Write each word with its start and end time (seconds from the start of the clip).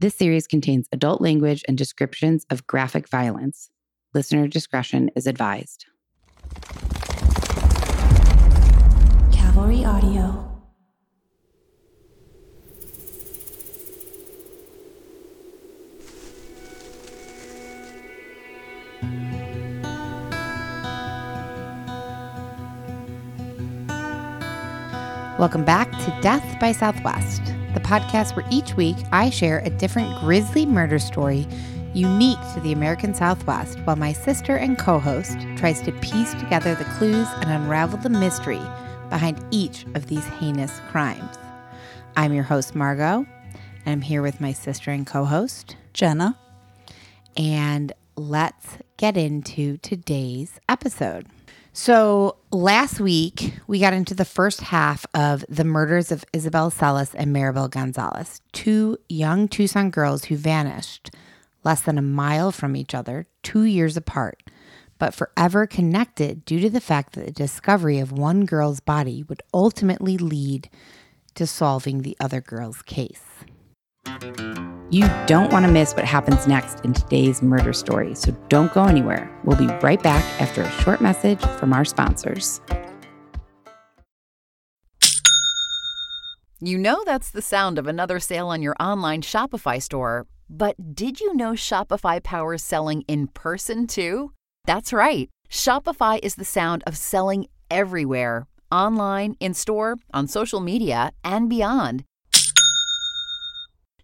This 0.00 0.14
series 0.14 0.46
contains 0.46 0.88
adult 0.92 1.20
language 1.20 1.62
and 1.68 1.76
descriptions 1.76 2.46
of 2.48 2.66
graphic 2.66 3.06
violence. 3.06 3.68
Listener 4.14 4.48
discretion 4.48 5.10
is 5.14 5.26
advised. 5.26 5.84
Cavalry 9.30 9.84
Audio. 9.84 10.46
Welcome 25.38 25.66
back 25.66 25.90
to 25.90 26.18
Death 26.22 26.58
by 26.58 26.72
Southwest, 26.72 27.42
the 27.74 27.80
podcast 27.80 28.34
where 28.34 28.46
each 28.50 28.74
week 28.76 28.96
I 29.12 29.30
share 29.30 29.60
a 29.60 29.70
different 29.70 30.18
grisly 30.20 30.66
murder 30.66 30.98
story 30.98 31.46
unique 31.94 32.38
to 32.54 32.60
the 32.60 32.72
American 32.72 33.14
Southwest 33.14 33.78
while 33.84 33.96
my 33.96 34.12
sister 34.12 34.56
and 34.56 34.78
co 34.78 34.98
host 34.98 35.36
tries 35.56 35.80
to 35.82 35.92
piece 35.92 36.34
together 36.34 36.74
the 36.74 36.84
clues 36.84 37.28
and 37.40 37.50
unravel 37.50 37.98
the 37.98 38.10
mystery 38.10 38.62
behind 39.08 39.44
each 39.50 39.84
of 39.94 40.06
these 40.06 40.24
heinous 40.24 40.80
crimes. 40.90 41.36
I'm 42.16 42.32
your 42.32 42.44
host, 42.44 42.74
Margot, 42.74 43.26
and 43.84 43.92
I'm 43.92 44.00
here 44.02 44.22
with 44.22 44.40
my 44.40 44.52
sister 44.52 44.90
and 44.90 45.06
co 45.06 45.24
host, 45.24 45.76
Jenna. 45.94 46.36
and 47.36 47.92
let's 48.16 48.78
get 48.96 49.16
into 49.16 49.78
today's 49.78 50.60
episode. 50.68 51.26
So, 51.72 52.36
last 52.50 52.98
week 52.98 53.54
we 53.68 53.78
got 53.78 53.92
into 53.92 54.14
the 54.14 54.24
first 54.24 54.60
half 54.60 55.06
of 55.14 55.44
the 55.48 55.64
murders 55.64 56.10
of 56.10 56.24
Isabel 56.32 56.68
Celis 56.70 57.14
and 57.14 57.34
Maribel 57.34 57.70
Gonzalez, 57.70 58.40
two 58.52 58.98
young 59.08 59.46
Tucson 59.46 59.90
girls 59.90 60.24
who 60.24 60.36
vanished 60.36 61.10
less 61.62 61.82
than 61.82 61.96
a 61.96 62.02
mile 62.02 62.50
from 62.50 62.74
each 62.74 62.92
other, 62.92 63.28
two 63.44 63.62
years 63.62 63.96
apart, 63.96 64.42
but 64.98 65.14
forever 65.14 65.66
connected 65.66 66.44
due 66.44 66.58
to 66.58 66.70
the 66.70 66.80
fact 66.80 67.12
that 67.12 67.26
the 67.26 67.32
discovery 67.32 68.00
of 68.00 68.10
one 68.10 68.46
girl's 68.46 68.80
body 68.80 69.22
would 69.28 69.42
ultimately 69.54 70.18
lead 70.18 70.68
to 71.36 71.46
solving 71.46 72.02
the 72.02 72.16
other 72.18 72.40
girl's 72.40 72.82
case. 72.82 73.22
You 74.92 75.08
don't 75.26 75.52
want 75.52 75.64
to 75.64 75.70
miss 75.70 75.94
what 75.94 76.04
happens 76.04 76.48
next 76.48 76.84
in 76.84 76.92
today's 76.92 77.42
murder 77.42 77.72
story, 77.72 78.16
so 78.16 78.32
don't 78.48 78.72
go 78.74 78.84
anywhere. 78.84 79.30
We'll 79.44 79.56
be 79.56 79.68
right 79.82 80.02
back 80.02 80.24
after 80.40 80.62
a 80.62 80.70
short 80.82 81.00
message 81.00 81.40
from 81.58 81.72
our 81.72 81.84
sponsors. 81.84 82.60
You 86.60 86.76
know 86.76 87.04
that's 87.06 87.30
the 87.30 87.40
sound 87.40 87.78
of 87.78 87.86
another 87.86 88.18
sale 88.18 88.48
on 88.48 88.62
your 88.62 88.74
online 88.80 89.22
Shopify 89.22 89.80
store. 89.80 90.26
But 90.48 90.74
did 90.96 91.20
you 91.20 91.36
know 91.36 91.52
Shopify 91.52 92.20
powers 92.20 92.64
selling 92.64 93.02
in 93.02 93.28
person 93.28 93.86
too? 93.86 94.32
That's 94.64 94.92
right. 94.92 95.28
Shopify 95.48 96.18
is 96.20 96.34
the 96.34 96.44
sound 96.44 96.82
of 96.84 96.96
selling 96.96 97.46
everywhere 97.70 98.48
online, 98.72 99.36
in 99.40 99.54
store, 99.54 99.96
on 100.12 100.28
social 100.28 100.60
media, 100.60 101.12
and 101.24 101.48
beyond. 101.48 102.04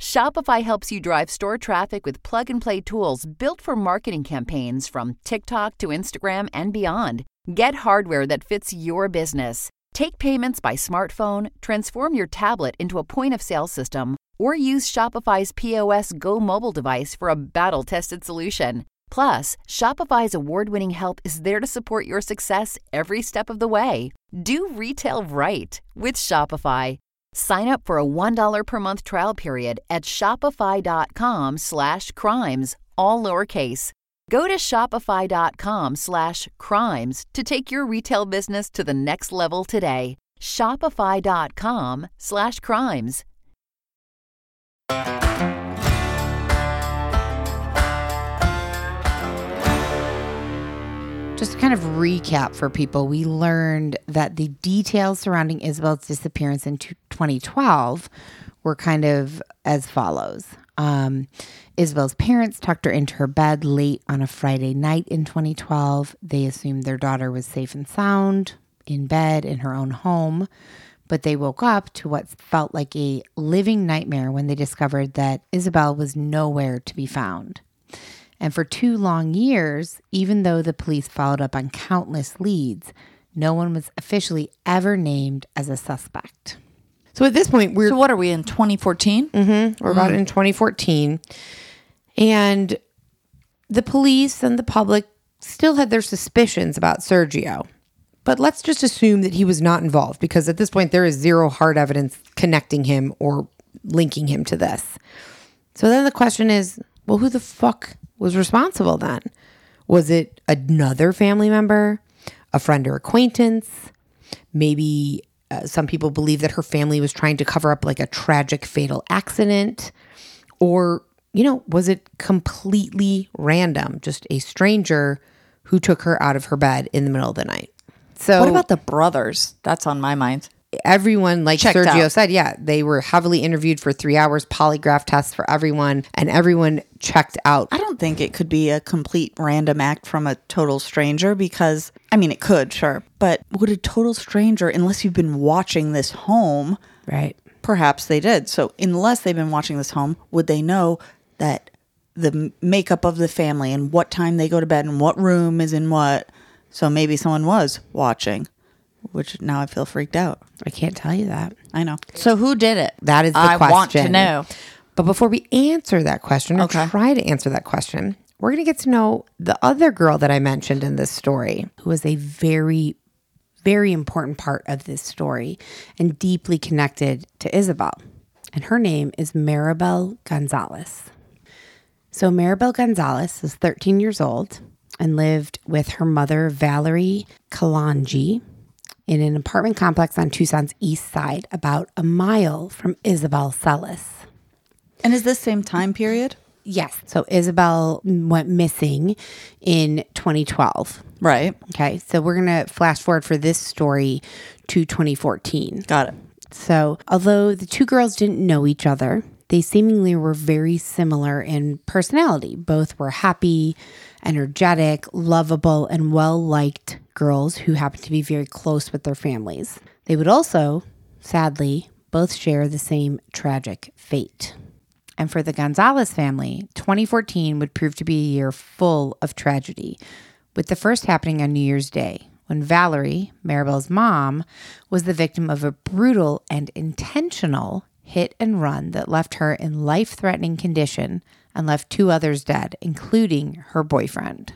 Shopify 0.00 0.62
helps 0.62 0.92
you 0.92 1.00
drive 1.00 1.28
store 1.28 1.58
traffic 1.58 2.06
with 2.06 2.22
plug 2.22 2.50
and 2.50 2.62
play 2.62 2.80
tools 2.80 3.26
built 3.26 3.60
for 3.60 3.74
marketing 3.74 4.24
campaigns 4.24 4.86
from 4.88 5.16
TikTok 5.24 5.76
to 5.78 5.88
Instagram 5.88 6.48
and 6.54 6.72
beyond. 6.72 7.24
Get 7.52 7.74
hardware 7.74 8.26
that 8.26 8.44
fits 8.44 8.72
your 8.72 9.08
business. 9.08 9.70
Take 9.94 10.18
payments 10.18 10.60
by 10.60 10.74
smartphone, 10.74 11.50
transform 11.60 12.14
your 12.14 12.28
tablet 12.28 12.76
into 12.78 12.98
a 12.98 13.04
point 13.04 13.34
of 13.34 13.42
sale 13.42 13.66
system, 13.66 14.16
or 14.38 14.54
use 14.54 14.90
Shopify's 14.90 15.50
POS 15.52 16.12
Go 16.12 16.38
mobile 16.38 16.72
device 16.72 17.16
for 17.16 17.28
a 17.28 17.36
battle 17.36 17.82
tested 17.82 18.22
solution. 18.22 18.84
Plus, 19.10 19.56
Shopify's 19.68 20.34
award 20.34 20.68
winning 20.68 20.90
help 20.90 21.20
is 21.24 21.42
there 21.42 21.58
to 21.58 21.66
support 21.66 22.06
your 22.06 22.20
success 22.20 22.78
every 22.92 23.22
step 23.22 23.50
of 23.50 23.58
the 23.58 23.68
way. 23.68 24.12
Do 24.42 24.68
retail 24.68 25.24
right 25.24 25.80
with 25.96 26.14
Shopify. 26.14 26.98
Sign 27.32 27.68
up 27.68 27.82
for 27.84 27.98
a 27.98 28.04
$1 28.04 28.66
per 28.66 28.80
month 28.80 29.04
trial 29.04 29.34
period 29.34 29.80
at 29.90 30.04
shopify.com 30.04 31.58
slash 31.58 32.10
crimes, 32.12 32.76
all 32.96 33.22
lowercase. 33.22 33.92
Go 34.30 34.46
to 34.46 34.56
shopify.com 34.56 35.96
slash 35.96 36.48
crimes 36.58 37.24
to 37.34 37.42
take 37.42 37.70
your 37.70 37.86
retail 37.86 38.26
business 38.26 38.70
to 38.70 38.84
the 38.84 38.94
next 38.94 39.32
level 39.32 39.64
today. 39.64 40.16
Shopify.com 40.40 42.08
slash 42.18 42.60
crimes. 42.60 43.24
Just 51.38 51.52
to 51.52 51.58
kind 51.58 51.72
of 51.72 51.78
recap 51.78 52.56
for 52.56 52.68
people, 52.68 53.06
we 53.06 53.24
learned 53.24 53.96
that 54.06 54.34
the 54.34 54.48
details 54.48 55.20
surrounding 55.20 55.60
Isabel's 55.60 56.04
disappearance 56.04 56.66
in 56.66 56.78
2012 56.78 58.10
were 58.64 58.74
kind 58.74 59.04
of 59.04 59.40
as 59.64 59.86
follows. 59.86 60.48
Um, 60.78 61.28
Isabel's 61.76 62.14
parents 62.14 62.58
tucked 62.58 62.86
her 62.86 62.90
into 62.90 63.14
her 63.14 63.28
bed 63.28 63.64
late 63.64 64.02
on 64.08 64.20
a 64.20 64.26
Friday 64.26 64.74
night 64.74 65.06
in 65.06 65.24
2012. 65.24 66.16
They 66.20 66.44
assumed 66.44 66.82
their 66.82 66.98
daughter 66.98 67.30
was 67.30 67.46
safe 67.46 67.72
and 67.72 67.86
sound 67.86 68.54
in 68.84 69.06
bed 69.06 69.44
in 69.44 69.58
her 69.58 69.74
own 69.74 69.92
home, 69.92 70.48
but 71.06 71.22
they 71.22 71.36
woke 71.36 71.62
up 71.62 71.92
to 71.92 72.08
what 72.08 72.28
felt 72.28 72.74
like 72.74 72.96
a 72.96 73.22
living 73.36 73.86
nightmare 73.86 74.32
when 74.32 74.48
they 74.48 74.56
discovered 74.56 75.14
that 75.14 75.42
Isabel 75.52 75.94
was 75.94 76.16
nowhere 76.16 76.80
to 76.80 76.96
be 76.96 77.06
found. 77.06 77.60
And 78.40 78.54
for 78.54 78.64
two 78.64 78.96
long 78.96 79.34
years, 79.34 80.00
even 80.12 80.42
though 80.42 80.62
the 80.62 80.72
police 80.72 81.08
followed 81.08 81.40
up 81.40 81.56
on 81.56 81.70
countless 81.70 82.38
leads, 82.38 82.92
no 83.34 83.52
one 83.54 83.74
was 83.74 83.90
officially 83.96 84.50
ever 84.64 84.96
named 84.96 85.46
as 85.56 85.68
a 85.68 85.76
suspect. 85.76 86.56
So 87.14 87.24
at 87.24 87.34
this 87.34 87.48
point, 87.48 87.74
we're 87.74 87.88
So 87.88 87.96
what 87.96 88.10
are 88.10 88.16
we 88.16 88.30
in 88.30 88.44
2014? 88.44 89.30
Mm-hmm. 89.30 89.84
we're 89.84 89.90
about 89.90 90.10
mm-hmm. 90.10 90.20
in 90.20 90.26
2014, 90.26 91.20
and 92.16 92.78
the 93.68 93.82
police 93.82 94.42
and 94.42 94.58
the 94.58 94.62
public 94.62 95.06
still 95.40 95.74
had 95.74 95.90
their 95.90 96.02
suspicions 96.02 96.76
about 96.76 97.00
Sergio. 97.00 97.66
But 98.24 98.38
let's 98.38 98.62
just 98.62 98.82
assume 98.82 99.22
that 99.22 99.34
he 99.34 99.44
was 99.44 99.62
not 99.62 99.82
involved 99.82 100.20
because 100.20 100.48
at 100.48 100.58
this 100.58 100.70
point 100.70 100.92
there 100.92 101.04
is 101.04 101.16
zero 101.16 101.48
hard 101.48 101.78
evidence 101.78 102.18
connecting 102.36 102.84
him 102.84 103.14
or 103.18 103.48
linking 103.84 104.26
him 104.26 104.44
to 104.46 104.56
this. 104.56 104.98
So 105.74 105.88
then 105.88 106.04
the 106.04 106.10
question 106.10 106.50
is, 106.50 106.80
well, 107.06 107.18
who 107.18 107.28
the 107.28 107.40
fuck 107.40 107.96
was 108.18 108.36
responsible 108.36 108.98
then? 108.98 109.20
Was 109.86 110.10
it 110.10 110.40
another 110.48 111.12
family 111.12 111.48
member, 111.48 112.00
a 112.52 112.58
friend 112.58 112.86
or 112.86 112.96
acquaintance? 112.96 113.90
Maybe 114.52 115.22
uh, 115.50 115.66
some 115.66 115.86
people 115.86 116.10
believe 116.10 116.40
that 116.40 116.52
her 116.52 116.62
family 116.62 117.00
was 117.00 117.12
trying 117.12 117.36
to 117.38 117.44
cover 117.44 117.72
up 117.72 117.84
like 117.84 118.00
a 118.00 118.06
tragic 118.06 118.64
fatal 118.64 119.02
accident. 119.08 119.92
Or, 120.60 121.02
you 121.32 121.44
know, 121.44 121.62
was 121.68 121.88
it 121.88 122.08
completely 122.18 123.28
random? 123.38 123.98
Just 124.02 124.26
a 124.30 124.38
stranger 124.40 125.20
who 125.64 125.78
took 125.78 126.02
her 126.02 126.22
out 126.22 126.36
of 126.36 126.46
her 126.46 126.56
bed 126.56 126.88
in 126.92 127.04
the 127.04 127.10
middle 127.10 127.30
of 127.30 127.36
the 127.36 127.44
night. 127.44 127.72
So, 128.16 128.40
What 128.40 128.48
about 128.48 128.68
the 128.68 128.76
brothers? 128.76 129.54
That's 129.62 129.86
on 129.86 130.00
my 130.00 130.14
mind. 130.14 130.48
Everyone, 130.84 131.44
like 131.44 131.58
Checked 131.60 131.76
Sergio 131.78 132.04
out. 132.04 132.12
said, 132.12 132.30
yeah, 132.30 132.54
they 132.58 132.82
were 132.82 133.00
heavily 133.00 133.40
interviewed 133.40 133.80
for 133.80 133.92
three 133.92 134.16
hours, 134.16 134.44
polygraph 134.46 135.04
tests 135.04 135.34
for 135.34 135.48
everyone, 135.50 136.04
and 136.14 136.28
everyone 136.28 136.82
checked 136.98 137.38
out. 137.44 137.68
I 137.70 137.78
don't 137.78 137.98
think 137.98 138.20
it 138.20 138.32
could 138.32 138.48
be 138.48 138.70
a 138.70 138.80
complete 138.80 139.32
random 139.38 139.80
act 139.80 140.06
from 140.06 140.26
a 140.26 140.34
total 140.48 140.78
stranger 140.78 141.34
because, 141.34 141.92
I 142.12 142.16
mean, 142.16 142.30
it 142.32 142.40
could, 142.40 142.72
sure. 142.72 143.02
But 143.18 143.42
would 143.52 143.70
a 143.70 143.76
total 143.76 144.14
stranger, 144.14 144.68
unless 144.68 145.04
you've 145.04 145.14
been 145.14 145.36
watching 145.36 145.92
this 145.92 146.10
home, 146.10 146.76
Right. 147.06 147.36
perhaps 147.62 148.06
they 148.06 148.20
did. 148.20 148.48
So, 148.48 148.72
unless 148.78 149.20
they've 149.20 149.34
been 149.34 149.50
watching 149.50 149.78
this 149.78 149.90
home, 149.90 150.16
would 150.30 150.46
they 150.46 150.60
know 150.62 150.98
that 151.38 151.70
the 152.14 152.52
makeup 152.60 153.04
of 153.04 153.16
the 153.16 153.28
family 153.28 153.72
and 153.72 153.92
what 153.92 154.10
time 154.10 154.36
they 154.36 154.48
go 154.48 154.58
to 154.60 154.66
bed 154.66 154.84
and 154.84 155.00
what 155.00 155.18
room 155.18 155.60
is 155.60 155.72
in 155.72 155.88
what? 155.88 156.30
So, 156.70 156.90
maybe 156.90 157.16
someone 157.16 157.46
was 157.46 157.80
watching, 157.94 158.46
which 159.12 159.40
now 159.40 159.60
I 159.60 159.66
feel 159.66 159.84
freaked 159.86 160.16
out. 160.16 160.40
I 160.66 160.70
can't 160.70 160.96
tell 160.96 161.14
you 161.14 161.26
that. 161.26 161.54
I 161.74 161.84
know. 161.84 161.96
So 162.14 162.36
who 162.36 162.54
did 162.54 162.76
it? 162.78 162.94
That 163.02 163.24
is 163.24 163.32
the 163.32 163.38
I 163.38 163.56
question. 163.56 163.70
I 163.70 163.72
want 163.72 163.90
to 163.92 164.08
know. 164.08 164.46
But 164.96 165.04
before 165.04 165.28
we 165.28 165.46
answer 165.52 166.02
that 166.02 166.22
question 166.22 166.58
or 166.60 166.64
Okay. 166.64 166.86
try 166.86 167.14
to 167.14 167.22
answer 167.24 167.48
that 167.50 167.64
question, 167.64 168.16
we're 168.40 168.50
going 168.50 168.64
to 168.64 168.70
get 168.70 168.78
to 168.80 168.90
know 168.90 169.24
the 169.38 169.58
other 169.64 169.90
girl 169.92 170.18
that 170.18 170.30
I 170.30 170.38
mentioned 170.38 170.82
in 170.84 170.96
this 170.96 171.10
story, 171.10 171.66
who 171.80 171.90
is 171.90 172.04
a 172.04 172.16
very, 172.16 172.96
very 173.64 173.92
important 173.92 174.38
part 174.38 174.62
of 174.66 174.84
this 174.84 175.02
story 175.02 175.58
and 175.98 176.18
deeply 176.18 176.58
connected 176.58 177.26
to 177.40 177.56
Isabel. 177.56 177.92
And 178.52 178.64
her 178.64 178.78
name 178.78 179.12
is 179.18 179.32
Maribel 179.32 180.18
Gonzalez. 180.24 181.04
So, 182.10 182.30
Maribel 182.30 182.72
Gonzalez 182.72 183.44
is 183.44 183.54
13 183.56 184.00
years 184.00 184.20
old 184.20 184.60
and 184.98 185.14
lived 185.16 185.58
with 185.66 185.90
her 185.90 186.04
mother, 186.04 186.48
Valerie 186.50 187.26
Kalanji, 187.50 188.40
in 189.08 189.20
an 189.22 189.34
apartment 189.34 189.76
complex 189.76 190.18
on 190.18 190.30
Tucson's 190.30 190.74
east 190.78 191.10
side, 191.10 191.48
about 191.50 191.88
a 191.96 192.02
mile 192.02 192.68
from 192.68 192.96
Isabel 193.02 193.50
Celis. 193.50 194.26
And 195.02 195.14
is 195.14 195.22
this 195.22 195.38
same 195.38 195.62
time 195.62 195.94
period? 195.94 196.36
Yes. 196.62 197.00
So 197.06 197.24
Isabel 197.28 198.02
went 198.04 198.48
missing 198.48 199.16
in 199.62 200.04
2012. 200.14 201.02
Right. 201.20 201.56
Okay. 201.70 201.98
So 201.98 202.20
we're 202.20 202.34
going 202.34 202.66
to 202.66 202.72
flash 202.72 203.00
forward 203.00 203.24
for 203.24 203.38
this 203.38 203.58
story 203.58 204.20
to 204.68 204.84
2014. 204.84 205.84
Got 205.86 206.08
it. 206.08 206.14
So, 206.50 206.98
although 207.08 207.54
the 207.54 207.66
two 207.66 207.84
girls 207.84 208.16
didn't 208.16 208.44
know 208.44 208.66
each 208.66 208.86
other, 208.86 209.22
they 209.48 209.60
seemingly 209.60 210.16
were 210.16 210.34
very 210.34 210.78
similar 210.78 211.42
in 211.42 211.78
personality. 211.86 212.56
Both 212.56 212.98
were 212.98 213.10
happy, 213.10 213.76
energetic, 214.24 215.06
lovable, 215.12 215.86
and 215.86 216.12
well 216.12 216.42
liked 216.42 216.98
girls 217.18 217.56
who 217.56 217.72
happened 217.72 218.04
to 218.04 218.12
be 218.12 218.22
very 218.22 218.46
close 218.46 218.92
with 218.92 219.02
their 219.02 219.16
families. 219.16 219.80
They 220.04 220.14
would 220.14 220.28
also, 220.28 220.84
sadly, 221.18 221.90
both 222.12 222.32
share 222.32 222.68
the 222.68 222.78
same 222.78 223.20
tragic 223.32 223.92
fate. 223.96 224.54
And 225.18 225.28
for 225.28 225.42
the 225.42 225.52
Gonzalez 225.52 226.12
family, 226.12 226.68
2014 226.74 227.58
would 227.58 227.74
prove 227.74 227.96
to 227.96 228.04
be 228.04 228.18
a 228.18 228.32
year 228.34 228.52
full 228.52 229.18
of 229.20 229.34
tragedy, 229.34 229.98
with 230.54 230.68
the 230.68 230.76
first 230.76 231.06
happening 231.06 231.42
on 231.42 231.52
New 231.52 231.60
Year's 231.60 231.90
Day, 231.90 232.28
when 232.46 232.62
Valerie, 232.62 233.32
Maribel's 233.44 233.90
mom, 233.90 234.44
was 234.88 235.02
the 235.02 235.12
victim 235.12 235.50
of 235.50 235.64
a 235.64 235.72
brutal 235.72 236.44
and 236.48 236.70
intentional 236.76 237.84
hit 238.04 238.36
and 238.38 238.62
run 238.62 238.92
that 238.92 239.08
left 239.08 239.34
her 239.34 239.54
in 239.54 239.84
life 239.84 240.10
threatening 240.10 240.56
condition 240.56 241.24
and 241.52 241.66
left 241.66 241.90
two 241.90 242.12
others 242.12 242.44
dead, 242.44 242.76
including 242.80 243.54
her 243.70 243.82
boyfriend. 243.82 244.52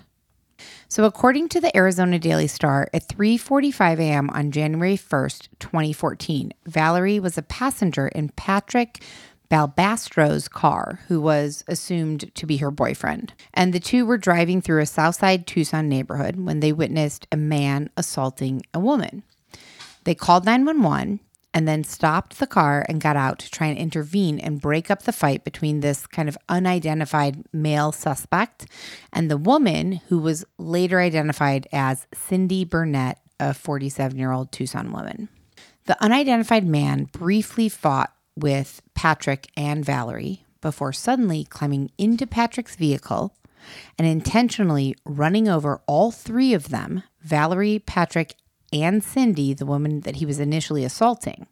So 0.93 1.05
according 1.05 1.49
to 1.49 1.61
the 1.63 1.75
Arizona 1.75 2.19
Daily 2.19 2.47
Star, 2.47 2.87
at 2.93 3.09
3:45 3.09 3.99
a.m. 3.99 4.29
on 4.29 4.51
January 4.51 4.99
1st, 4.99 5.49
2014, 5.59 6.53
Valerie 6.67 7.19
was 7.19 7.39
a 7.39 7.43
passenger 7.43 8.09
in 8.09 8.29
Patrick 8.29 9.03
Balbastro's 9.51 10.49
car, 10.49 11.01
who 11.09 11.19
was 11.19 11.65
assumed 11.67 12.31
to 12.35 12.45
be 12.45 12.59
her 12.59 12.71
boyfriend. 12.71 13.33
And 13.55 13.73
the 13.73 13.81
two 13.81 14.05
were 14.05 14.19
driving 14.19 14.61
through 14.61 14.83
a 14.83 14.85
Southside 14.87 15.47
Tucson 15.47 15.89
neighborhood 15.89 16.37
when 16.37 16.61
they 16.61 16.73
witnessed 16.73 17.27
a 17.33 17.39
man 17.39 17.89
assaulting 17.97 18.61
a 18.75 18.79
woman. 18.79 19.23
They 20.05 20.15
called 20.15 20.45
911 20.45 21.21
and 21.55 21.69
then 21.69 21.85
stopped 21.85 22.39
the 22.39 22.47
car 22.47 22.85
and 22.89 23.01
got 23.01 23.17
out 23.17 23.39
to 23.41 23.51
try 23.51 23.67
and 23.67 23.79
intervene 23.79 24.39
and 24.39 24.61
break 24.61 24.91
up 24.91 25.03
the 25.03 25.13
fight 25.13 25.45
between 25.45 25.81
this 25.81 26.07
kind 26.07 26.29
of 26.29 26.39
unidentified 26.49 27.45
male 27.53 27.93
suspect 27.93 28.67
and 29.13 29.31
the 29.31 29.37
woman 29.37 30.01
who 30.09 30.19
was 30.19 30.45
later 30.59 31.01
identified 31.01 31.69
as 31.73 32.07
Cindy 32.15 32.65
Burnett, 32.65 33.19
a 33.39 33.53
47 33.53 34.19
year 34.19 34.33
old 34.33 34.53
Tucson 34.53 34.93
woman. 34.93 35.29
The 35.85 36.03
unidentified 36.03 36.67
man 36.67 37.05
briefly 37.05 37.69
fought 37.69 38.13
with 38.37 38.81
Patrick 38.95 39.49
and 39.57 39.85
Valerie 39.85 40.45
before 40.61 40.93
suddenly 40.93 41.45
climbing 41.45 41.91
into 41.99 42.27
Patrick's 42.27 42.77
vehicle 42.77 43.35
and 43.99 44.07
intentionally 44.07 44.95
running 45.05 45.49
over 45.49 45.83
all 45.87 46.11
three 46.11 46.55
of 46.55 46.71
them 46.71 47.03
Valerie, 47.21 47.79
Patrick, 47.79 48.35
and 48.73 49.03
Cindy, 49.03 49.55
the 49.55 49.67
woman 49.67 50.01
that 50.01 50.17
he 50.17 50.27
was 50.27 50.39
initially 50.41 50.85
assaulting. 50.85 51.47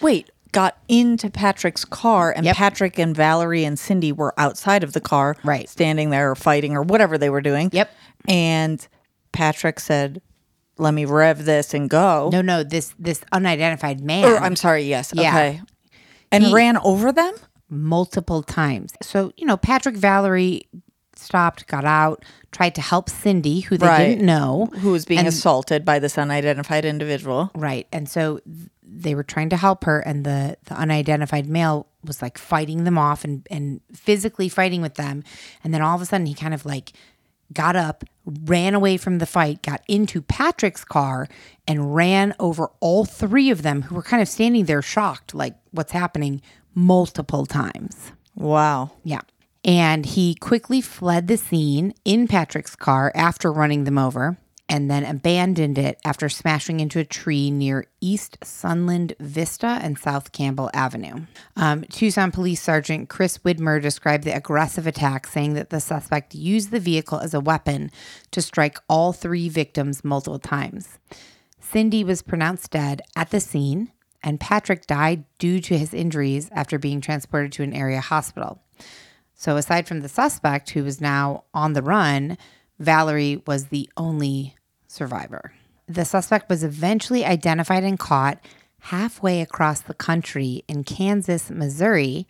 Wait, 0.00 0.30
got 0.52 0.76
into 0.88 1.30
Patrick's 1.30 1.84
car 1.84 2.32
and 2.34 2.44
Yep. 2.44 2.56
Patrick 2.56 2.98
and 2.98 3.16
Valerie 3.16 3.64
and 3.64 3.78
Cindy 3.78 4.12
were 4.12 4.34
outside 4.38 4.84
of 4.84 4.92
the 4.92 5.00
car, 5.00 5.36
Right. 5.44 5.68
standing 5.68 6.10
there 6.10 6.30
or 6.30 6.34
fighting 6.34 6.76
or 6.76 6.82
whatever 6.82 7.16
they 7.18 7.30
were 7.30 7.40
doing. 7.40 7.70
Yep. 7.72 7.90
And 8.28 8.86
Patrick 9.32 9.80
said, 9.80 10.20
"Let 10.78 10.92
me 10.94 11.04
rev 11.04 11.44
this 11.44 11.72
and 11.74 11.88
go." 11.88 12.28
No, 12.32 12.42
no, 12.42 12.62
this 12.62 12.94
this 12.98 13.22
unidentified 13.32 14.00
man. 14.00 14.24
Or, 14.24 14.36
I'm 14.38 14.56
sorry, 14.56 14.82
yes. 14.82 15.12
Yeah. 15.14 15.28
Okay. 15.30 15.60
And 16.30 16.44
He- 16.44 16.52
ran 16.52 16.76
over 16.78 17.12
them? 17.12 17.34
multiple 17.74 18.42
times. 18.42 18.92
So, 19.00 19.32
you 19.38 19.46
know, 19.46 19.56
Patrick 19.56 19.96
Valerie 19.96 20.68
stopped, 21.22 21.66
got 21.66 21.84
out, 21.84 22.24
tried 22.50 22.74
to 22.74 22.80
help 22.80 23.08
Cindy, 23.08 23.60
who 23.60 23.78
they 23.78 23.86
Right. 23.86 24.06
didn't 24.08 24.26
know. 24.26 24.68
Who 24.80 24.92
was 24.92 25.04
being 25.04 25.26
assaulted 25.26 25.84
by 25.84 25.98
this 25.98 26.18
unidentified 26.18 26.84
individual? 26.84 27.50
Right. 27.54 27.86
And 27.92 28.08
so 28.08 28.38
th- 28.44 28.68
they 28.84 29.14
were 29.14 29.22
trying 29.22 29.48
to 29.50 29.56
help 29.56 29.84
her 29.84 30.00
and 30.00 30.24
the 30.24 30.56
the 30.66 30.74
unidentified 30.74 31.48
male 31.48 31.86
was 32.04 32.20
like 32.20 32.36
fighting 32.36 32.84
them 32.84 32.98
off 32.98 33.24
and 33.24 33.46
and 33.50 33.80
physically 33.94 34.48
fighting 34.50 34.82
with 34.82 34.96
them. 34.96 35.22
And 35.64 35.72
then 35.72 35.80
all 35.80 35.94
of 35.96 36.02
a 36.02 36.06
sudden 36.06 36.26
he 36.26 36.34
kind 36.34 36.52
of 36.52 36.66
like 36.66 36.92
got 37.54 37.76
up, 37.76 38.04
ran 38.26 38.74
away 38.74 38.96
from 38.96 39.18
the 39.18 39.26
fight, 39.26 39.62
got 39.62 39.82
into 39.88 40.20
Patrick's 40.22 40.84
car 40.84 41.28
and 41.68 41.94
ran 41.94 42.34
over 42.40 42.70
all 42.80 43.04
three 43.04 43.50
of 43.50 43.62
them 43.62 43.82
who 43.82 43.94
were 43.94 44.02
kind 44.02 44.22
of 44.22 44.28
standing 44.28 44.64
there 44.66 44.82
shocked 44.82 45.34
like 45.34 45.54
what's 45.70 45.92
happening 45.92 46.40
multiple 46.74 47.44
times. 47.46 48.12
Wow. 48.34 48.92
Yeah. 49.04 49.20
And 49.64 50.04
he 50.04 50.34
quickly 50.34 50.80
fled 50.80 51.28
the 51.28 51.36
scene 51.36 51.94
in 52.04 52.26
Patrick's 52.26 52.74
car 52.74 53.12
after 53.14 53.52
running 53.52 53.84
them 53.84 53.98
over 53.98 54.38
and 54.72 54.90
then 54.90 55.04
abandoned 55.04 55.76
it 55.76 55.98
after 56.02 56.30
smashing 56.30 56.80
into 56.80 56.98
a 56.98 57.04
tree 57.04 57.50
near 57.50 57.84
East 58.00 58.38
Sunland 58.42 59.14
Vista 59.20 59.78
and 59.82 59.98
South 59.98 60.32
Campbell 60.32 60.70
Avenue. 60.72 61.26
Um, 61.56 61.84
Tucson 61.84 62.32
Police 62.32 62.62
Sergeant 62.62 63.10
Chris 63.10 63.36
Widmer 63.38 63.82
described 63.82 64.24
the 64.24 64.34
aggressive 64.34 64.86
attack, 64.86 65.26
saying 65.26 65.52
that 65.54 65.68
the 65.68 65.78
suspect 65.78 66.34
used 66.34 66.70
the 66.70 66.80
vehicle 66.80 67.18
as 67.18 67.34
a 67.34 67.40
weapon 67.40 67.90
to 68.30 68.40
strike 68.40 68.78
all 68.88 69.12
three 69.12 69.50
victims 69.50 70.02
multiple 70.02 70.38
times. 70.38 70.98
Cindy 71.60 72.02
was 72.02 72.22
pronounced 72.22 72.70
dead 72.70 73.02
at 73.14 73.30
the 73.30 73.40
scene, 73.40 73.92
and 74.22 74.40
Patrick 74.40 74.86
died 74.86 75.24
due 75.38 75.60
to 75.60 75.76
his 75.76 75.92
injuries 75.92 76.48
after 76.52 76.78
being 76.78 77.02
transported 77.02 77.52
to 77.52 77.62
an 77.62 77.74
area 77.74 78.00
hospital. 78.00 78.62
So, 79.42 79.56
aside 79.56 79.88
from 79.88 80.02
the 80.02 80.08
suspect, 80.08 80.70
who 80.70 80.84
was 80.84 81.00
now 81.00 81.42
on 81.52 81.72
the 81.72 81.82
run, 81.82 82.38
Valerie 82.78 83.42
was 83.44 83.66
the 83.66 83.90
only 83.96 84.54
survivor. 84.86 85.52
The 85.88 86.04
suspect 86.04 86.48
was 86.48 86.62
eventually 86.62 87.24
identified 87.24 87.82
and 87.82 87.98
caught 87.98 88.38
halfway 88.78 89.40
across 89.40 89.80
the 89.80 89.94
country 89.94 90.62
in 90.68 90.84
Kansas, 90.84 91.50
Missouri, 91.50 92.28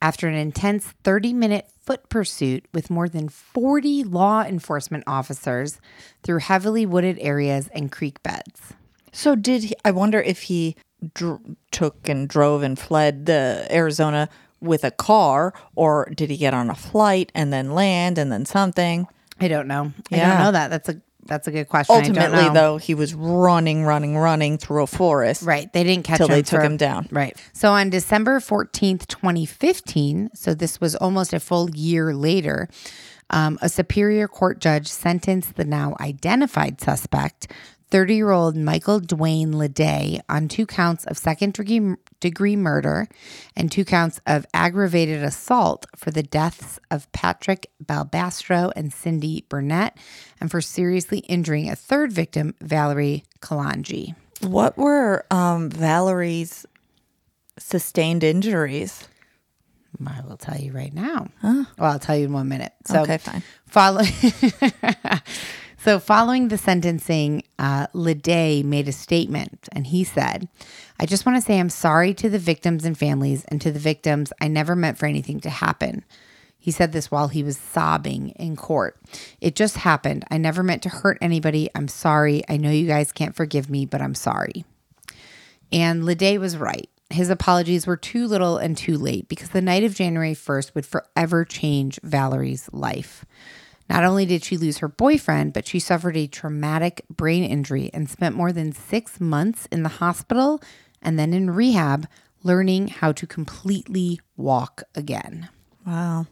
after 0.00 0.28
an 0.28 0.36
intense 0.36 0.94
30 1.02 1.32
minute 1.32 1.68
foot 1.80 2.08
pursuit 2.08 2.64
with 2.72 2.90
more 2.90 3.08
than 3.08 3.28
40 3.28 4.04
law 4.04 4.44
enforcement 4.44 5.02
officers 5.08 5.80
through 6.22 6.38
heavily 6.38 6.86
wooded 6.86 7.18
areas 7.18 7.70
and 7.72 7.90
creek 7.90 8.22
beds. 8.22 8.74
So 9.10 9.34
did 9.34 9.64
he, 9.64 9.74
I 9.84 9.90
wonder 9.90 10.20
if 10.20 10.42
he 10.42 10.76
dr- 11.12 11.56
took 11.72 12.08
and 12.08 12.28
drove 12.28 12.62
and 12.62 12.78
fled 12.78 13.26
the 13.26 13.66
Arizona 13.68 14.28
with 14.62 14.84
a 14.84 14.90
car 14.90 15.52
or 15.74 16.08
did 16.14 16.30
he 16.30 16.36
get 16.36 16.54
on 16.54 16.70
a 16.70 16.74
flight 16.74 17.30
and 17.34 17.52
then 17.52 17.72
land 17.74 18.18
and 18.18 18.30
then 18.32 18.44
something? 18.46 19.06
I 19.40 19.48
don't 19.48 19.66
know. 19.68 19.92
I 20.12 20.16
Yeah. 20.16 20.28
don't 20.34 20.44
know 20.44 20.52
that. 20.52 20.70
That's 20.70 20.88
a 20.88 21.00
that's 21.24 21.46
a 21.46 21.52
good 21.52 21.68
question. 21.68 21.94
I 21.94 22.00
don't 22.00 22.18
Ultimately 22.18 22.48
though, 22.52 22.78
he 22.78 22.94
was 22.94 23.14
running, 23.14 23.84
running, 23.84 24.16
running 24.16 24.58
through 24.58 24.82
a 24.82 24.86
forest. 24.88 25.42
Right. 25.44 25.72
They 25.72 25.84
didn't 25.84 26.02
catch 26.04 26.16
Till 26.16 26.26
him. 26.26 26.32
they 26.32 26.42
took 26.42 26.60
for- 26.60 26.66
him 26.66 26.76
down. 26.76 27.06
Right. 27.12 27.36
So 27.52 27.70
on 27.70 27.90
December 27.90 28.40
14th, 28.40 29.06
2015, 29.06 30.30
so 30.34 30.52
this 30.52 30.80
was 30.80 30.96
almost 30.96 31.32
a 31.32 31.38
full 31.38 31.70
year 31.70 32.12
later, 32.12 32.68
um, 33.30 33.56
a 33.62 33.68
Superior 33.68 34.26
Court 34.26 34.58
judge 34.60 34.88
sentenced 34.88 35.54
the 35.54 35.64
now 35.64 35.94
identified 36.00 36.80
suspect, 36.80 37.46
30 37.92 38.14
year 38.16 38.30
old 38.30 38.56
Michael 38.56 39.02
Dwayne 39.02 39.52
Leday 39.52 40.18
on 40.26 40.48
two 40.48 40.64
counts 40.64 41.04
of 41.04 41.18
second 41.18 41.52
degree, 41.52 41.94
degree 42.20 42.56
murder 42.56 43.06
and 43.54 43.70
two 43.70 43.84
counts 43.84 44.18
of 44.26 44.46
aggravated 44.54 45.22
assault 45.22 45.84
for 45.94 46.10
the 46.10 46.22
deaths 46.22 46.80
of 46.90 47.12
Patrick 47.12 47.70
Balbastro 47.84 48.72
and 48.74 48.94
Cindy 48.94 49.44
Burnett, 49.50 49.94
and 50.40 50.50
for 50.50 50.62
seriously 50.62 51.18
injuring 51.18 51.68
a 51.68 51.76
third 51.76 52.12
victim, 52.12 52.54
Valerie 52.62 53.24
Kalanji. 53.40 54.14
What 54.40 54.78
were 54.78 55.26
um, 55.30 55.68
Valerie's 55.68 56.64
sustained 57.58 58.24
injuries? 58.24 59.06
I 60.06 60.22
will 60.26 60.38
tell 60.38 60.56
you 60.58 60.72
right 60.72 60.94
now. 60.94 61.28
Well, 61.42 61.66
I'll 61.78 61.98
tell 61.98 62.16
you 62.16 62.24
in 62.24 62.32
one 62.32 62.48
minute. 62.48 62.72
So, 62.86 63.02
Okay, 63.02 63.18
fine. 63.18 63.42
Follow- 63.66 64.02
so, 65.82 65.98
following 65.98 66.46
the 66.46 66.58
sentencing, 66.58 67.42
uh, 67.58 67.88
Leday 67.88 68.64
made 68.64 68.86
a 68.86 68.92
statement 68.92 69.68
and 69.72 69.86
he 69.86 70.04
said, 70.04 70.48
I 71.00 71.06
just 71.06 71.26
want 71.26 71.36
to 71.36 71.42
say 71.42 71.58
I'm 71.58 71.70
sorry 71.70 72.14
to 72.14 72.30
the 72.30 72.38
victims 72.38 72.84
and 72.84 72.96
families, 72.96 73.44
and 73.46 73.60
to 73.60 73.72
the 73.72 73.80
victims, 73.80 74.32
I 74.40 74.46
never 74.46 74.76
meant 74.76 74.96
for 74.96 75.06
anything 75.06 75.40
to 75.40 75.50
happen. 75.50 76.04
He 76.56 76.70
said 76.70 76.92
this 76.92 77.10
while 77.10 77.26
he 77.26 77.42
was 77.42 77.58
sobbing 77.58 78.28
in 78.30 78.54
court. 78.54 78.96
It 79.40 79.56
just 79.56 79.78
happened. 79.78 80.24
I 80.30 80.38
never 80.38 80.62
meant 80.62 80.84
to 80.84 80.88
hurt 80.88 81.18
anybody. 81.20 81.68
I'm 81.74 81.88
sorry. 81.88 82.44
I 82.48 82.58
know 82.58 82.70
you 82.70 82.86
guys 82.86 83.10
can't 83.10 83.34
forgive 83.34 83.68
me, 83.68 83.84
but 83.84 84.00
I'm 84.00 84.14
sorry. 84.14 84.64
And 85.72 86.04
Leday 86.04 86.38
was 86.38 86.56
right. 86.56 86.88
His 87.10 87.30
apologies 87.30 87.88
were 87.88 87.96
too 87.96 88.28
little 88.28 88.56
and 88.58 88.76
too 88.76 88.96
late 88.96 89.28
because 89.28 89.48
the 89.48 89.60
night 89.60 89.82
of 89.82 89.96
January 89.96 90.34
1st 90.34 90.76
would 90.76 90.86
forever 90.86 91.44
change 91.44 91.98
Valerie's 92.04 92.70
life. 92.72 93.24
Not 93.92 94.04
only 94.04 94.24
did 94.24 94.42
she 94.42 94.56
lose 94.56 94.78
her 94.78 94.88
boyfriend, 94.88 95.52
but 95.52 95.68
she 95.68 95.78
suffered 95.78 96.16
a 96.16 96.26
traumatic 96.26 97.04
brain 97.10 97.44
injury 97.44 97.90
and 97.92 98.08
spent 98.08 98.34
more 98.34 98.50
than 98.50 98.72
six 98.72 99.20
months 99.20 99.68
in 99.70 99.82
the 99.82 99.90
hospital 99.90 100.62
and 101.02 101.18
then 101.18 101.34
in 101.34 101.50
rehab 101.50 102.08
learning 102.42 102.88
how 102.88 103.12
to 103.12 103.26
completely 103.26 104.18
walk 104.34 104.82
again. 104.94 105.50
Wow. 105.86 106.26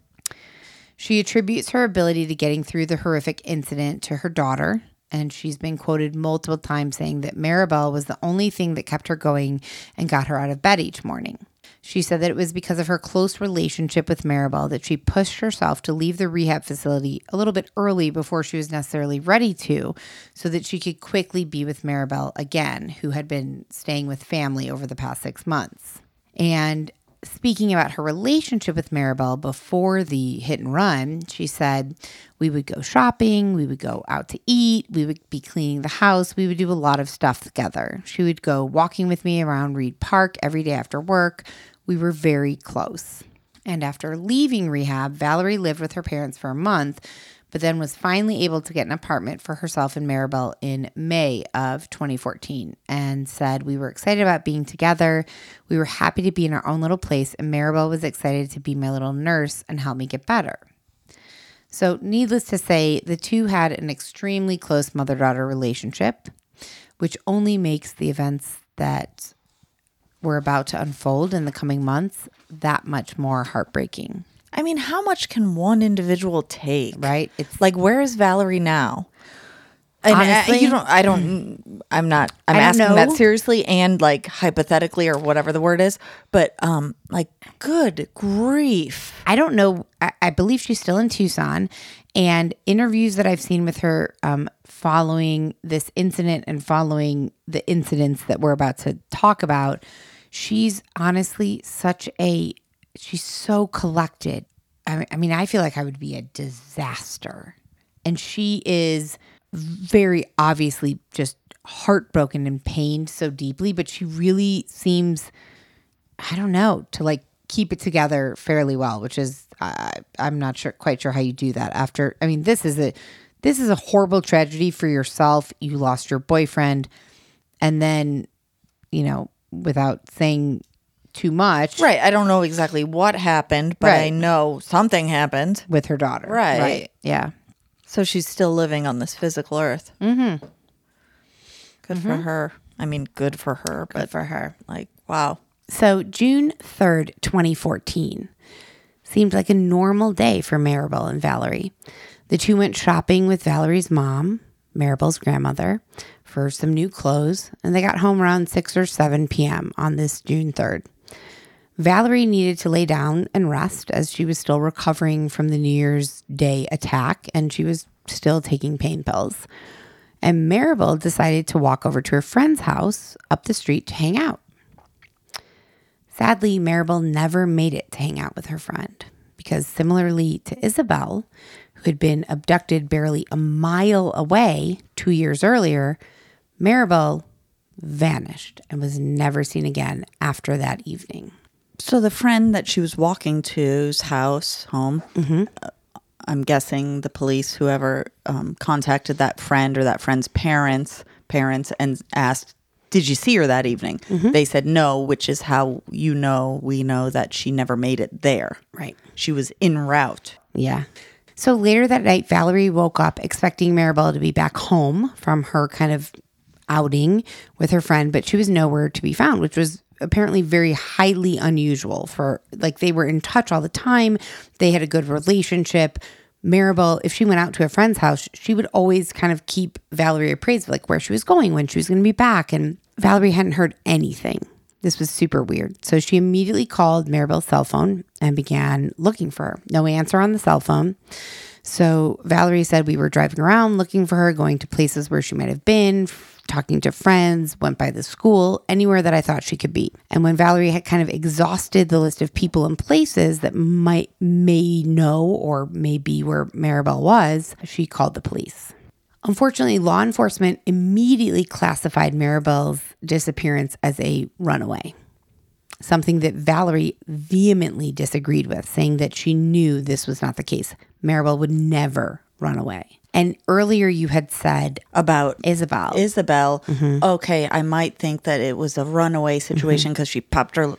She 0.97 1.21
attributes 1.21 1.71
her 1.71 1.85
ability 1.85 2.26
to 2.29 2.35
getting 2.35 2.64
through 2.64 2.87
the 2.87 2.97
horrific 2.97 3.43
incident 3.45 4.02
to 4.05 4.17
her 4.17 4.31
daughter, 4.31 4.83
and 5.12 5.31
she's 5.31 5.59
been 5.59 5.76
quoted 5.76 6.17
multiple 6.17 6.57
times 6.57 6.97
saying 6.97 7.21
that 7.21 7.37
Maribel 7.37 7.93
was 7.93 8.07
the 8.07 8.19
only 8.23 8.49
thing 8.49 8.73
that 8.75 8.87
kept 8.87 9.09
her 9.09 9.17
going 9.17 9.61
and 9.99 10.09
got 10.09 10.29
her 10.29 10.38
out 10.38 10.49
of 10.49 10.62
bed 10.62 10.81
each 10.81 11.05
morning. 11.05 11.38
She 11.82 12.02
said 12.02 12.20
that 12.20 12.30
it 12.30 12.37
was 12.37 12.52
because 12.52 12.78
of 12.78 12.88
her 12.88 12.99
close 12.99 13.40
relationship 13.40 14.08
with 14.08 14.22
Maribel 14.22 14.68
that 14.68 14.84
she 14.84 14.96
pushed 14.96 15.40
herself 15.40 15.80
to 15.82 15.92
leave 15.92 16.18
the 16.18 16.28
rehab 16.28 16.64
facility 16.64 17.22
a 17.30 17.37
little 17.37 17.54
bit 17.54 17.70
early 17.76 18.10
before 18.10 18.42
she 18.42 18.58
was 18.58 18.70
necessarily 18.70 19.18
ready 19.18 19.54
to, 19.54 19.94
so 20.34 20.49
that 20.50 20.66
she 20.66 20.78
could 20.78 21.00
quickly 21.00 21.44
be 21.44 21.64
with 21.64 21.82
Maribel 21.82 22.32
again, 22.37 22.90
who 22.90 23.10
had 23.10 23.26
been 23.26 23.64
staying 23.70 24.06
with 24.06 24.22
family 24.22 24.70
over 24.70 24.87
the 24.87 24.96
past 24.96 25.22
six 25.22 25.46
months. 25.46 26.02
And 26.37 26.92
speaking 27.22 27.72
about 27.72 27.92
her 27.92 28.02
relationship 28.02 28.75
with 28.75 28.90
Maribel 28.90 29.40
before 29.40 30.04
the 30.04 30.38
hit 30.38 30.60
and 30.60 30.72
run, 30.72 31.22
she 31.26 31.46
said, 31.46 31.94
We 32.38 32.50
would 32.50 32.66
go 32.66 32.80
shopping, 32.80 33.54
we 33.54 33.66
would 33.66 33.78
go 33.78 34.04
out 34.08 34.28
to 34.30 34.40
eat, 34.46 34.87
we 34.90 35.04
would 35.04 35.20
be 35.28 35.40
cleaning 35.40 35.82
the 35.82 35.88
house, 35.88 36.37
we 36.37 36.46
would 36.46 36.56
do 36.56 36.70
a 36.70 36.75
lot 36.75 37.00
of 37.00 37.08
stuff 37.08 37.40
together. 37.40 38.02
She 38.04 38.22
would 38.22 38.42
go 38.42 38.64
walking 38.64 39.08
with 39.08 39.25
me 39.25 39.42
around 39.42 39.75
Reid 39.75 40.00
Park 40.00 40.37
every 40.42 40.62
day 40.62 40.72
after 40.72 41.00
work. 41.00 41.44
We 41.87 41.96
were 41.96 42.12
very 42.12 42.56
close. 42.56 43.22
And 43.66 43.84
after 43.84 44.16
leaving 44.16 44.70
rehab, 44.70 45.12
Valerie 45.12 45.58
lived 45.58 45.80
with 45.80 45.92
her 45.92 46.02
parents 46.02 46.38
for 46.38 46.50
a 46.50 46.54
month, 46.54 47.06
but 47.50 47.60
then 47.60 47.78
was 47.78 47.96
finally 47.96 48.44
able 48.44 48.60
to 48.60 48.72
get 48.72 48.87
an 48.87 48.92
apartment 48.92 49.42
for 49.42 49.56
herself 49.56 49.96
and 49.96 50.06
Maribel 50.06 50.54
in 50.60 50.90
May 50.94 51.44
of 51.52 51.90
2014 51.90 52.76
and 52.88 53.28
said, 53.28 53.64
We 53.64 53.76
were 53.76 53.88
excited 53.88 54.22
about 54.22 54.44
being 54.44 54.64
together. 54.64 55.25
We 55.68 55.76
were 55.76 55.84
happy 55.84 56.22
to 56.22 56.32
be 56.32 56.46
in 56.46 56.52
our 56.52 56.66
own 56.66 56.80
little 56.80 56.99
place, 56.99 57.34
and 57.34 57.52
Maribel 57.52 57.90
was 57.90 58.04
excited 58.04 58.50
to 58.52 58.60
be 58.60 58.75
my 58.75 58.90
little 58.90 59.12
nurse 59.12 59.64
and 59.68 59.80
help 59.80 59.96
me 59.96 60.06
get 60.06 60.26
better. 60.26 60.58
So, 61.72 61.99
needless 62.02 62.44
to 62.46 62.58
say, 62.58 63.00
the 63.06 63.16
two 63.16 63.46
had 63.46 63.72
an 63.72 63.90
extremely 63.90 64.58
close 64.58 64.94
mother 64.94 65.14
daughter 65.14 65.46
relationship, 65.46 66.28
which 66.99 67.16
only 67.26 67.56
makes 67.58 67.92
the 67.92 68.10
events 68.10 68.58
that 68.76 69.34
were 70.22 70.36
about 70.36 70.66
to 70.68 70.80
unfold 70.80 71.32
in 71.34 71.44
the 71.44 71.52
coming 71.52 71.84
months 71.84 72.28
that 72.50 72.86
much 72.86 73.16
more 73.18 73.44
heartbreaking, 73.44 74.24
I 74.52 74.62
mean, 74.62 74.76
how 74.76 75.02
much 75.02 75.28
can 75.28 75.54
one 75.54 75.82
individual 75.82 76.42
take? 76.42 76.94
right? 76.98 77.30
It's 77.38 77.60
Like, 77.60 77.76
where 77.76 78.00
is 78.00 78.16
Valerie 78.16 78.60
now? 78.60 79.06
And 80.02 80.16
I- 80.16 80.22
Honestly- 80.40 80.60
you 80.60 80.70
don't. 80.70 80.88
I 80.88 81.02
don't. 81.02 81.82
I'm 81.90 82.08
not. 82.08 82.32
I'm 82.48 82.56
I 82.56 82.60
asking 82.60 82.94
that 82.94 83.10
seriously 83.12 83.66
and 83.66 84.00
like 84.00 84.26
hypothetically 84.26 85.08
or 85.08 85.18
whatever 85.18 85.52
the 85.52 85.60
word 85.60 85.80
is. 85.80 85.98
But 86.32 86.54
um, 86.62 86.94
like, 87.10 87.28
good 87.58 88.08
grief. 88.14 89.12
I 89.26 89.36
don't 89.36 89.54
know. 89.54 89.84
I, 90.00 90.12
I 90.22 90.30
believe 90.30 90.60
she's 90.62 90.80
still 90.80 90.96
in 90.96 91.10
Tucson. 91.10 91.68
And 92.14 92.54
interviews 92.66 93.16
that 93.16 93.26
I've 93.26 93.40
seen 93.42 93.64
with 93.64 93.78
her 93.78 94.14
um, 94.24 94.48
following 94.64 95.54
this 95.62 95.90
incident 95.94 96.44
and 96.46 96.64
following 96.64 97.30
the 97.46 97.64
incidents 97.68 98.24
that 98.24 98.40
we're 98.40 98.50
about 98.52 98.78
to 98.78 98.98
talk 99.10 99.42
about, 99.44 99.84
she's 100.30 100.82
honestly 100.96 101.60
such 101.64 102.08
a, 102.20 102.54
she's 102.96 103.22
so 103.22 103.66
collected. 103.66 104.46
I, 104.87 105.06
I 105.10 105.16
mean, 105.16 105.32
I 105.32 105.46
feel 105.46 105.62
like 105.62 105.76
I 105.76 105.84
would 105.84 106.00
be 106.00 106.16
a 106.16 106.22
disaster. 106.22 107.54
And 108.04 108.18
she 108.18 108.62
is 108.64 109.18
very 109.52 110.25
obviously 110.38 110.99
just 111.12 111.37
heartbroken 111.66 112.46
and 112.46 112.64
pained 112.64 113.10
so 113.10 113.28
deeply, 113.30 113.72
but 113.72 113.88
she 113.88 114.04
really 114.04 114.64
seems 114.68 115.30
I 116.30 116.37
don't 116.37 116.52
know, 116.52 116.87
to 116.92 117.04
like 117.04 117.22
keep 117.49 117.72
it 117.72 117.80
together 117.80 118.34
fairly 118.37 118.76
well, 118.76 119.00
which 119.00 119.18
is 119.18 119.46
I'm 119.60 120.38
not 120.38 120.56
sure 120.56 120.72
quite 120.72 121.00
sure 121.02 121.12
how 121.12 121.20
you 121.20 121.32
do 121.32 121.52
that 121.52 121.72
after 121.75 122.16
I 122.20 122.26
mean 122.26 122.42
this 122.42 122.64
is 122.64 122.78
a 122.78 122.92
this 123.42 123.58
is 123.58 123.70
a 123.70 123.75
horrible 123.75 124.22
tragedy 124.22 124.70
for 124.70 124.87
yourself. 124.87 125.52
You 125.60 125.78
lost 125.78 126.10
your 126.10 126.18
boyfriend 126.18 126.88
and 127.60 127.80
then, 127.80 128.26
you 128.92 129.02
know, 129.02 129.30
without 129.50 130.11
saying 130.11 130.62
too 131.12 131.33
much 131.33 131.80
Right. 131.80 131.99
I 132.00 132.11
don't 132.11 132.28
know 132.28 132.42
exactly 132.42 132.85
what 132.85 133.16
happened, 133.16 133.76
but 133.80 133.90
I 133.90 133.97
Right. 134.04 134.12
know 134.12 134.61
something 134.62 135.09
happened. 135.09 135.64
with 135.69 135.87
her 135.87 135.97
daughter. 135.97 136.28
Right. 136.28 136.88
Yeah. 137.02 137.30
So 137.87 138.04
she's 138.04 138.28
still 138.28 138.54
living 138.54 138.87
on 138.87 139.00
this 139.00 139.14
physical 139.14 139.59
earth. 139.59 139.90
Mm-hmm. 140.00 140.47
Good 141.87 141.99
for 141.99 142.16
her. 142.16 142.52
I 142.78 142.87
mean, 142.87 143.09
good 143.16 143.38
for 143.38 143.57
her, 143.66 143.88
but 143.92 144.09
for 144.11 144.25
her. 144.25 144.57
like, 144.69 144.88
wow. 145.09 145.38
So, 145.69 146.02
June 146.02 146.52
3rd, 146.61 147.12
2014, 147.21 148.28
seemed 149.04 149.33
like 149.35 149.50
a 149.50 149.54
normal 149.54 150.12
day 150.12 150.40
for 150.40 150.59
Maribel 150.59 151.09
and 151.11 151.21
Valerie. 151.21 151.73
The 152.28 152.38
two 152.38 152.57
went 152.57 152.76
shopping 152.76 153.26
with 153.26 153.42
Valerie's 153.45 153.90
mom, 153.90 154.40
Maribel's 154.74 155.18
grandmother, 155.18 155.82
for 156.24 156.48
some 156.50 156.72
new 156.72 156.88
clothes, 156.88 157.50
and 157.62 157.74
they 157.74 157.82
got 157.82 157.98
home 157.98 158.22
around 158.22 158.48
6 158.48 158.76
or 158.76 158.86
7 158.86 159.28
p.m. 159.28 159.72
on 159.76 159.96
this 159.96 160.20
June 160.20 160.52
3rd. 160.52 160.84
Valerie 161.76 162.26
needed 162.26 162.58
to 162.58 162.68
lay 162.68 162.84
down 162.84 163.26
and 163.32 163.50
rest 163.50 163.90
as 163.90 164.10
she 164.10 164.24
was 164.24 164.38
still 164.38 164.60
recovering 164.60 165.28
from 165.28 165.48
the 165.48 165.58
New 165.58 165.72
Year's 165.72 166.22
Day 166.32 166.68
attack 166.70 167.28
and 167.32 167.50
she 167.50 167.64
was 167.64 167.86
still 168.06 168.42
taking 168.42 168.76
pain 168.76 169.02
pills. 169.02 169.46
And 170.20 170.50
Maribel 170.50 171.00
decided 171.00 171.46
to 171.48 171.58
walk 171.58 171.86
over 171.86 172.02
to 172.02 172.16
her 172.16 172.22
friend's 172.22 172.60
house 172.60 173.16
up 173.30 173.44
the 173.44 173.54
street 173.54 173.86
to 173.86 173.94
hang 173.94 174.18
out. 174.18 174.40
Sadly, 176.10 176.58
Maribel 176.58 177.02
never 177.02 177.46
made 177.46 177.72
it 177.72 177.90
to 177.92 177.98
hang 177.98 178.20
out 178.20 178.36
with 178.36 178.46
her 178.46 178.58
friend 178.58 179.02
because, 179.38 179.66
similarly 179.66 180.40
to 180.44 180.62
Isabel, 180.62 181.24
who 181.80 181.84
had 181.84 181.99
been 181.99 182.25
abducted 182.28 182.88
barely 182.88 183.26
a 183.30 183.37
mile 183.37 184.12
away 184.14 184.78
two 184.96 185.10
years 185.10 185.42
earlier, 185.42 185.99
Maribel 186.60 187.25
vanished 187.80 188.60
and 188.68 188.80
was 188.80 188.99
never 188.99 189.42
seen 189.42 189.64
again 189.64 190.04
after 190.20 190.56
that 190.58 190.82
evening. 190.84 191.32
So 191.78 191.99
the 192.00 192.10
friend 192.10 192.54
that 192.54 192.68
she 192.68 192.80
was 192.80 192.99
walking 192.99 193.40
to's 193.40 194.02
house, 194.02 194.64
home, 194.64 195.02
uh, 195.62 195.70
I'm 196.28 196.42
guessing 196.42 197.00
the 197.00 197.08
police, 197.08 197.54
whoever 197.54 198.04
um, 198.26 198.54
contacted 198.60 199.16
that 199.18 199.40
friend 199.40 199.78
or 199.78 199.84
that 199.84 200.02
friend's 200.02 200.28
parents, 200.28 201.02
parents, 201.28 201.72
and 201.80 201.99
asked, 202.14 202.54
"Did 202.90 203.08
you 203.08 203.14
see 203.14 203.34
her 203.37 203.46
that 203.46 203.64
evening?" 203.64 204.00
They 204.30 204.44
said 204.44 204.66
no, 204.66 205.00
which 205.00 205.30
is 205.30 205.40
how 205.40 205.82
you 205.90 206.14
know 206.14 206.60
we 206.62 206.82
know 206.82 207.08
that 207.08 207.32
she 207.32 207.50
never 207.50 207.76
made 207.76 207.99
it 208.00 208.20
there. 208.20 208.58
Right. 208.75 208.96
She 209.14 209.32
was 209.32 209.50
en 209.62 209.78
route. 209.78 210.37
Yeah. 210.54 210.84
So 211.40 211.54
later 211.54 211.88
that 211.88 212.02
night, 212.02 212.28
Valerie 212.28 212.68
woke 212.68 213.00
up 213.00 213.18
expecting 213.18 213.75
Maribel 213.75 214.12
to 214.12 214.20
be 214.20 214.30
back 214.30 214.59
home 214.59 215.11
from 215.16 215.42
her 215.44 215.68
kind 215.68 215.90
of 215.90 216.12
outing 216.68 217.25
with 217.56 217.70
her 217.70 217.80
friend, 217.80 218.12
but 218.12 218.26
she 218.26 218.37
was 218.37 218.50
nowhere 218.50 218.90
to 218.90 219.00
be 219.00 219.14
found, 219.14 219.40
which 219.40 219.56
was 219.56 219.82
apparently 220.02 220.42
very 220.42 220.75
highly 220.75 221.38
unusual 221.38 222.06
for 222.06 222.42
like 222.59 222.80
they 222.80 222.92
were 222.92 223.06
in 223.06 223.23
touch 223.23 223.52
all 223.52 223.62
the 223.62 223.70
time. 223.70 224.18
They 224.59 224.70
had 224.70 224.82
a 224.82 224.87
good 224.87 225.06
relationship. 225.06 226.00
Maribel, 226.44 227.00
if 227.04 227.14
she 227.14 227.25
went 227.25 227.40
out 227.40 227.54
to 227.54 227.64
a 227.64 227.70
friend's 227.70 227.97
house, 227.97 228.28
she 228.35 228.52
would 228.52 228.66
always 228.75 229.11
kind 229.11 229.32
of 229.32 229.47
keep 229.47 229.78
Valerie 229.92 230.32
appraised 230.32 230.68
of 230.68 230.73
like 230.73 230.90
where 230.90 231.00
she 231.00 231.14
was 231.14 231.25
going, 231.25 231.54
when 231.54 231.66
she 231.66 231.78
was 231.78 231.88
going 231.88 232.00
to 232.00 232.04
be 232.04 232.12
back. 232.12 232.52
And 232.52 232.76
Valerie 232.99 233.30
hadn't 233.30 233.52
heard 233.52 233.75
anything. 233.87 234.47
This 234.82 234.99
was 234.99 235.10
super 235.10 235.42
weird. 235.42 235.84
So 235.84 236.00
she 236.00 236.16
immediately 236.16 236.66
called 236.66 237.08
Maribel's 237.08 237.44
cell 237.44 237.64
phone 237.64 238.04
and 238.20 238.34
began 238.34 238.92
looking 238.96 239.30
for 239.30 239.44
her. 239.44 239.62
No 239.70 239.87
answer 239.87 240.20
on 240.20 240.32
the 240.32 240.38
cell 240.38 240.60
phone. 240.60 240.96
So 241.62 242.20
Valerie 242.25 242.64
said 242.64 242.87
we 242.87 242.96
were 242.96 243.10
driving 243.10 243.40
around 243.40 243.76
looking 243.76 244.06
for 244.06 244.16
her, 244.16 244.32
going 244.32 244.58
to 244.60 244.66
places 244.66 245.10
where 245.10 245.20
she 245.20 245.34
might 245.34 245.50
have 245.50 245.64
been, 245.64 246.08
talking 246.49 246.80
to 246.80 246.92
friends, 246.92 247.56
went 247.60 247.78
by 247.78 247.90
the 247.90 248.02
school, 248.02 248.64
anywhere 248.68 249.02
that 249.02 249.14
I 249.14 249.20
thought 249.20 249.44
she 249.44 249.56
could 249.56 249.72
be. 249.72 249.92
And 250.10 250.25
when 250.25 250.37
Valerie 250.37 250.70
had 250.70 250.84
kind 250.84 251.02
of 251.02 251.08
exhausted 251.08 251.88
the 251.88 252.00
list 252.00 252.22
of 252.22 252.34
people 252.34 252.64
and 252.64 252.78
places 252.78 253.40
that 253.40 253.54
might 253.54 254.10
may 254.20 254.82
know 254.82 255.25
or 255.25 255.66
may 255.66 255.99
be 255.99 256.22
where 256.22 256.46
Maribel 256.46 257.02
was, 257.02 257.54
she 257.64 257.87
called 257.87 258.14
the 258.14 258.20
police. 258.22 258.72
Unfortunately, 259.24 259.78
law 259.78 260.02
enforcement 260.02 260.60
immediately 260.66 261.44
classified 261.44 262.14
Maribel's 262.14 262.80
disappearance 263.04 263.76
as 263.82 264.00
a 264.00 264.28
runaway. 264.38 264.94
something 265.82 266.20
that 266.20 266.34
Valerie 266.34 266.94
vehemently 267.06 267.90
disagreed 267.90 268.46
with, 268.46 268.68
saying 268.68 268.98
that 268.98 269.14
she 269.16 269.32
knew 269.32 269.80
this 269.80 270.06
was 270.06 270.20
not 270.20 270.36
the 270.36 270.42
case. 270.42 270.74
Maribel 271.02 271.38
would 271.38 271.50
never 271.50 272.20
run 272.38 272.58
away. 272.58 272.98
And 273.14 273.34
earlier 273.48 273.88
you 273.88 274.08
had 274.08 274.30
said 274.30 274.80
About 274.92 275.36
Isabel. 275.42 275.92
Isabel, 275.96 276.62
Mm-hmm. 276.66 277.02
okay, 277.02 277.48
I 277.50 277.62
might 277.62 277.96
think 277.98 278.24
that 278.24 278.40
it 278.42 278.56
was 278.58 278.76
a 278.76 278.84
runaway 278.84 279.38
situation 279.38 279.92
because 279.92 280.06
she 280.08 280.20
popped 280.20 280.56
her, 280.56 280.76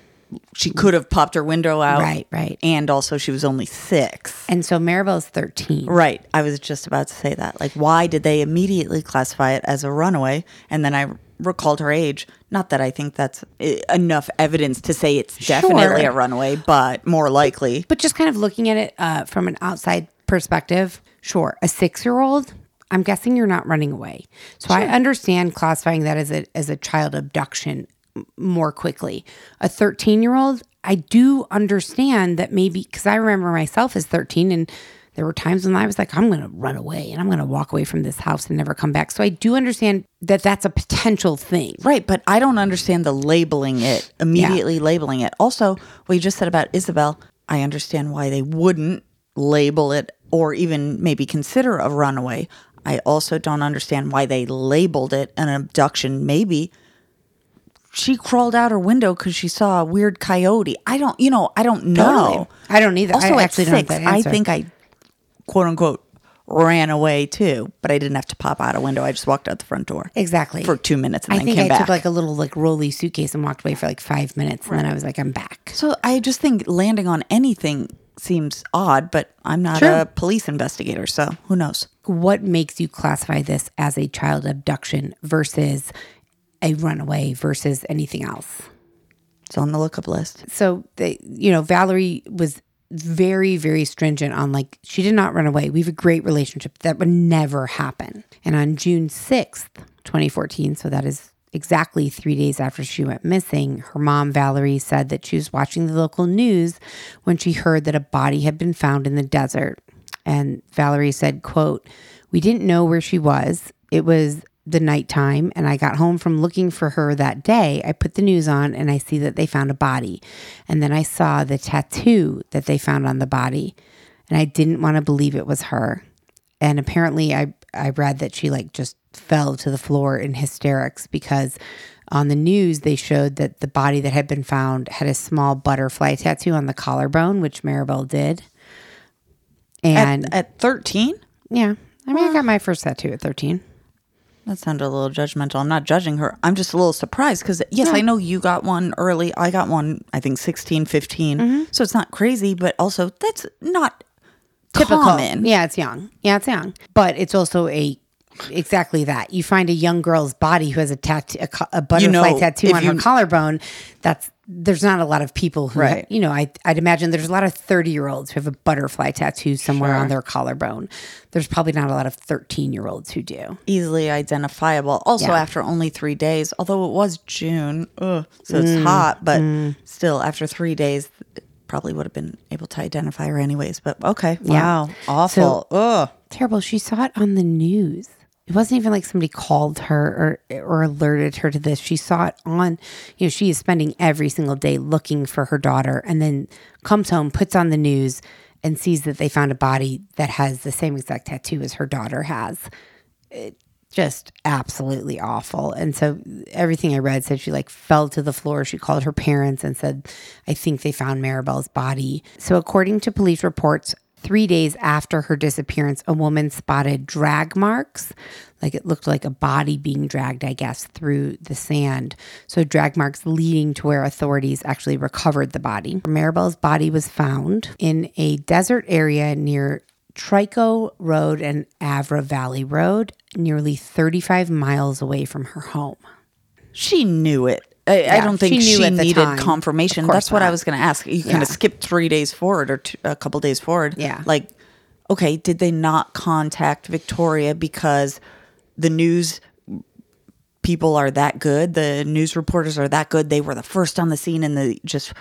she 0.56 0.70
could 0.72 0.94
have 0.94 1.10
popped 1.10 1.36
her 1.36 1.44
window 1.44 1.82
out. 1.82 2.02
Right, 2.02 2.28
right. 2.32 2.58
And 2.64 2.90
also, 2.90 3.18
she 3.18 3.32
was 3.32 3.44
only 3.44 3.66
six. 3.66 4.46
and 4.50 4.66
so 4.66 4.78
Maribel's 4.80 5.28
13. 5.28 5.86
Right. 5.86 6.26
I 6.34 6.42
was 6.42 6.60
just 6.60 6.88
about 6.88 7.08
to 7.10 7.14
say 7.14 7.34
that. 7.36 7.60
Like, 7.60 7.74
why 7.74 8.08
did 8.08 8.24
they 8.24 8.42
immediately 8.42 9.02
classify 9.02 9.52
it 9.54 9.64
as 9.66 9.84
a 9.84 9.92
runaway? 9.92 10.46
And 10.70 10.84
then 10.86 10.96
I 10.96 11.08
recalled 11.40 11.80
her 11.80 11.92
age. 11.92 12.28
Not 12.52 12.70
that 12.70 12.82
I 12.82 12.92
think 12.92 13.16
that's 13.16 13.44
eh, 13.60 13.80
enough 13.94 14.30
evidence 14.38 14.80
to 14.82 14.94
say 14.94 15.18
it's 15.18 15.38
definitely 15.48 15.84
Sure. 15.84 16.10
a 16.10 16.14
runaway, 16.14 16.56
but 16.56 17.06
more 17.08 17.30
likely. 17.30 17.86
But 17.88 17.98
just 18.00 18.16
kind 18.16 18.30
of 18.30 18.38
looking 18.38 18.70
at 18.70 18.78
it 18.78 18.94
uh, 19.00 19.26
from 19.26 19.48
an 19.48 19.58
outside 19.62 20.08
perspective, 20.28 21.02
sure, 21.22 21.58
a 21.62 21.68
six 21.68 22.06
year 22.06 22.20
old, 22.20 22.54
I'm 22.92 23.04
guessing 23.04 23.36
you're 23.36 23.48
not 23.48 23.66
running 23.68 23.92
away. 23.92 24.26
So 24.60 24.74
I 24.74 24.86
understand 24.86 25.56
classifying 25.56 26.04
that 26.04 26.18
as 26.18 26.32
a, 26.32 26.46
as 26.56 26.70
a 26.70 26.76
child 26.76 27.16
abduction 27.16 27.88
more 28.38 28.72
quickly. 28.72 29.25
A 29.60 29.70
13 29.70 30.22
year 30.22 30.36
old, 30.36 30.63
I 30.84 30.96
do 30.96 31.46
understand 31.51 32.38
that 32.39 32.51
maybe, 32.51 32.84
because 32.84 33.06
I 33.06 33.15
remember 33.15 33.51
myself 33.51 33.96
as 33.96 34.06
13 34.06 34.51
and 34.51 34.72
there 35.15 35.25
were 35.25 35.34
times 35.34 35.65
when 35.65 35.75
I 35.75 35.86
was 35.86 36.00
like, 36.00 36.15
I'm 36.15 36.30
going 36.30 36.41
to 36.41 36.48
run 36.48 36.77
away 36.77 37.12
and 37.12 37.20
I'm 37.20 37.27
going 37.27 37.39
to 37.39 37.46
walk 37.46 37.74
away 37.74 37.84
from 37.84 38.03
this 38.03 38.20
house 38.20 38.48
and 38.48 38.58
never 38.58 38.74
come 38.74 38.94
back. 38.94 39.12
So 39.12 39.24
I 39.24 39.30
do 39.30 39.56
understand 39.56 40.06
that 40.22 40.41
that's 40.41 40.63
a 40.63 40.70
potential 40.70 41.36
thing. 41.36 41.75
Right, 41.84 42.06
but 42.08 42.24
I 42.27 42.39
don't 42.39 42.58
understand 42.58 43.06
the 43.06 43.12
labeling 43.12 43.82
it, 43.82 44.12
immediately 44.20 44.80
labeling 44.80 45.20
it. 45.20 45.34
Also, 45.39 45.75
what 46.06 46.15
you 46.15 46.22
just 46.22 46.38
said 46.38 46.48
about 46.48 46.70
Isabel, 46.72 47.20
I 47.50 47.62
understand 47.62 48.13
why 48.13 48.30
they 48.30 48.41
wouldn't 48.41 49.03
label 49.36 49.91
it 49.91 50.12
or 50.32 50.53
even 50.53 51.03
maybe 51.03 51.25
consider 51.25 51.77
a 51.77 51.89
runaway. 51.89 52.48
I 52.86 53.00
also 53.00 53.38
don't 53.38 53.62
understand 53.62 54.12
why 54.12 54.25
they 54.25 54.46
labeled 54.46 55.13
it 55.13 55.34
an 55.36 55.50
abduction. 55.50 56.25
Maybe 56.25 56.72
she 57.93 58.15
crawled 58.17 58.55
out 58.55 58.71
her 58.71 58.79
window 58.79 59.13
because 59.15 59.36
she 59.36 59.48
saw 59.48 59.81
a 59.81 59.86
weird 59.86 60.19
coyote. 60.19 60.75
I 60.88 60.98
don't, 60.98 61.19
you 61.19 61.29
know, 61.29 61.50
I 61.55 61.63
don't 61.63 61.86
know. 61.88 62.27
Totally. 62.27 62.48
I 62.69 62.79
don't 62.79 62.98
either. 62.98 63.13
I 63.13 63.15
Also, 63.15 63.33
at 63.33 63.39
actually 63.39 63.65
don't 63.65 63.74
have 63.75 63.88
six, 63.88 64.00
that 64.00 64.07
I 64.07 64.21
think 64.21 64.48
I, 64.50 64.65
quote 65.48 65.67
unquote, 65.67 66.03
ran 66.48 66.89
away 66.89 67.25
too, 67.25 67.71
but 67.81 67.91
I 67.91 67.98
didn't 67.98 68.15
have 68.15 68.25
to 68.27 68.36
pop 68.36 68.60
out 68.60 68.75
a 68.75 68.81
window. 68.81 69.03
I 69.03 69.12
just 69.12 69.27
walked 69.27 69.48
out 69.48 69.60
the 69.60 69.65
front 69.65 69.88
door. 69.88 70.12
Exactly. 70.15 70.63
For 70.63 70.75
two 70.75 70.98
minutes 70.98 71.25
and 71.27 71.36
I 71.36 71.38
then 71.38 71.45
think 71.45 71.57
came 71.57 71.65
I 71.65 71.69
back. 71.69 71.79
took 71.79 71.89
like 71.89 72.05
a 72.05 72.10
little 72.10 72.36
like 72.36 72.55
rolly 72.57 72.91
suitcase 72.91 73.33
and 73.36 73.43
walked 73.43 73.63
away 73.63 73.75
for 73.75 73.88
like 73.88 74.01
five 74.01 74.36
minutes, 74.36 74.67
and 74.67 74.77
then 74.79 74.86
I 74.86 74.93
was 74.93 75.03
like, 75.03 75.17
I'm 75.19 75.31
back. 75.31 75.71
So 75.74 75.95
I 76.03 76.19
just 76.19 76.41
think 76.41 76.63
landing 76.67 77.07
on 77.07 77.24
anything 77.29 77.88
seems 78.17 78.63
odd, 78.74 79.12
but 79.12 79.33
I'm 79.45 79.62
not 79.62 79.79
Sure. 79.79 80.01
a 80.01 80.05
police 80.05 80.48
investigator, 80.50 81.07
so 81.07 81.29
who 81.48 81.55
knows? 81.55 81.88
What 82.05 82.43
makes 82.43 82.79
you 82.81 82.88
classify 82.89 83.41
this 83.41 83.69
as 83.77 83.98
a 83.98 84.07
child 84.07 84.45
abduction 84.45 85.15
versus 85.24 85.91
a 86.62 86.74
runaway 86.75 87.34
versus 87.34 87.86
anything 87.89 88.24
else? 88.24 88.62
It's 89.46 89.58
on 89.58 89.72
the 89.72 89.80
lookup 89.80 90.08
list. 90.08 90.50
So 90.50 90.84
they, 90.96 91.18
you 91.22 91.51
know, 91.51 91.62
Valerie 91.62 92.24
was 92.30 92.62
very, 92.91 93.58
very 93.58 93.86
stringent 93.86 94.34
on 94.34 94.51
like 94.51 94.80
she 94.84 95.01
did 95.01 95.13
not 95.13 95.34
run 95.34 95.48
away. 95.48 95.70
We 95.70 95.80
have 95.80 95.88
a 95.88 95.94
great 95.94 96.24
relationship. 96.24 96.77
That 96.80 97.00
would 97.00 97.08
never 97.08 97.68
happen. 97.68 98.24
And 98.44 98.56
on 98.56 98.75
June 98.75 99.10
sixth, 99.10 99.70
2014, 100.03 100.75
so 100.75 100.89
that 100.89 101.06
is 101.06 101.32
exactly 101.53 102.10
three 102.10 102.36
days 102.36 102.60
after 102.60 102.84
she 102.84 103.03
went 103.03 103.25
missing, 103.25 103.80
her 103.80 104.00
mom, 104.00 104.32
Valerie, 104.32 104.80
said 104.80 105.10
that 105.10 105.25
she 105.25 105.36
was 105.36 105.51
watching 105.51 105.88
the 105.88 105.94
local 105.94 106.25
news 106.25 106.80
when 107.24 107.38
she 107.38 107.53
heard 107.53 107.86
that 107.86 107.96
a 107.96 108.00
body 108.00 108.41
had 108.41 108.58
been 108.58 108.74
found 108.74 109.06
in 109.06 109.15
the 109.15 109.24
desert. 109.24 109.80
And 110.25 110.62
Valerie 110.72 111.12
said, 111.12 111.44
quote, 111.44 111.88
We 112.32 112.39
didn't 112.39 112.65
know 112.65 112.86
where 112.86 113.01
she 113.01 113.20
was. 113.20 113.74
It 113.91 114.06
was 114.06 114.41
the 114.65 114.80
nighttime 114.80 115.51
and 115.56 115.67
I 115.67 115.76
got 115.78 115.95
home 115.97 116.17
from 116.17 116.39
looking 116.41 116.69
for 116.69 116.91
her 116.91 117.15
that 117.15 117.43
day. 117.43 117.82
I 117.84 117.93
put 117.93 118.13
the 118.13 118.21
news 118.21 118.47
on 118.47 118.76
and 118.76 118.91
I 118.91 119.00
see 119.00 119.17
that 119.19 119.36
they 119.36 119.45
found 119.47 119.71
a 119.71 119.76
body. 119.76 120.21
And 120.67 120.84
then 120.84 120.91
I 120.91 121.02
saw 121.04 121.43
the 121.43 121.58
tattoo 121.58 122.43
that 122.52 122.65
they 122.65 122.78
found 122.78 123.08
on 123.08 123.19
the 123.19 123.26
body. 123.28 123.76
And 124.30 124.38
I 124.38 124.45
didn't 124.45 124.82
want 124.82 124.97
to 124.97 125.02
believe 125.02 125.36
it 125.36 125.47
was 125.47 125.63
her. 125.63 126.06
And 126.60 126.80
apparently 126.80 127.34
I 127.34 127.54
I 127.74 127.89
read 127.89 128.19
that 128.19 128.36
she 128.36 128.50
like 128.50 128.71
just 128.74 128.97
fell 129.13 129.56
to 129.58 129.71
the 129.71 129.78
floor 129.78 130.17
in 130.17 130.36
hysterics 130.36 131.08
because 131.08 131.58
on 132.12 132.28
the 132.28 132.36
news 132.36 132.82
they 132.82 132.95
showed 132.95 133.38
that 133.38 133.62
the 133.62 133.67
body 133.67 134.00
that 134.02 134.13
had 134.13 134.28
been 134.28 134.43
found 134.43 134.89
had 134.89 135.08
a 135.08 135.13
small 135.13 135.56
butterfly 135.56 136.15
tattoo 136.15 136.52
on 136.52 136.65
the 136.67 136.74
collarbone, 136.74 137.41
which 137.41 137.63
Maribel 137.63 138.08
did. 138.08 138.43
And 139.84 140.26
At, 140.26 140.34
at 140.34 140.60
13? 140.60 141.15
yeah, 141.50 141.74
I 142.06 142.13
mean 142.13 142.30
I 142.30 142.34
got 142.34 142.45
my 142.45 142.60
first 142.60 142.84
tattoo 142.84 143.10
at 143.10 143.21
13. 143.21 143.62
That 144.45 144.58
sounded 144.58 144.86
a 144.86 144.89
little 144.89 145.10
judgmental. 145.10 145.60
I'm 145.60 145.67
not 145.67 145.84
judging 145.84 146.17
her. 146.17 146.38
I'm 146.41 146.56
just 146.56 146.73
a 146.73 146.77
little 146.77 146.93
surprised 146.93 147.43
because, 147.43 147.62
yes, 147.69 147.89
I 147.89 148.01
know 148.01 148.17
you 148.17 148.39
got 148.39 148.63
one 148.63 148.93
early. 148.97 149.34
I 149.36 149.51
got 149.51 149.67
one, 149.67 150.04
I 150.13 150.19
think, 150.19 150.39
16, 150.39 150.86
15. 150.86 151.38
Mm-hmm. 151.38 151.63
So 151.71 151.84
it's 151.84 151.93
not 151.93 152.12
crazy, 152.12 152.56
but 152.56 152.75
also 152.80 153.10
that's 153.19 153.45
not 153.62 154.04
typical. 154.73 155.04
common. 155.04 155.45
Yeah, 155.45 155.63
it's 155.63 155.77
young. 155.77 156.10
Yeah, 156.21 156.38
it's 156.38 156.47
young. 156.47 156.73
But 156.93 157.17
it's 157.17 157.36
also 157.36 157.67
a 157.67 157.97
exactly 158.49 159.04
that. 159.04 159.34
You 159.34 159.43
find 159.43 159.69
a 159.69 159.73
young 159.73 160.01
girl's 160.01 160.34
body 160.34 160.69
who 160.69 160.80
has 160.80 160.91
a 160.91 160.95
tattoo, 160.95 161.39
a, 161.39 161.67
a 161.73 161.82
butterfly 161.82 162.32
know, 162.32 162.39
tattoo 162.39 162.73
on 162.73 162.84
her 162.84 162.95
collarbone. 162.95 163.60
That's 164.01 164.32
there's 164.54 164.84
not 164.84 165.00
a 165.00 165.06
lot 165.06 165.22
of 165.22 165.34
people 165.34 165.70
who, 165.70 165.80
Right. 165.80 166.06
you 166.10 166.20
know, 166.20 166.30
I 166.32 166.52
I'd 166.66 166.78
imagine 166.78 167.12
there's 167.12 167.30
a 167.30 167.32
lot 167.32 167.44
of 167.44 167.54
30 167.54 167.92
year 167.92 168.08
olds 168.10 168.32
who 168.32 168.40
have 168.40 168.48
a 168.48 168.52
butterfly 168.52 169.12
tattoo 169.12 169.56
somewhere 169.56 169.96
on 169.96 170.10
their 170.10 170.22
collarbone. 170.22 170.90
There's 171.32 171.48
probably 171.48 171.72
not 171.72 171.90
a 171.90 171.94
lot 171.94 172.06
of 172.06 172.14
13 172.16 172.74
year 172.74 172.88
olds 172.88 173.12
who 173.12 173.22
do. 173.22 173.58
Easily 173.66 174.12
identifiable. 174.12 175.02
Also, 175.06 175.28
Yeah. 175.28 175.42
after 175.42 175.62
only 175.64 175.90
three 175.90 176.16
days, 176.16 176.54
although 176.60 176.84
it 176.86 176.92
was 176.92 177.18
June, 177.26 177.88
ugh, 178.00 178.26
so 178.44 178.58
it's 178.58 178.72
Mm, 178.72 178.84
hot, 178.84 179.24
but 179.24 179.42
still, 179.86 180.22
after 180.22 180.46
three 180.48 180.76
days, 180.76 181.10
probably 181.68 181.94
would 181.94 182.06
have 182.06 182.14
been 182.14 182.36
able 182.52 182.68
to 182.68 182.82
identify 182.82 183.28
her 183.28 183.40
anyways. 183.40 183.80
But 183.80 184.04
okay, 184.04 184.38
Yeah. 184.44 184.52
wow, 184.88 184.90
awful. 185.08 185.68
ugh. 185.72 186.10
Terrible. 186.30 186.60
She 186.60 186.78
saw 186.78 187.06
it 187.06 187.12
on 187.16 187.36
the 187.36 187.44
news. 187.44 188.10
It 188.52 188.56
wasn't 188.56 188.82
even 188.82 188.92
like 188.92 189.06
somebody 189.06 189.30
called 189.30 189.80
her 189.80 190.38
or 190.52 190.62
or 190.62 190.84
alerted 190.84 191.38
her 191.38 191.50
to 191.50 191.58
this. 191.58 191.80
She 191.80 191.96
saw 191.96 192.26
it 192.26 192.36
on, 192.46 192.80
you 193.18 193.28
know, 193.28 193.30
she 193.30 193.50
is 193.50 193.58
spending 193.58 193.96
every 193.98 194.28
single 194.28 194.58
day 194.58 194.78
looking 194.78 195.26
for 195.26 195.46
her 195.46 195.58
daughter 195.58 196.04
and 196.06 196.22
then 196.22 196.50
comes 196.84 197.10
home, 197.10 197.32
puts 197.32 197.56
on 197.56 197.70
the 197.70 197.78
news 197.78 198.22
and 198.62 198.78
sees 198.78 199.04
that 199.04 199.20
they 199.20 199.30
found 199.30 199.54
a 199.54 199.56
body 199.56 200.02
that 200.18 200.30
has 200.32 200.64
the 200.64 200.72
same 200.74 200.98
exact 200.98 201.28
tattoo 201.28 201.62
as 201.62 201.76
her 201.76 201.86
daughter 201.86 202.24
has. 202.24 202.70
It, 203.30 203.56
just 203.90 204.34
absolutely 204.44 205.18
awful. 205.18 205.72
And 205.72 205.96
so 205.96 206.20
everything 206.52 206.94
I 206.94 207.00
read 207.00 207.24
said 207.24 207.40
she 207.40 207.54
like 207.54 207.70
fell 207.70 208.10
to 208.10 208.22
the 208.22 208.34
floor. 208.34 208.66
She 208.66 208.78
called 208.78 209.04
her 209.04 209.14
parents 209.14 209.64
and 209.64 209.78
said, 209.78 210.10
I 210.46 210.56
think 210.56 210.82
they 210.82 210.92
found 210.92 211.22
Maribel's 211.22 211.70
body. 211.70 212.22
So 212.38 212.58
according 212.58 213.00
to 213.02 213.14
police 213.14 213.46
reports, 213.46 213.96
three 214.21 214.47
days 214.47 214.75
after 214.79 215.21
her 215.21 215.36
disappearance, 215.36 216.03
a 216.07 216.13
woman 216.13 216.49
spotted 216.49 217.05
drag 217.05 217.55
marks. 217.55 218.13
Like 218.62 218.75
it 218.75 218.86
looked 218.86 219.07
like 219.07 219.25
a 219.25 219.29
body 219.29 219.77
being 219.77 220.07
dragged, 220.07 220.43
I 220.43 220.53
guess, 220.53 220.86
through 220.86 221.38
the 221.41 221.55
sand. 221.55 222.15
So 222.47 222.63
drag 222.63 222.95
marks 222.95 223.25
leading 223.25 223.73
to 223.75 223.88
where 223.88 224.03
authorities 224.03 224.62
actually 224.65 224.97
recovered 224.97 225.51
the 225.51 225.60
body. 225.60 225.95
Maribel's 225.95 226.55
body 226.55 226.89
was 226.89 227.07
found 227.07 227.69
in 227.79 228.12
a 228.17 228.38
desert 228.38 228.86
area 228.88 229.36
near 229.36 229.81
Trico 230.13 230.91
Road 230.99 231.41
and 231.41 231.65
Avra 231.79 232.21
Valley 232.21 232.63
Road, 232.63 233.13
nearly 233.36 233.75
35 233.75 234.49
miles 234.49 235.01
away 235.01 235.25
from 235.25 235.45
her 235.45 235.62
home. 235.62 235.97
She 236.71 237.03
knew 237.03 237.47
it. 237.47 237.70
I, 237.88 238.17
I 238.17 238.22
don't 238.22 238.38
think 238.38 238.56
she 238.56 238.62
she, 238.62 238.78
knew 238.78 238.86
at 238.86 238.96
the 238.96 239.04
needed 239.04 239.24
time. 239.24 239.38
confirmation. 239.38 240.06
That's 240.08 240.32
what 240.32 240.41
I 240.41 240.52
was 240.52 240.63
going 240.63 240.78
to 240.78 240.84
ask. 240.84 241.06
You 241.08 241.24
kind 241.24 241.41
of 241.41 241.50
skipped 241.50 241.84
three 241.84 242.10
days 242.10 242.32
forward 242.32 242.70
or 242.70 242.78
two, 242.78 242.98
a 243.04 243.15
couple 243.15 243.39
days 243.39 243.60
forward. 243.60 243.96
Yeah. 243.98 244.22
Like, 244.26 244.50
okay, 245.10 245.38
did 245.38 245.60
they 245.60 245.72
not 245.72 246.13
contact 246.13 246.88
Victoria 246.88 247.56
because 247.56 248.20
the 248.78 248.89
news 248.89 249.41
people 250.62 250.96
are 250.96 251.10
that 251.12 251.39
good? 251.39 251.74
The 251.74 252.06
news 252.06 252.36
reporters 252.36 252.78
are 252.78 252.88
that 252.88 253.10
good. 253.10 253.30
They 253.30 253.41
were 253.41 253.56
the 253.56 253.63
first 253.63 254.00
on 254.00 254.10
the 254.10 254.17
scene 254.17 254.44
and 254.44 254.56
they 254.56 254.80
just 254.86 255.13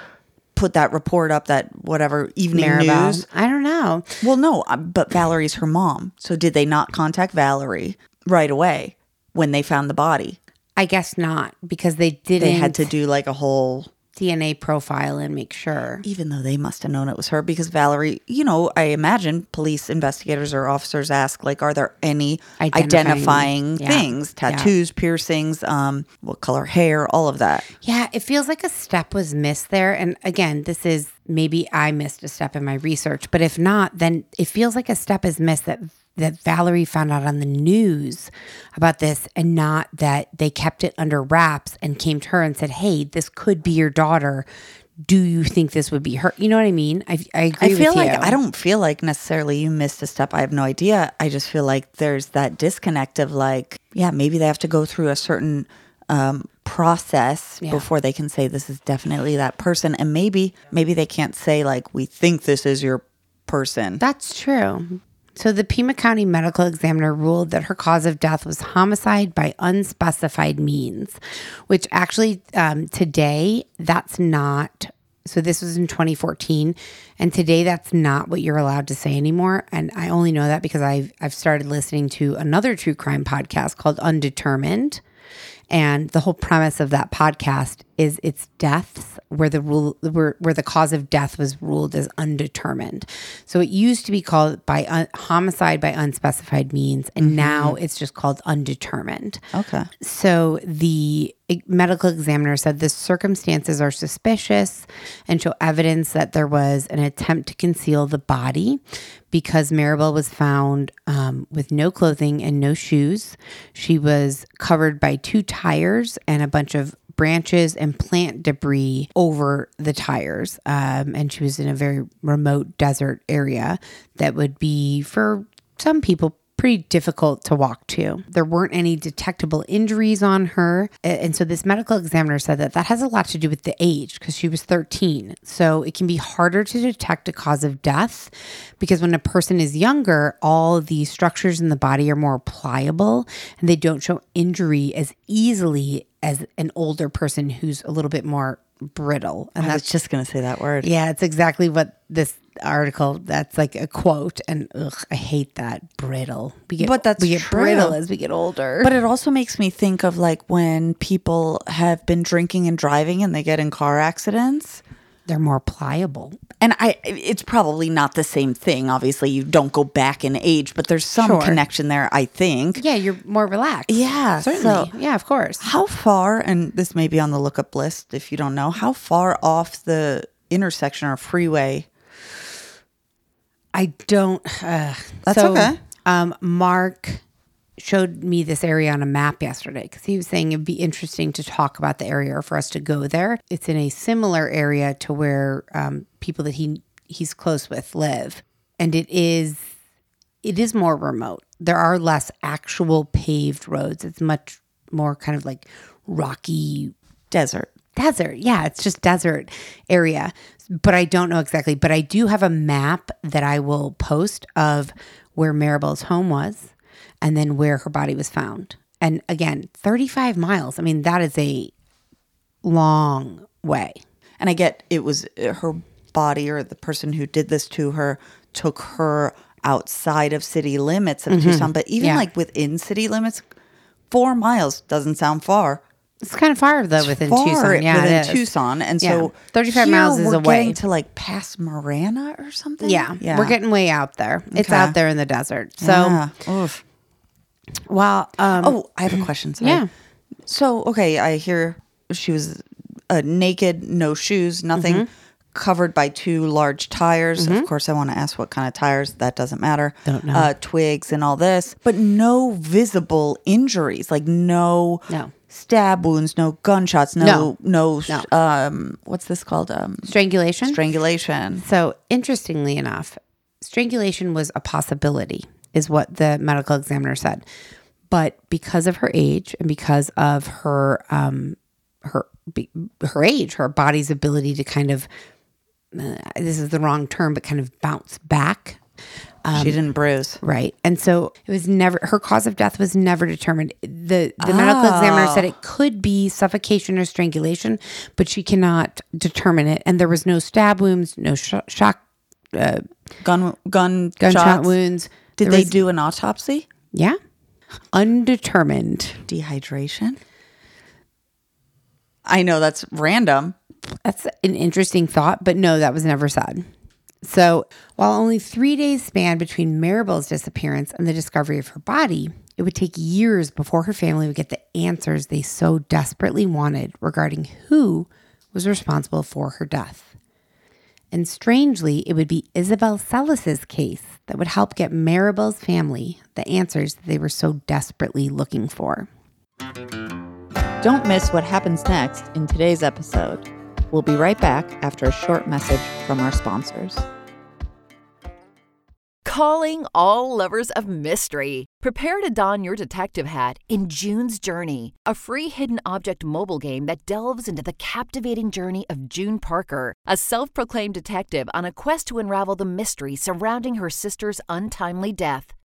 put 0.54 0.74
that 0.74 0.92
report 0.92 1.30
up, 1.30 1.46
that 1.46 1.70
whatever 1.82 2.30
evening 2.36 2.66
Maribel. 2.66 3.06
news. 3.06 3.26
I 3.32 3.48
don't 3.48 3.62
know. 3.62 4.04
Well, 4.22 4.36
no, 4.36 4.62
uh, 4.66 4.76
but 4.76 5.10
Valerie's 5.10 5.54
her 5.54 5.66
mom. 5.66 6.12
So 6.18 6.36
did 6.36 6.52
they 6.52 6.66
not 6.66 6.92
contact 6.92 7.32
Valerie 7.32 7.96
right 8.26 8.50
away 8.50 8.96
when 9.32 9.52
they 9.52 9.62
found 9.62 9.88
the 9.88 9.94
body? 9.94 10.39
I 10.80 10.86
guess 10.86 11.18
not 11.18 11.54
because 11.66 11.96
they 11.96 12.10
didn't. 12.10 12.48
They 12.48 12.52
had 12.52 12.74
to 12.76 12.84
do 12.84 13.06
like 13.06 13.26
a 13.26 13.32
whole 13.34 13.86
DNA 14.16 14.58
profile 14.58 15.16
and 15.18 15.34
make 15.34 15.52
sure. 15.52 16.00
even 16.04 16.28
though 16.28 16.42
they 16.42 16.56
must 16.58 16.82
have 16.82 16.92
known 16.92 17.08
it 17.08 17.16
was 17.16 17.28
her 17.28 17.40
because 17.42 17.68
Valerie, 17.68 18.20
you 18.26 18.44
know, 18.44 18.70
I 18.76 18.84
imagine 19.00 19.46
police 19.52 19.88
investigators 19.88 20.52
or 20.52 20.68
officers 20.68 21.10
ask 21.10 21.42
like 21.44 21.62
are 21.62 21.72
there 21.72 21.94
any 22.02 22.38
Identifying- 22.60 23.06
identifying, 23.06 23.78
yeah. 23.78 23.88
things, 23.88 24.34
Yeah. 24.36 24.50
tattoos, 24.50 24.92
piercings, 24.92 25.62
um 25.64 26.04
what 26.22 26.40
color 26.42 26.66
hair, 26.66 27.08
all 27.14 27.28
of 27.28 27.38
that. 27.38 27.64
Yeah, 27.82 28.08
it 28.12 28.20
feels 28.22 28.46
like 28.48 28.62
a 28.64 28.68
step 28.68 29.14
was 29.14 29.32
missed 29.34 29.70
there. 29.70 29.92
And 29.94 30.16
again, 30.24 30.64
this 30.64 30.84
is 30.84 31.08
maybe 31.26 31.68
I 31.72 31.92
missed 31.92 32.22
a 32.22 32.28
step 32.28 32.56
in 32.56 32.64
my 32.64 32.74
research, 32.74 33.30
but 33.30 33.40
if 33.40 33.58
not, 33.58 33.96
then 33.96 34.24
it 34.38 34.48
feels 34.48 34.74
like 34.76 34.88
a 34.90 34.96
step 34.96 35.24
is 35.24 35.38
missed 35.40 35.64
that 35.66 35.80
that 36.16 36.40
Valerie 36.42 36.84
found 36.84 37.10
out 37.12 37.24
on 37.24 37.38
the 37.40 37.46
news 37.46 38.30
about 38.76 38.98
this 38.98 39.26
and 39.34 39.54
not 39.54 39.88
that 39.92 40.28
they 40.36 40.50
kept 40.50 40.84
it 40.84 40.94
under 40.98 41.22
wraps 41.22 41.78
and 41.80 41.98
came 41.98 42.20
to 42.20 42.28
her 42.30 42.42
and 42.42 42.56
said, 42.56 42.70
"Hey, 42.70 43.04
this 43.04 43.28
could 43.28 43.62
be 43.62 43.70
your 43.70 43.90
daughter. 43.90 44.44
Do 45.06 45.16
you 45.16 45.44
think 45.44 45.70
this 45.72 45.90
would 45.90 46.02
be 46.02 46.16
her?" 46.16 46.34
You 46.36 46.48
know 46.48 46.56
what 46.56 46.66
I 46.66 46.72
mean? 46.72 47.02
I 47.08 47.18
I 47.34 47.42
agree 47.44 47.68
I 47.72 47.74
feel 47.74 47.94
with 47.94 48.04
like 48.04 48.12
you. 48.12 48.18
I 48.20 48.30
don't 48.30 48.54
feel 48.54 48.78
like 48.78 49.02
necessarily 49.02 49.58
you 49.58 49.70
missed 49.70 50.02
a 50.02 50.06
step. 50.06 50.34
I 50.34 50.40
have 50.40 50.52
no 50.52 50.62
idea. 50.62 51.12
I 51.18 51.28
just 51.30 51.48
feel 51.48 51.64
like 51.64 51.92
there's 51.96 52.26
that 52.28 52.58
disconnect 52.58 53.18
of 53.18 53.32
like, 53.32 53.76
yeah, 53.94 54.10
maybe 54.10 54.36
they 54.36 54.46
have 54.46 54.58
to 54.58 54.68
go 54.68 54.84
through 54.84 55.08
a 55.08 55.16
certain 55.16 55.66
um, 56.10 56.48
process 56.64 57.58
Yeah. 57.62 57.70
before 57.70 58.00
they 58.00 58.12
can 58.12 58.28
say 58.28 58.46
this 58.48 58.68
is 58.68 58.80
definitely 58.80 59.36
that 59.36 59.56
person, 59.58 59.94
and 59.94 60.12
maybe 60.12 60.54
maybe 60.70 60.92
they 60.92 61.06
can't 61.06 61.34
say 61.34 61.64
like 61.64 61.94
we 61.94 62.04
think 62.04 62.42
this 62.42 62.66
is 62.66 62.82
your 62.82 63.02
person. 63.46 63.96
That's 63.98 64.38
true. 64.38 65.00
So 65.40 65.52
the 65.52 65.64
Pima 65.64 65.94
County 65.94 66.26
Medical 66.26 66.66
Examiner 66.66 67.14
ruled 67.14 67.50
that 67.52 67.62
her 67.62 67.74
cause 67.74 68.04
of 68.04 68.20
death 68.20 68.44
was 68.44 68.60
homicide 68.60 69.34
by 69.34 69.54
unspecified 69.58 70.60
means, 70.60 71.18
which 71.66 71.88
actually 71.90 72.42
um, 72.52 72.88
today 72.88 73.64
that's 73.78 74.18
not. 74.18 74.90
So 75.24 75.40
this 75.40 75.62
was 75.62 75.78
in 75.78 75.86
2014, 75.86 76.74
and 77.18 77.32
today 77.32 77.64
that's 77.64 77.94
not 77.94 78.28
what 78.28 78.42
you're 78.42 78.58
allowed 78.58 78.86
to 78.88 78.94
say 78.94 79.16
anymore. 79.16 79.64
And 79.72 79.90
I 79.96 80.10
only 80.10 80.30
know 80.30 80.46
that 80.46 80.60
because 80.60 80.82
I've 80.82 81.10
I've 81.22 81.32
started 81.32 81.68
listening 81.68 82.10
to 82.10 82.34
another 82.34 82.76
true 82.76 82.94
crime 82.94 83.24
podcast 83.24 83.78
called 83.78 83.98
Undetermined. 84.00 85.00
And 85.70 86.10
the 86.10 86.20
whole 86.20 86.34
premise 86.34 86.80
of 86.80 86.90
that 86.90 87.12
podcast 87.12 87.82
is 87.96 88.18
it's 88.22 88.46
deaths 88.58 89.18
where 89.28 89.48
the 89.48 89.60
rule 89.60 89.96
where, 90.00 90.36
where 90.40 90.54
the 90.54 90.62
cause 90.62 90.92
of 90.92 91.08
death 91.08 91.38
was 91.38 91.60
ruled 91.62 91.94
as 91.94 92.08
undetermined. 92.18 93.06
So 93.46 93.60
it 93.60 93.68
used 93.68 94.04
to 94.06 94.12
be 94.12 94.20
called 94.20 94.64
by 94.66 94.84
un, 94.86 95.06
homicide 95.14 95.80
by 95.80 95.90
unspecified 95.90 96.72
means, 96.72 97.10
and 97.14 97.26
mm-hmm. 97.26 97.36
now 97.36 97.74
it's 97.74 97.98
just 97.98 98.14
called 98.14 98.40
undetermined. 98.46 99.38
Okay. 99.54 99.84
So 100.02 100.58
the 100.64 101.34
medical 101.66 102.10
examiner 102.10 102.56
said 102.56 102.80
the 102.80 102.88
circumstances 102.88 103.80
are 103.80 103.90
suspicious 103.90 104.86
and 105.26 105.40
show 105.40 105.54
evidence 105.60 106.12
that 106.12 106.32
there 106.32 106.46
was 106.46 106.86
an 106.88 106.98
attempt 106.98 107.48
to 107.48 107.54
conceal 107.54 108.06
the 108.06 108.18
body 108.18 108.80
because 109.30 109.70
Maribel 109.70 110.12
was 110.12 110.28
found 110.28 110.92
um, 111.06 111.46
with 111.50 111.70
no 111.70 111.90
clothing 111.90 112.42
and 112.42 112.60
no 112.60 112.74
shoes. 112.74 113.36
She 113.72 113.98
was 113.98 114.46
covered 114.58 115.00
by 115.00 115.16
two 115.16 115.42
tires 115.42 116.18
and 116.26 116.42
a 116.42 116.48
bunch 116.48 116.74
of 116.74 116.94
branches 117.16 117.76
and 117.76 117.98
plant 117.98 118.42
debris 118.42 119.08
over 119.14 119.68
the 119.76 119.92
tires. 119.92 120.58
Um, 120.64 121.14
and 121.14 121.30
she 121.30 121.44
was 121.44 121.58
in 121.58 121.68
a 121.68 121.74
very 121.74 122.06
remote 122.22 122.78
desert 122.78 123.22
area 123.28 123.78
that 124.16 124.34
would 124.34 124.58
be 124.58 125.02
for 125.02 125.46
some 125.78 126.00
people 126.00 126.39
pretty 126.60 126.84
difficult 126.90 127.42
to 127.44 127.54
walk 127.54 127.86
to. 127.86 128.22
There 128.28 128.44
weren't 128.44 128.74
any 128.74 128.94
detectable 128.94 129.64
injuries 129.66 130.22
on 130.22 130.44
her. 130.44 130.90
And 131.02 131.34
so 131.34 131.42
this 131.42 131.64
medical 131.64 131.96
examiner 131.96 132.38
said 132.38 132.58
that 132.58 132.74
that 132.74 132.84
has 132.86 133.00
a 133.00 133.08
lot 133.08 133.26
to 133.28 133.38
do 133.38 133.48
with 133.48 133.62
the 133.62 133.74
age 133.80 134.20
because 134.20 134.36
she 134.36 134.46
was 134.46 134.62
13. 134.62 135.36
So 135.42 135.82
it 135.82 135.94
can 135.94 136.06
be 136.06 136.16
harder 136.16 136.62
to 136.62 136.80
detect 136.82 137.30
a 137.30 137.32
cause 137.32 137.64
of 137.64 137.80
death 137.80 138.30
because 138.78 139.00
when 139.00 139.14
a 139.14 139.18
person 139.18 139.58
is 139.58 139.74
younger, 139.74 140.36
all 140.42 140.82
the 140.82 141.06
structures 141.06 141.62
in 141.62 141.70
the 141.70 141.76
body 141.76 142.10
are 142.10 142.16
more 142.16 142.38
pliable 142.38 143.26
and 143.58 143.66
they 143.66 143.76
don't 143.76 144.02
show 144.02 144.20
injury 144.34 144.94
as 144.94 145.14
easily 145.26 146.06
as 146.22 146.44
an 146.58 146.70
older 146.74 147.08
person 147.08 147.48
who's 147.48 147.82
a 147.84 147.90
little 147.90 148.10
bit 148.10 148.26
more 148.26 148.58
brittle. 148.82 149.50
And 149.54 149.64
I 149.64 149.68
was 149.68 149.82
that's 149.82 149.92
just 149.92 150.10
gonna 150.10 150.26
say 150.26 150.42
that 150.42 150.60
word. 150.60 150.84
yeah, 150.84 151.08
it's 151.08 151.22
exactly 151.22 151.70
what 151.70 152.02
this 152.10 152.36
article. 152.62 153.20
That's 153.22 153.56
like 153.58 153.74
a 153.74 153.86
quote, 153.86 154.40
and 154.48 154.68
ugh, 154.74 154.96
I 155.10 155.14
hate 155.14 155.54
that 155.56 155.96
brittle. 155.96 156.54
We 156.70 156.76
get, 156.78 156.88
But 156.88 157.02
that's 157.02 157.22
we 157.22 157.28
get 157.30 157.40
true. 157.42 157.60
brittle 157.60 157.92
as 157.94 158.08
we 158.10 158.16
get 158.16 158.30
older. 158.30 158.80
But 158.82 158.92
it 158.92 159.04
also 159.04 159.30
makes 159.30 159.58
me 159.58 159.70
think 159.70 160.04
of 160.04 160.16
like 160.18 160.48
when 160.48 160.94
people 160.94 161.60
have 161.66 162.04
been 162.06 162.22
drinking 162.22 162.66
and 162.68 162.76
driving 162.78 163.22
and 163.22 163.34
they 163.34 163.42
get 163.42 163.60
in 163.60 163.70
car 163.70 163.98
accidents. 163.98 164.82
they're 165.26 165.38
more 165.38 165.60
pliable. 165.60 166.32
And 166.60 166.74
I 166.80 166.96
it's 167.04 167.42
probably 167.42 167.88
not 167.88 168.14
the 168.14 168.24
same 168.24 168.52
thing. 168.52 168.90
Obviously, 168.90 169.30
you 169.30 169.44
don't 169.44 169.70
go 169.72 169.84
back 169.84 170.24
in 170.24 170.34
age, 170.36 170.74
but 170.74 170.88
there's 170.88 171.06
some 171.06 171.28
Sure. 171.28 171.40
connection 171.40 171.86
there, 171.86 172.08
I 172.10 172.24
think. 172.24 172.80
Yeah, 172.82 172.96
you're 172.96 173.16
more 173.24 173.46
relaxed. 173.46 173.90
Yeah, 173.90 174.40
certainly. 174.40 174.90
so- 174.90 174.98
yeah, 174.98 175.14
of 175.14 175.24
course. 175.26 175.58
How 175.60 175.86
far, 175.86 176.40
and 176.40 176.72
this 176.72 176.96
may 176.96 177.06
be 177.06 177.20
on 177.20 177.30
the 177.30 177.38
lookup 177.38 177.76
list 177.76 178.12
if 178.12 178.32
you 178.32 178.38
don't 178.38 178.56
know, 178.56 178.72
how 178.72 178.92
far 178.92 179.38
off 179.40 179.84
the 179.84 180.24
intersection 180.50 181.06
or 181.06 181.16
freeway? 181.16 181.86
I 183.74 183.86
don't. 184.06 184.42
Uh, 184.62 184.94
That's 185.24 185.40
so, 185.40 185.52
okay. 185.52 185.80
Um, 186.06 186.34
Mark 186.40 187.20
showed 187.78 188.22
me 188.22 188.42
this 188.42 188.62
area 188.62 188.92
on 188.92 189.02
a 189.02 189.06
map 189.06 189.42
yesterday 189.42 189.82
because 189.82 190.04
he 190.04 190.16
was 190.16 190.26
saying 190.26 190.52
it'd 190.52 190.64
be 190.64 190.74
interesting 190.74 191.32
to 191.32 191.42
talk 191.42 191.78
about 191.78 191.98
the 191.98 192.06
area 192.06 192.36
or 192.36 192.42
for 192.42 192.56
us 192.56 192.68
to 192.70 192.80
go 192.80 193.06
there. 193.06 193.38
It's 193.48 193.68
in 193.68 193.76
a 193.76 193.88
similar 193.88 194.48
area 194.48 194.94
to 194.94 195.12
where 195.12 195.64
um, 195.74 196.06
people 196.20 196.44
that 196.44 196.54
he 196.54 196.82
he's 197.06 197.34
close 197.34 197.70
with 197.70 197.94
live, 197.94 198.42
and 198.78 198.94
it 198.94 199.08
is 199.08 199.58
it 200.42 200.58
is 200.58 200.74
more 200.74 200.96
remote. 200.96 201.42
There 201.58 201.76
are 201.76 201.98
less 201.98 202.30
actual 202.42 203.04
paved 203.06 203.68
roads. 203.68 204.04
It's 204.04 204.20
much 204.20 204.60
more 204.90 205.14
kind 205.16 205.36
of 205.36 205.44
like 205.44 205.66
rocky 206.06 206.92
Desert. 207.30 207.70
desert. 207.94 208.36
Yeah, 208.38 208.66
it's 208.66 208.82
just 208.82 209.00
desert 209.00 209.50
area. 209.88 210.32
But 210.70 210.94
I 210.94 211.04
don't 211.04 211.28
know 211.28 211.40
exactly. 211.40 211.74
But 211.74 211.90
I 211.90 212.00
do 212.00 212.28
have 212.28 212.42
a 212.44 212.48
map 212.50 213.10
that 213.24 213.42
I 213.42 213.58
will 213.58 213.92
post 213.98 214.46
of 214.54 214.92
where 215.34 215.52
Maribel's 215.52 216.02
home 216.02 216.30
was 216.30 216.70
and 217.20 217.36
then 217.36 217.56
where 217.56 217.78
her 217.78 217.90
body 217.90 218.14
was 218.14 218.30
found. 218.30 218.76
And 219.00 219.20
again, 219.28 219.68
35 219.74 220.36
miles. 220.36 220.78
I 220.78 220.82
mean, 220.82 221.02
that 221.02 221.22
is 221.22 221.36
a 221.36 221.70
long 222.62 223.46
way. 223.62 223.92
And 224.38 224.48
I 224.48 224.54
get 224.54 224.82
it 224.90 225.04
was 225.04 225.26
uh, 225.42 225.52
her 225.54 225.74
body 226.12 226.48
or 226.50 226.62
the 226.62 226.74
person 226.76 227.12
who 227.12 227.26
did 227.26 227.48
this 227.48 227.68
to 227.68 227.92
her 227.92 228.18
took 228.52 228.78
her 228.80 229.34
outside 229.64 230.32
of 230.32 230.42
city 230.42 230.78
limits 230.78 231.26
of 231.26 231.42
Tucson, 231.42 231.72
but 231.72 231.86
even 231.88 232.08
Mm-hmm. 232.08 232.14
Yeah. 232.14 232.16
like 232.20 232.36
within 232.36 232.78
city 232.78 233.08
limits, 233.08 233.42
four 234.10 234.34
miles 234.34 234.80
doesn't 234.82 235.16
sound 235.16 235.44
far. 235.44 235.82
It's 236.22 236.34
kind 236.36 236.52
of 236.52 236.58
far 236.58 236.86
though 236.86 237.06
within 237.06 237.30
far 237.30 237.46
Tucson. 237.46 237.82
Yeah, 237.82 238.02
within. 238.02 238.34
Tucson, 238.36 238.82
and 238.82 239.02
Yeah. 239.02 239.10
so 239.10 239.32
35 239.52 239.84
here 239.86 239.92
miles 239.96 240.18
is 240.18 240.26
we're 240.26 240.34
away. 240.34 240.58
getting 240.58 240.74
to 240.74 240.88
like 240.88 241.14
past 241.14 241.58
Marana 241.58 242.34
or 242.38 242.50
something. 242.50 242.90
Yeah, 242.90 243.16
we're 243.38 243.46
getting 243.48 243.70
way 243.70 243.88
out 243.88 244.16
there. 244.16 244.44
It's 244.52 244.70
out 244.70 244.94
there 244.94 245.08
in 245.08 245.16
the 245.16 245.26
desert. 245.26 245.78
So, 245.80 245.86
Yeah. 245.92 246.28
Oof. 246.48 246.84
well, 247.88 248.30
um, 248.38 248.64
Oh, 248.66 248.90
I 248.96 249.02
have 249.04 249.18
a 249.18 249.24
question. 249.24 249.54
Sorry. 249.54 249.70
Yeah. 249.70 249.86
So, 250.44 250.82
okay, 250.84 251.18
I 251.18 251.36
hear 251.36 251.76
she 252.12 252.32
was 252.32 252.62
uh, 253.08 253.22
naked, 253.24 253.84
no 253.88 254.14
shoes, 254.14 254.62
nothing, 254.64 254.94
Mm-hmm. 254.94 255.12
covered 255.54 255.94
by 255.94 256.08
two 256.08 256.46
large 256.46 256.88
tires. 256.90 257.46
Of 257.46 257.66
course, 257.66 257.88
I 257.88 257.92
want 257.92 258.10
to 258.10 258.16
ask 258.18 258.38
what 258.38 258.50
kind 258.50 258.68
of 258.68 258.74
tires. 258.74 259.14
That 259.14 259.34
doesn't 259.36 259.60
matter. 259.60 259.94
Don't 260.04 260.22
know. 260.24 260.34
Uh, 260.34 260.54
twigs 260.60 261.12
and 261.12 261.24
all 261.24 261.36
this, 261.36 261.74
but 261.82 261.94
no 261.96 262.52
visible 262.52 263.36
injuries, 263.46 264.10
like 264.10 264.24
no, 264.28 265.00
No. 265.10 265.32
Stab 265.50 266.06
wounds, 266.06 266.38
no 266.38 266.52
gunshots, 266.62 267.16
no, 267.16 267.56
no, 267.60 268.02
No. 268.08 268.24
um, 268.32 268.98
what's 269.04 269.26
this 269.26 269.44
called? 269.44 269.70
Um, 269.70 269.96
strangulation. 270.04 270.68
strangulation. 270.68 271.62
So, 271.62 271.94
interestingly 272.08 272.76
enough, 272.76 273.18
strangulation 273.60 274.32
was 274.32 274.50
a 274.54 274.60
possibility, 274.60 275.44
is 275.74 275.90
what 275.90 276.14
the 276.16 276.38
medical 276.38 276.76
examiner 276.76 277.16
said. 277.16 277.44
But 278.10 278.38
because 278.48 278.86
of 278.86 278.96
her 278.96 279.10
age 279.14 279.54
and 279.60 279.68
because 279.68 280.08
of 280.16 280.46
her 280.46 281.04
um, 281.10 281.56
her 282.02 282.26
her 283.02 283.24
age, 283.24 283.54
her 283.54 283.68
body's 283.68 284.10
ability 284.10 284.54
to 284.54 284.64
kind 284.64 284.90
of 284.90 285.06
uh, 285.98 286.16
this 286.36 286.58
is 286.58 286.68
the 286.70 286.80
wrong 286.80 287.06
term, 287.06 287.34
but 287.34 287.42
kind 287.42 287.60
of 287.60 287.78
bounce 287.80 288.18
back. 288.18 288.80
She 289.44 289.50
um, 289.50 289.64
didn't 289.64 289.92
bruise. 289.92 290.38
Right. 290.42 290.74
And 290.84 290.98
so 290.98 291.32
it 291.46 291.52
was 291.52 291.66
never 291.66 291.98
her 292.02 292.18
cause 292.20 292.46
of 292.46 292.56
death 292.56 292.78
was 292.78 292.94
never 292.94 293.26
determined. 293.26 293.72
The 293.80 294.34
the 294.46 294.54
medical 294.54 294.84
examiner 294.84 295.26
said 295.28 295.44
it 295.44 295.54
oh. 295.56 295.60
could 295.62 296.02
be 296.02 296.28
suffocation 296.28 296.98
or 296.98 297.04
strangulation, 297.04 297.78
but 298.16 298.28
she 298.28 298.42
cannot 298.42 299.00
determine 299.16 299.66
it. 299.66 299.82
And 299.86 299.98
there 299.98 300.08
was 300.08 300.26
no 300.26 300.38
stab 300.38 300.80
wounds, 300.80 301.16
no 301.16 301.34
sh- 301.34 301.54
shock 301.68 302.02
uh, 302.52 302.80
Gun, 303.24 303.56
gun, 303.68 304.12
gunshot 304.18 304.64
wounds. 304.64 305.08
Did 305.36 305.46
There 305.46 305.52
they 305.52 305.58
was- 305.60 305.70
do 305.70 305.88
an 305.88 305.98
autopsy? 305.98 306.68
Yeah. 306.92 307.14
Undetermined. 307.92 309.14
Dehydration. 309.26 310.16
I 312.24 312.42
know 312.42 312.60
that's 312.60 312.84
random, 312.92 313.54
That's 314.04 314.26
an 314.44 314.54
interesting 314.54 315.06
thought, 315.06 315.42
but 315.42 315.56
no, 315.56 315.78
that 315.78 315.94
was 315.94 316.04
never 316.04 316.28
said. 316.28 316.64
So, 317.22 317.66
while 317.96 318.12
only 318.12 318.38
three 318.38 318.76
days 318.76 319.04
spanned 319.04 319.38
between 319.38 319.80
Maribel's 319.80 320.26
disappearance 320.26 320.92
and 320.92 321.06
the 321.06 321.12
discovery 321.12 321.58
of 321.58 321.68
her 321.68 321.80
body, 321.80 322.30
it 322.56 322.62
would 322.62 322.74
take 322.74 322.94
years 322.96 323.50
before 323.50 323.82
her 323.82 323.92
family 323.92 324.26
would 324.26 324.36
get 324.36 324.48
the 324.48 324.76
answers 324.76 325.26
they 325.26 325.42
so 325.42 325.80
desperately 325.80 326.46
wanted 326.46 326.94
regarding 327.00 327.44
who 327.68 328.06
was 328.52 328.66
responsible 328.66 329.22
for 329.22 329.50
her 329.50 329.66
death. 329.66 330.16
And 331.12 331.26
strangely, 331.26 332.00
it 332.00 332.14
would 332.14 332.28
be 332.28 332.46
Isabel 332.54 332.96
Celis's 332.96 333.64
case 333.64 334.02
that 334.26 334.38
would 334.38 334.48
help 334.48 334.74
get 334.74 334.92
Maribel's 334.92 335.58
family 335.58 336.20
the 336.36 336.46
answers 336.48 336.94
that 336.94 337.06
they 337.06 337.18
were 337.18 337.28
so 337.28 337.54
desperately 337.66 338.28
looking 338.28 338.68
for. 338.68 339.08
Don't 340.82 341.06
miss 341.06 341.30
what 341.30 341.44
happens 341.44 341.84
next 341.84 342.30
in 342.34 342.46
today's 342.46 342.82
episode. 342.82 343.59
We'll 343.92 344.02
be 344.02 344.16
right 344.16 344.40
back 344.40 344.64
after 344.82 345.06
a 345.06 345.12
short 345.12 345.46
message 345.46 345.80
from 346.06 346.20
our 346.20 346.32
sponsors. 346.32 346.98
Calling 349.24 349.86
all 349.94 350.36
lovers 350.36 350.70
of 350.72 350.88
mystery. 350.88 351.66
Prepare 351.80 352.20
to 352.20 352.30
don 352.30 352.64
your 352.64 352.74
detective 352.74 353.26
hat 353.26 353.58
in 353.68 353.88
June's 353.88 354.38
Journey, 354.38 354.92
a 355.06 355.14
free 355.14 355.48
hidden 355.48 355.80
object 355.86 356.24
mobile 356.24 356.58
game 356.58 356.86
that 356.86 357.06
delves 357.06 357.46
into 357.46 357.62
the 357.62 357.72
captivating 357.72 358.50
journey 358.50 358.84
of 358.90 359.08
June 359.08 359.38
Parker, 359.38 359.94
a 360.06 360.16
self 360.16 360.52
proclaimed 360.52 360.94
detective 360.94 361.48
on 361.54 361.64
a 361.64 361.72
quest 361.72 362.08
to 362.08 362.18
unravel 362.18 362.56
the 362.56 362.64
mystery 362.64 363.14
surrounding 363.16 363.76
her 363.76 363.88
sister's 363.88 364.40
untimely 364.48 365.12
death. 365.12 365.52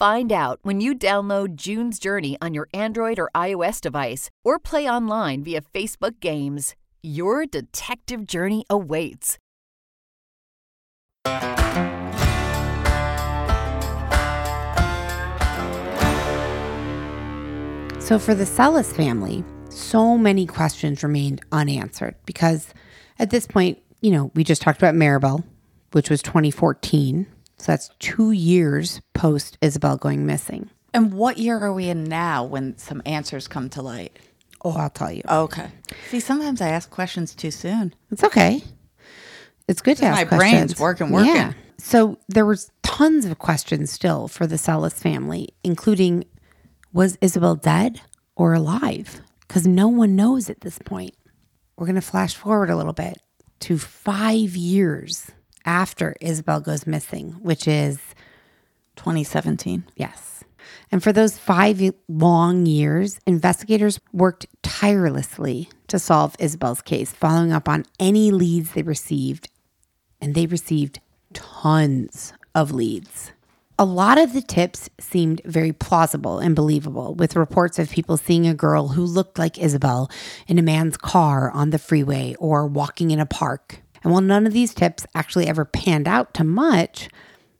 Find 0.00 0.32
out 0.32 0.60
when 0.62 0.80
you 0.80 0.94
download 0.94 1.56
June's 1.56 1.98
Journey 1.98 2.38
on 2.40 2.54
your 2.54 2.68
Android 2.72 3.18
or 3.18 3.28
iOS 3.34 3.82
device 3.82 4.30
or 4.42 4.58
play 4.58 4.88
online 4.88 5.44
via 5.44 5.60
Facebook 5.60 6.20
Games. 6.20 6.74
Your 7.02 7.44
detective 7.44 8.26
journey 8.26 8.64
awaits. 8.70 9.36
So, 17.98 18.18
for 18.18 18.34
the 18.34 18.46
Celis 18.46 18.94
family, 18.94 19.44
so 19.68 20.16
many 20.16 20.46
questions 20.46 21.02
remained 21.02 21.42
unanswered 21.52 22.14
because 22.24 22.72
at 23.18 23.28
this 23.28 23.46
point, 23.46 23.78
you 24.00 24.12
know, 24.12 24.30
we 24.34 24.44
just 24.44 24.62
talked 24.62 24.78
about 24.78 24.94
Maribel, 24.94 25.44
which 25.92 26.08
was 26.08 26.22
2014. 26.22 27.26
So 27.60 27.72
that's 27.72 27.90
two 27.98 28.30
years 28.30 29.02
post 29.12 29.58
Isabel 29.60 29.98
going 29.98 30.24
missing. 30.24 30.70
And 30.94 31.12
what 31.12 31.36
year 31.36 31.58
are 31.58 31.74
we 31.74 31.90
in 31.90 32.04
now 32.04 32.42
when 32.42 32.78
some 32.78 33.02
answers 33.04 33.48
come 33.48 33.68
to 33.70 33.82
light? 33.82 34.18
Oh, 34.64 34.72
I'll 34.72 34.88
tell 34.88 35.12
you. 35.12 35.20
Oh, 35.28 35.42
okay. 35.42 35.70
See, 36.08 36.20
sometimes 36.20 36.62
I 36.62 36.70
ask 36.70 36.88
questions 36.88 37.34
too 37.34 37.50
soon. 37.50 37.94
It's 38.10 38.24
okay. 38.24 38.62
It's 39.68 39.82
good 39.82 39.98
to 39.98 40.06
ask 40.06 40.22
my 40.22 40.24
questions. 40.24 40.74
brain's 40.74 40.80
working, 40.80 41.10
working. 41.10 41.34
Yeah. 41.34 41.52
So 41.76 42.18
there 42.28 42.46
was 42.46 42.70
tons 42.82 43.26
of 43.26 43.38
questions 43.38 43.90
still 43.92 44.26
for 44.26 44.46
the 44.46 44.56
Celis 44.56 44.98
family, 44.98 45.50
including 45.62 46.24
was 46.94 47.18
Isabel 47.20 47.56
dead 47.56 48.00
or 48.36 48.54
alive? 48.54 49.20
Because 49.46 49.66
no 49.66 49.86
one 49.86 50.16
knows 50.16 50.48
at 50.48 50.62
this 50.62 50.78
point. 50.78 51.14
We're 51.76 51.86
going 51.86 51.96
to 51.96 52.00
flash 52.00 52.34
forward 52.34 52.70
a 52.70 52.76
little 52.76 52.94
bit 52.94 53.18
to 53.60 53.76
five 53.76 54.56
years 54.56 55.30
after 55.64 56.16
Isabel 56.20 56.60
goes 56.60 56.86
missing, 56.86 57.32
which 57.40 57.66
is 57.68 57.98
2017. 58.96 59.84
Yes. 59.96 60.44
And 60.92 61.02
for 61.02 61.12
those 61.12 61.38
five 61.38 61.80
long 62.08 62.66
years, 62.66 63.18
investigators 63.26 64.00
worked 64.12 64.46
tirelessly 64.62 65.68
to 65.88 65.98
solve 65.98 66.36
Isabel's 66.38 66.82
case, 66.82 67.12
following 67.12 67.52
up 67.52 67.68
on 67.68 67.84
any 67.98 68.30
leads 68.30 68.72
they 68.72 68.82
received. 68.82 69.48
And 70.20 70.34
they 70.34 70.46
received 70.46 71.00
tons 71.32 72.32
of 72.54 72.72
leads. 72.72 73.32
A 73.78 73.84
lot 73.84 74.18
of 74.18 74.34
the 74.34 74.42
tips 74.42 74.90
seemed 75.00 75.40
very 75.46 75.72
plausible 75.72 76.38
and 76.38 76.54
believable, 76.54 77.14
with 77.14 77.34
reports 77.34 77.78
of 77.78 77.88
people 77.88 78.18
seeing 78.18 78.46
a 78.46 78.52
girl 78.52 78.88
who 78.88 79.02
looked 79.02 79.38
like 79.38 79.58
Isabel 79.58 80.10
in 80.46 80.58
a 80.58 80.62
man's 80.62 80.98
car 80.98 81.50
on 81.50 81.70
the 81.70 81.78
freeway 81.78 82.34
or 82.38 82.66
walking 82.66 83.10
in 83.10 83.20
a 83.20 83.24
park. 83.24 83.80
And 84.02 84.12
while 84.12 84.22
none 84.22 84.46
of 84.46 84.52
these 84.52 84.74
tips 84.74 85.06
actually 85.14 85.46
ever 85.46 85.64
panned 85.64 86.08
out 86.08 86.34
to 86.34 86.44
much, 86.44 87.08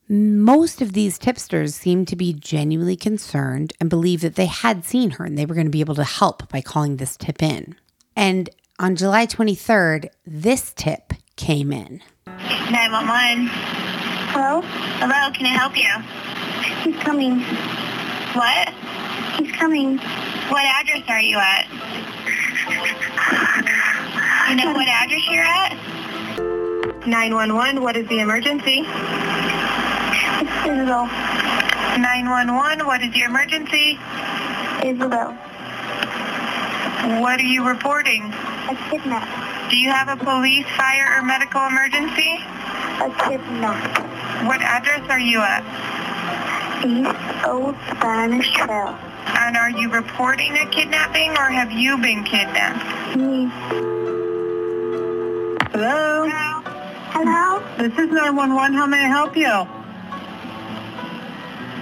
most 0.09 0.83
of 0.83 0.93
these 0.93 1.19
tipsters 1.19 1.75
seemed 1.75 2.09
to 2.09 2.17
be 2.17 2.33
genuinely 2.33 2.97
concerned 2.97 3.73
and 3.81 3.89
believed 3.89 4.23
that 4.23 4.35
they 4.35 4.47
had 4.47 4.85
seen 4.85 5.11
her 5.13 5.25
and 5.25 5.39
they 5.39 5.47
were 5.47 5.55
going 5.55 5.67
to 5.67 5.71
be 5.71 5.81
able 5.81 5.95
to 5.95 6.05
help 6.05 6.49
by 6.49 6.61
calling 6.61 6.97
this 6.97 7.17
tip 7.17 7.43
in. 7.43 7.77
And 8.17 8.51
on 8.81 8.97
July 8.97 9.27
23rd, 9.27 10.09
this 10.27 10.73
tip 10.75 11.13
came 11.37 11.73
in. 11.73 12.03
911. 12.27 13.47
Hello? 14.33 14.63
Hello, 14.63 15.31
can 15.33 15.47
I 15.47 15.55
help 15.55 15.77
you? 15.77 15.89
He's 16.83 17.03
coming. 17.05 17.41
What? 18.35 18.69
He's 19.39 19.53
coming. 19.57 19.99
What 20.49 20.65
address 20.65 21.05
are 21.09 21.21
you 21.21 21.37
at? 21.39 21.67
You 24.51 24.57
know 24.57 24.73
what 24.73 24.89
address 24.89 25.23
you're 25.29 25.45
at? 25.45 26.00
911, 27.07 27.83
what 27.83 27.97
is 27.97 28.07
the 28.09 28.21
emergency? 28.21 28.81
Isabel. 30.69 31.07
911, 31.97 32.87
what 32.87 33.03
is 33.03 33.15
your 33.17 33.29
emergency? 33.29 33.99
Isabel. 34.85 35.33
What 37.21 37.41
are 37.41 37.43
you 37.43 37.67
reporting? 37.67 38.25
A 38.69 38.77
kidnap. 38.91 39.71
Do 39.71 39.77
you 39.79 39.89
have 39.91 40.09
a 40.09 40.23
police, 40.23 40.67
fire, 40.77 41.17
or 41.17 41.23
medical 41.23 41.67
emergency? 41.67 42.37
A 43.01 43.11
kidnap. 43.29 44.47
What 44.47 44.61
address 44.61 45.09
are 45.09 45.19
you 45.19 45.41
at? 45.41 45.65
East 46.85 47.47
Old 47.47 47.77
Spanish 47.97 48.51
Trail. 48.53 48.95
And 49.27 49.57
are 49.57 49.71
you 49.71 49.91
reporting 49.91 50.53
a 50.59 50.67
kidnapping 50.67 51.31
or 51.31 51.49
have 51.49 51.73
you 51.73 51.97
been 51.97 52.25
kidnapped? 52.25 53.17
Me. 53.17 53.49
Hello? 55.73 56.50
Hello? 57.23 57.61
This 57.77 57.93
is 57.99 58.11
911. 58.11 58.73
How 58.73 58.87
may 58.87 59.05
I 59.05 59.09
help 59.09 59.37
you? 59.37 59.45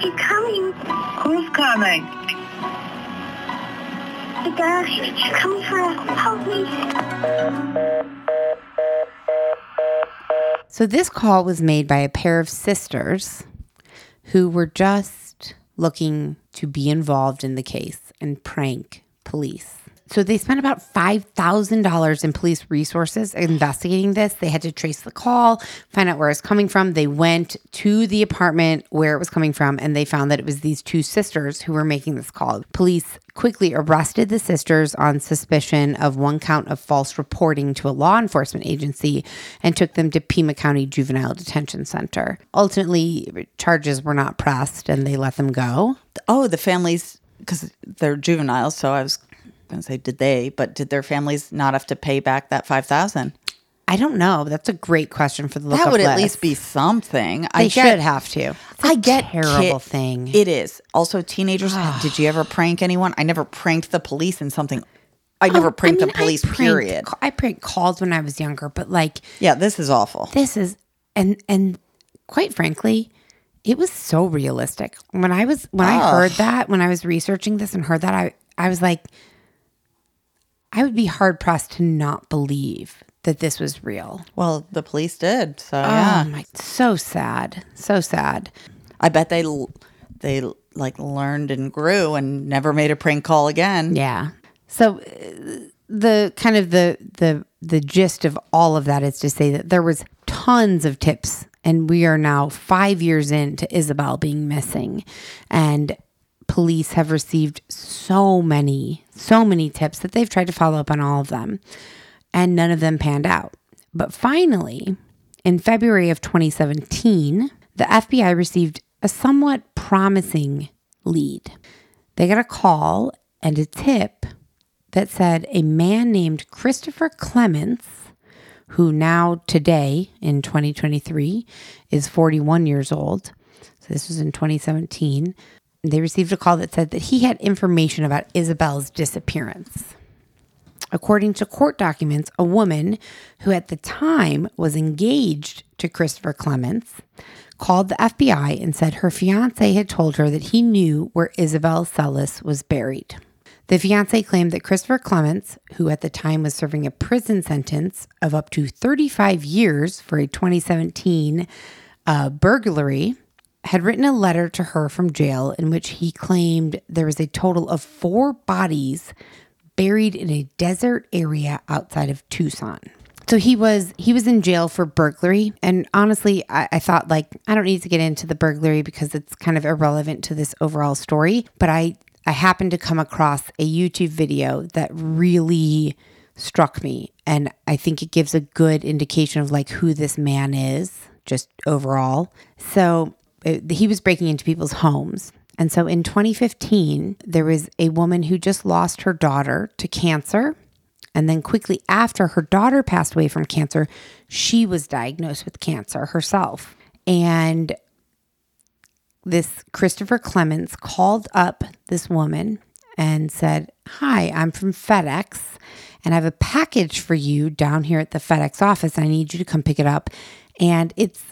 He's 0.01 0.12
coming. 0.18 0.72
Who's 1.22 1.48
coming? 1.51 2.03
The 4.42 4.51
guy. 4.59 4.85
He's 4.85 5.37
coming 5.37 5.62
for 5.62 5.79
us. 5.79 5.96
Help 6.18 6.44
me. 6.44 6.66
So, 10.66 10.87
this 10.87 11.09
call 11.09 11.44
was 11.44 11.62
made 11.62 11.87
by 11.87 11.98
a 11.98 12.09
pair 12.09 12.40
of 12.40 12.48
sisters 12.48 13.44
who 14.33 14.48
were 14.48 14.66
just 14.66 15.55
looking 15.77 16.35
to 16.55 16.66
be 16.66 16.90
involved 16.90 17.44
in 17.44 17.55
the 17.55 17.62
case 17.62 18.12
and 18.20 18.42
prank 18.42 19.05
police. 19.22 19.77
So, 20.10 20.22
they 20.22 20.38
spent 20.38 20.58
about 20.58 20.80
$5,000 20.80 22.24
in 22.24 22.32
police 22.32 22.64
resources 22.68 23.34
investigating 23.34 24.14
this. 24.14 24.34
They 24.34 24.48
had 24.48 24.62
to 24.62 24.72
trace 24.72 25.00
the 25.00 25.10
call, 25.10 25.62
find 25.90 26.08
out 26.08 26.18
where 26.18 26.28
it 26.28 26.32
was 26.32 26.40
coming 26.40 26.68
from. 26.68 26.94
They 26.94 27.06
went 27.06 27.56
to 27.72 28.06
the 28.06 28.22
apartment 28.22 28.86
where 28.90 29.14
it 29.14 29.18
was 29.18 29.30
coming 29.30 29.52
from, 29.52 29.78
and 29.80 29.94
they 29.94 30.04
found 30.04 30.30
that 30.30 30.38
it 30.38 30.46
was 30.46 30.60
these 30.60 30.82
two 30.82 31.02
sisters 31.02 31.62
who 31.62 31.72
were 31.72 31.84
making 31.84 32.16
this 32.16 32.30
call. 32.30 32.62
Police 32.72 33.18
quickly 33.34 33.72
arrested 33.72 34.28
the 34.28 34.38
sisters 34.38 34.96
on 34.96 35.20
suspicion 35.20 35.94
of 35.94 36.16
one 36.16 36.40
count 36.40 36.66
of 36.66 36.80
false 36.80 37.18
reporting 37.18 37.72
to 37.72 37.88
a 37.88 37.90
law 37.90 38.18
enforcement 38.18 38.66
agency 38.66 39.24
and 39.62 39.76
took 39.76 39.94
them 39.94 40.10
to 40.10 40.20
Pima 40.20 40.54
County 40.54 40.86
Juvenile 40.86 41.34
Detention 41.34 41.84
Center. 41.84 42.38
Ultimately, 42.52 43.46
charges 43.56 44.02
were 44.02 44.12
not 44.12 44.38
pressed 44.38 44.88
and 44.88 45.06
they 45.06 45.16
let 45.16 45.36
them 45.36 45.52
go. 45.52 45.96
Oh, 46.26 46.48
the 46.48 46.56
families, 46.56 47.18
because 47.38 47.72
they're 47.86 48.16
juveniles. 48.16 48.74
So 48.74 48.92
I 48.92 49.04
was 49.04 49.18
going 49.68 49.81
to 49.81 49.87
say, 49.87 49.96
did 49.96 50.18
they? 50.18 50.48
But 50.50 50.74
did 50.74 50.90
their 50.90 51.02
families 51.02 51.52
not 51.52 51.74
have 51.74 51.87
to 51.87 51.96
pay 51.96 52.20
back 52.20 52.50
that 52.50 52.66
five 52.66 52.87
thousand? 52.87 53.33
I 53.90 53.96
don't 53.96 54.16
know. 54.18 54.44
That's 54.44 54.68
a 54.68 54.74
great 54.74 55.09
question 55.09 55.48
for 55.48 55.61
the 55.61 55.70
That 55.70 55.90
would 55.90 56.02
at 56.02 56.18
least 56.18 56.42
be 56.42 56.54
something. 56.54 57.42
They 57.42 57.48
I 57.54 57.68
should 57.68 57.98
have 58.00 58.28
to. 58.31 58.40
It's 58.72 58.85
I 58.85 58.92
a 58.92 58.96
get 58.96 59.31
terrible 59.31 59.81
kid- 59.81 59.83
thing. 59.83 60.28
It 60.28 60.46
is. 60.46 60.83
Also, 60.92 61.22
teenagers. 61.22 61.74
did 62.02 62.18
you 62.18 62.28
ever 62.28 62.44
prank 62.44 62.83
anyone? 62.83 63.14
I 63.16 63.22
never 63.22 63.44
pranked 63.44 63.90
the 63.90 64.00
police 64.00 64.42
in 64.42 64.50
something. 64.50 64.85
I 65.40 65.48
oh, 65.48 65.52
never 65.52 65.68
Oh, 65.68 65.72
pranked 65.72 66.02
I 66.02 66.07
mean, 66.07 66.12
the 66.12 66.18
police. 66.18 66.44
I 66.44 66.48
pranked- 66.48 66.61
period. 66.61 67.04
I 67.22 67.31
pranked 67.31 67.62
calls 67.62 68.00
when 68.02 68.12
I 68.12 68.20
was 68.20 68.38
younger, 68.38 68.68
but 68.68 68.90
like 68.90 69.20
Yeah, 69.40 69.54
this 69.54 69.78
is 69.78 69.88
awful. 69.88 70.28
this 70.35 70.57
is 70.59 70.76
and 71.16 71.42
and 71.48 71.78
quite 72.26 72.52
frankly, 72.52 73.11
it 73.64 73.78
was 73.78 73.90
so 73.90 74.26
realistic. 74.26 74.98
When 75.12 75.33
I 75.33 75.46
was 75.46 75.66
when 75.70 75.88
I 75.88 75.96
ah. 75.96 76.11
heard 76.11 76.33
that, 76.33 76.68
when 76.68 76.83
I 76.83 76.88
was 76.88 77.07
researching 77.07 77.57
this 77.57 77.72
and 77.74 77.85
heard 77.87 78.02
that, 78.02 78.12
I 78.12 78.35
I 78.59 78.68
was 78.68 78.83
like, 78.83 79.04
I 80.72 80.83
would 80.83 80.94
be 80.94 81.07
hard 81.07 81.40
pressed 81.40 81.72
to 81.72 81.83
not 81.83 82.28
believe 82.28 83.02
that 83.22 83.38
this 83.40 83.59
was 83.59 83.83
real. 83.85 84.24
Well, 84.37 84.66
the 84.70 84.83
police 84.83 85.18
did. 85.18 85.61
So 85.61 85.78
yeah, 85.81 86.24
Oh 86.26 86.31
my, 86.31 86.44
so 86.54 86.96
sad, 86.96 87.64
so 87.74 88.00
sad. 88.00 88.50
I 89.00 89.09
bet 89.09 89.28
they 89.28 89.44
they 90.20 90.42
like 90.74 90.98
learned 90.98 91.50
and 91.50 91.72
grew 91.72 92.14
and 92.14 92.48
never 92.48 92.72
made 92.72 92.90
a 92.90 92.96
prank 92.96 93.24
call 93.24 93.48
again. 93.48 93.96
Yeah. 93.96 94.31
So 94.66 94.98
uh, 94.98 95.68
the 95.88 96.33
kind 96.37 96.57
of 96.57 96.70
the 96.70 96.98
the 97.18 97.44
the 97.62 97.81
gist 97.81 98.24
of 98.24 98.38
all 98.52 98.76
of 98.76 98.85
that 98.85 99.02
is 99.02 99.18
to 99.20 99.31
say 99.31 99.50
that 99.50 99.68
there 99.70 99.83
was 99.83 100.04
tons 100.26 100.85
of 100.85 100.98
tips 100.98 101.46
and 101.64 101.90
we 101.90 102.07
are 102.07 102.16
now 102.18 102.48
5 102.48 103.02
years 103.02 103.33
into 103.33 103.66
Isabel 103.76 104.16
being 104.16 104.46
missing 104.46 105.04
and 105.50 105.96
police 106.48 106.94
have 106.94 107.12
received 107.12 107.61
so 107.68 108.42
many 108.42 109.04
so 109.14 109.44
many 109.44 109.70
tips 109.70 110.00
that 110.00 110.12
they've 110.12 110.30
tried 110.30 110.46
to 110.48 110.52
follow 110.52 110.78
up 110.78 110.90
on 110.90 111.00
all 111.00 111.20
of 111.20 111.28
them 111.28 111.61
and 112.34 112.56
none 112.56 112.70
of 112.70 112.80
them 112.80 112.98
panned 112.98 113.26
out. 113.26 113.54
But 113.94 114.12
finally, 114.12 114.96
in 115.44 115.58
February 115.58 116.11
of 116.11 116.20
2017, 116.20 117.50
the 117.76 117.84
FBI 117.84 118.37
received 118.37 118.82
a 119.02 119.08
somewhat 119.08 119.62
promising 119.74 120.68
lead. 121.04 121.52
They 122.16 122.28
got 122.28 122.38
a 122.38 122.44
call 122.44 123.12
and 123.40 123.58
a 123.58 123.66
tip 123.66 124.26
that 124.92 125.08
said 125.08 125.46
a 125.50 125.62
man 125.62 126.11
named 126.11 126.50
Christopher 126.50 127.08
Clements, 127.08 127.87
who 128.72 128.92
now 128.92 129.42
today 129.46 130.11
in 130.20 130.42
2023 130.42 131.46
is 131.90 132.08
41 132.08 132.66
years 132.66 132.92
old. 132.92 133.32
So 133.80 133.87
this 133.88 134.08
was 134.08 134.20
in 134.20 134.32
2017. 134.32 135.34
They 135.84 136.00
received 136.00 136.32
a 136.32 136.36
call 136.36 136.56
that 136.56 136.74
said 136.74 136.90
that 136.90 137.02
he 137.02 137.20
had 137.20 137.40
information 137.40 138.04
about 138.04 138.26
Isabel's 138.34 138.90
disappearance. 138.90 139.94
According 140.90 141.34
to 141.34 141.46
court 141.46 141.78
documents, 141.78 142.30
a 142.38 142.44
woman 142.44 142.98
who 143.40 143.52
at 143.52 143.68
the 143.68 143.76
time 143.76 144.48
was 144.56 144.74
engaged 144.74 145.62
to 145.78 145.88
Christopher 145.88 146.32
Clements 146.32 146.94
called 147.58 147.88
the 147.88 147.96
FBI 147.96 148.60
and 148.62 148.74
said 148.74 148.94
her 148.94 149.10
fiance 149.10 149.72
had 149.72 149.88
told 149.88 150.16
her 150.16 150.30
that 150.30 150.44
he 150.44 150.62
knew 150.62 151.10
where 151.12 151.30
Isabel 151.36 151.84
Celis 151.84 152.42
was 152.42 152.62
buried. 152.62 153.16
The 153.66 153.78
fiance 153.78 154.22
claimed 154.22 154.52
that 154.52 154.62
Christopher 154.62 154.98
Clements, 154.98 155.58
who 155.74 155.90
at 155.90 156.00
the 156.00 156.08
time 156.08 156.42
was 156.42 156.54
serving 156.54 156.86
a 156.86 156.90
prison 156.90 157.42
sentence 157.42 158.08
of 158.22 158.34
up 158.34 158.48
to 158.50 158.66
35 158.66 159.44
years 159.44 160.00
for 160.00 160.18
a 160.18 160.26
2017 160.26 161.46
uh, 162.06 162.30
burglary, 162.30 163.14
had 163.68 163.83
written 163.83 164.04
a 164.04 164.12
letter 164.12 164.48
to 164.48 164.62
her 164.62 164.88
from 164.88 165.12
jail 165.12 165.54
in 165.59 165.68
which 165.68 165.90
he 165.90 166.11
claimed 166.11 166.81
there 166.88 167.04
was 167.04 167.20
a 167.20 167.26
total 167.26 167.68
of 167.68 167.83
four 167.83 168.33
bodies 168.33 169.12
buried 169.76 170.14
in 170.16 170.31
a 170.31 170.48
desert 170.57 171.07
area 171.12 171.61
outside 171.68 172.09
of 172.09 172.26
Tucson. 172.31 172.81
So 173.28 173.37
he 173.37 173.57
was 173.57 173.92
he 173.98 174.14
was 174.14 174.26
in 174.26 174.40
jail 174.40 174.70
for 174.70 174.87
burglary, 174.87 175.52
and 175.62 175.87
honestly, 175.92 176.42
I, 176.48 176.66
I 176.72 176.78
thought 176.78 177.09
like 177.09 177.26
I 177.46 177.54
don't 177.54 177.66
need 177.66 177.83
to 177.83 177.90
get 177.90 178.00
into 178.00 178.26
the 178.26 178.35
burglary 178.35 178.81
because 178.81 179.14
it's 179.14 179.35
kind 179.35 179.59
of 179.59 179.66
irrelevant 179.66 180.24
to 180.24 180.35
this 180.35 180.54
overall 180.62 180.94
story. 180.94 181.44
But 181.59 181.68
I 181.68 181.96
I 182.24 182.33
happened 182.33 182.70
to 182.70 182.78
come 182.78 182.98
across 182.98 183.50
a 183.59 183.70
YouTube 183.70 184.09
video 184.09 184.62
that 184.72 184.90
really 184.94 185.94
struck 186.37 186.83
me, 186.83 187.12
and 187.26 187.52
I 187.66 187.76
think 187.76 188.02
it 188.02 188.12
gives 188.12 188.35
a 188.35 188.40
good 188.40 188.83
indication 188.83 189.42
of 189.42 189.50
like 189.50 189.68
who 189.68 189.92
this 189.92 190.16
man 190.16 190.54
is, 190.54 190.98
just 191.26 191.50
overall. 191.66 192.33
So 192.57 193.14
it, 193.44 193.70
he 193.70 193.88
was 193.88 194.01
breaking 194.01 194.29
into 194.29 194.44
people's 194.44 194.72
homes. 194.72 195.33
And 195.59 195.72
so 195.72 195.87
in 195.87 196.03
2015, 196.03 197.16
there 197.24 197.44
was 197.44 197.68
a 197.79 197.88
woman 197.88 198.24
who 198.24 198.38
just 198.38 198.64
lost 198.64 199.03
her 199.03 199.12
daughter 199.12 199.70
to 199.79 199.88
cancer. 199.88 200.57
And 201.14 201.29
then 201.29 201.42
quickly 201.42 201.81
after 201.88 202.29
her 202.29 202.42
daughter 202.42 202.83
passed 202.83 203.14
away 203.14 203.29
from 203.29 203.44
cancer, 203.44 203.88
she 204.29 204.66
was 204.66 204.87
diagnosed 204.87 205.44
with 205.44 205.59
cancer 205.59 206.07
herself. 206.07 206.77
And 207.07 207.74
this 209.24 209.64
Christopher 209.72 210.18
Clements 210.18 210.77
called 210.77 211.27
up 211.35 211.64
this 211.88 212.09
woman 212.09 212.61
and 212.96 213.33
said, 213.33 213.72
Hi, 213.87 214.31
I'm 214.35 214.53
from 214.53 214.72
FedEx 214.72 215.59
and 216.05 216.14
I 216.14 216.16
have 216.16 216.24
a 216.24 216.33
package 216.33 217.01
for 217.01 217.14
you 217.14 217.51
down 217.51 217.85
here 217.85 218.01
at 218.01 218.12
the 218.12 218.18
FedEx 218.18 218.62
office. 218.62 218.98
I 218.98 219.09
need 219.09 219.33
you 219.33 219.38
to 219.38 219.44
come 219.44 219.62
pick 219.62 219.79
it 219.79 219.87
up. 219.87 220.11
And 220.61 220.92
it's 220.96 221.22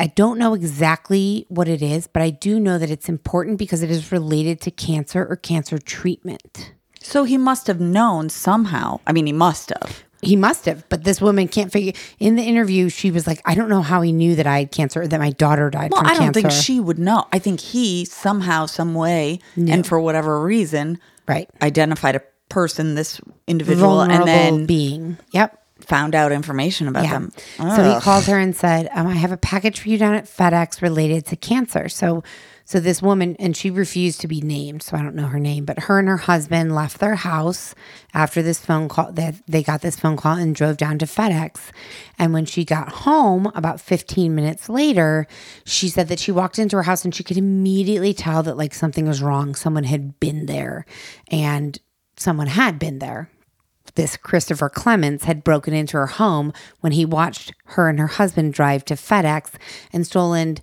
I 0.00 0.08
don't 0.08 0.38
know 0.38 0.54
exactly 0.54 1.46
what 1.48 1.68
it 1.68 1.80
is, 1.80 2.06
but 2.06 2.22
I 2.22 2.30
do 2.30 2.58
know 2.58 2.78
that 2.78 2.90
it's 2.90 3.08
important 3.08 3.58
because 3.58 3.82
it 3.82 3.90
is 3.90 4.10
related 4.10 4.60
to 4.62 4.70
cancer 4.70 5.24
or 5.24 5.36
cancer 5.36 5.78
treatment. 5.78 6.72
So 7.00 7.24
he 7.24 7.38
must 7.38 7.66
have 7.68 7.80
known 7.80 8.28
somehow. 8.28 9.00
I 9.06 9.12
mean, 9.12 9.26
he 9.26 9.32
must 9.32 9.70
have. 9.70 10.04
He 10.20 10.36
must 10.36 10.64
have, 10.64 10.88
but 10.88 11.04
this 11.04 11.20
woman 11.20 11.48
can't 11.48 11.70
figure. 11.70 11.92
In 12.18 12.36
the 12.36 12.42
interview, 12.42 12.88
she 12.88 13.10
was 13.10 13.26
like, 13.26 13.42
"I 13.44 13.54
don't 13.54 13.68
know 13.68 13.82
how 13.82 14.00
he 14.00 14.10
knew 14.10 14.34
that 14.36 14.46
I 14.46 14.60
had 14.60 14.72
cancer 14.72 15.02
or 15.02 15.06
that 15.06 15.20
my 15.20 15.30
daughter 15.30 15.68
died 15.68 15.90
Well, 15.92 16.00
from 16.00 16.10
I 16.10 16.14
don't 16.14 16.32
cancer." 16.32 16.48
think 16.48 16.64
she 16.64 16.80
would 16.80 16.98
know. 16.98 17.26
I 17.30 17.38
think 17.38 17.60
he 17.60 18.06
somehow, 18.06 18.64
some 18.64 18.94
way, 18.94 19.40
and 19.54 19.86
for 19.86 20.00
whatever 20.00 20.40
reason, 20.40 20.98
right, 21.28 21.48
identified 21.60 22.16
a 22.16 22.22
person, 22.48 22.94
this 22.94 23.20
individual, 23.46 23.96
vulnerable 23.96 24.28
and 24.28 24.28
then 24.28 24.66
being. 24.66 25.18
Yep. 25.32 25.60
Found 25.88 26.14
out 26.14 26.32
information 26.32 26.88
about 26.88 27.04
Yeah. 27.04 27.12
them. 27.12 27.32
So 27.58 27.94
he 27.94 28.00
called 28.00 28.24
her 28.24 28.38
and 28.38 28.54
said, 28.56 28.88
um, 28.94 29.06
"I 29.06 29.14
have 29.14 29.32
a 29.32 29.36
package 29.36 29.80
for 29.80 29.88
you 29.88 29.98
down 29.98 30.14
at 30.14 30.24
FedEx 30.26 30.82
related 30.82 31.26
to 31.26 31.36
cancer." 31.36 31.88
So, 31.88 32.22
so 32.66 32.80
this 32.80 33.02
woman 33.02 33.36
and 33.38 33.54
she 33.54 33.70
refused 33.70 34.20
to 34.22 34.28
be 34.28 34.40
named, 34.40 34.82
so 34.82 34.96
I 34.96 35.02
don't 35.02 35.14
know 35.14 35.26
her 35.26 35.38
name, 35.38 35.64
but 35.66 35.80
her 35.80 35.98
and 35.98 36.08
her 36.08 36.16
husband 36.16 36.74
left 36.74 36.98
their 36.98 37.14
house 37.14 37.74
after 38.14 38.40
this 38.42 38.58
phone 38.58 38.88
call. 38.88 39.12
That 39.12 39.34
they 39.46 39.62
got 39.62 39.82
this 39.82 39.96
phone 39.96 40.16
call 40.16 40.36
and 40.36 40.54
drove 40.54 40.76
down 40.78 40.98
to 40.98 41.06
FedEx. 41.06 41.56
And 42.18 42.32
when 42.32 42.46
she 42.46 42.64
got 42.64 42.88
home, 42.90 43.50
about 43.54 43.80
15 43.80 44.34
minutes 44.34 44.68
later, 44.68 45.26
she 45.64 45.88
said 45.88 46.08
that 46.08 46.18
she 46.18 46.32
walked 46.32 46.58
into 46.58 46.76
her 46.76 46.82
house 46.84 47.04
and 47.04 47.14
she 47.14 47.22
could 47.24 47.36
immediately 47.36 48.14
tell 48.14 48.42
that 48.44 48.56
like 48.56 48.72
something 48.74 49.06
was 49.06 49.22
wrong. 49.22 49.54
Someone 49.54 49.84
had 49.84 50.18
been 50.20 50.46
there, 50.46 50.86
and 51.30 51.78
someone 52.16 52.46
had 52.46 52.78
been 52.78 52.98
there 53.00 53.28
this 53.96 54.16
Christopher 54.16 54.68
Clements 54.68 55.24
had 55.24 55.44
broken 55.44 55.72
into 55.74 55.96
her 55.96 56.06
home 56.06 56.52
when 56.80 56.92
he 56.92 57.04
watched 57.04 57.52
her 57.66 57.88
and 57.88 57.98
her 57.98 58.06
husband 58.08 58.52
drive 58.54 58.84
to 58.86 58.94
FedEx 58.94 59.52
and 59.92 60.06
stolen 60.06 60.58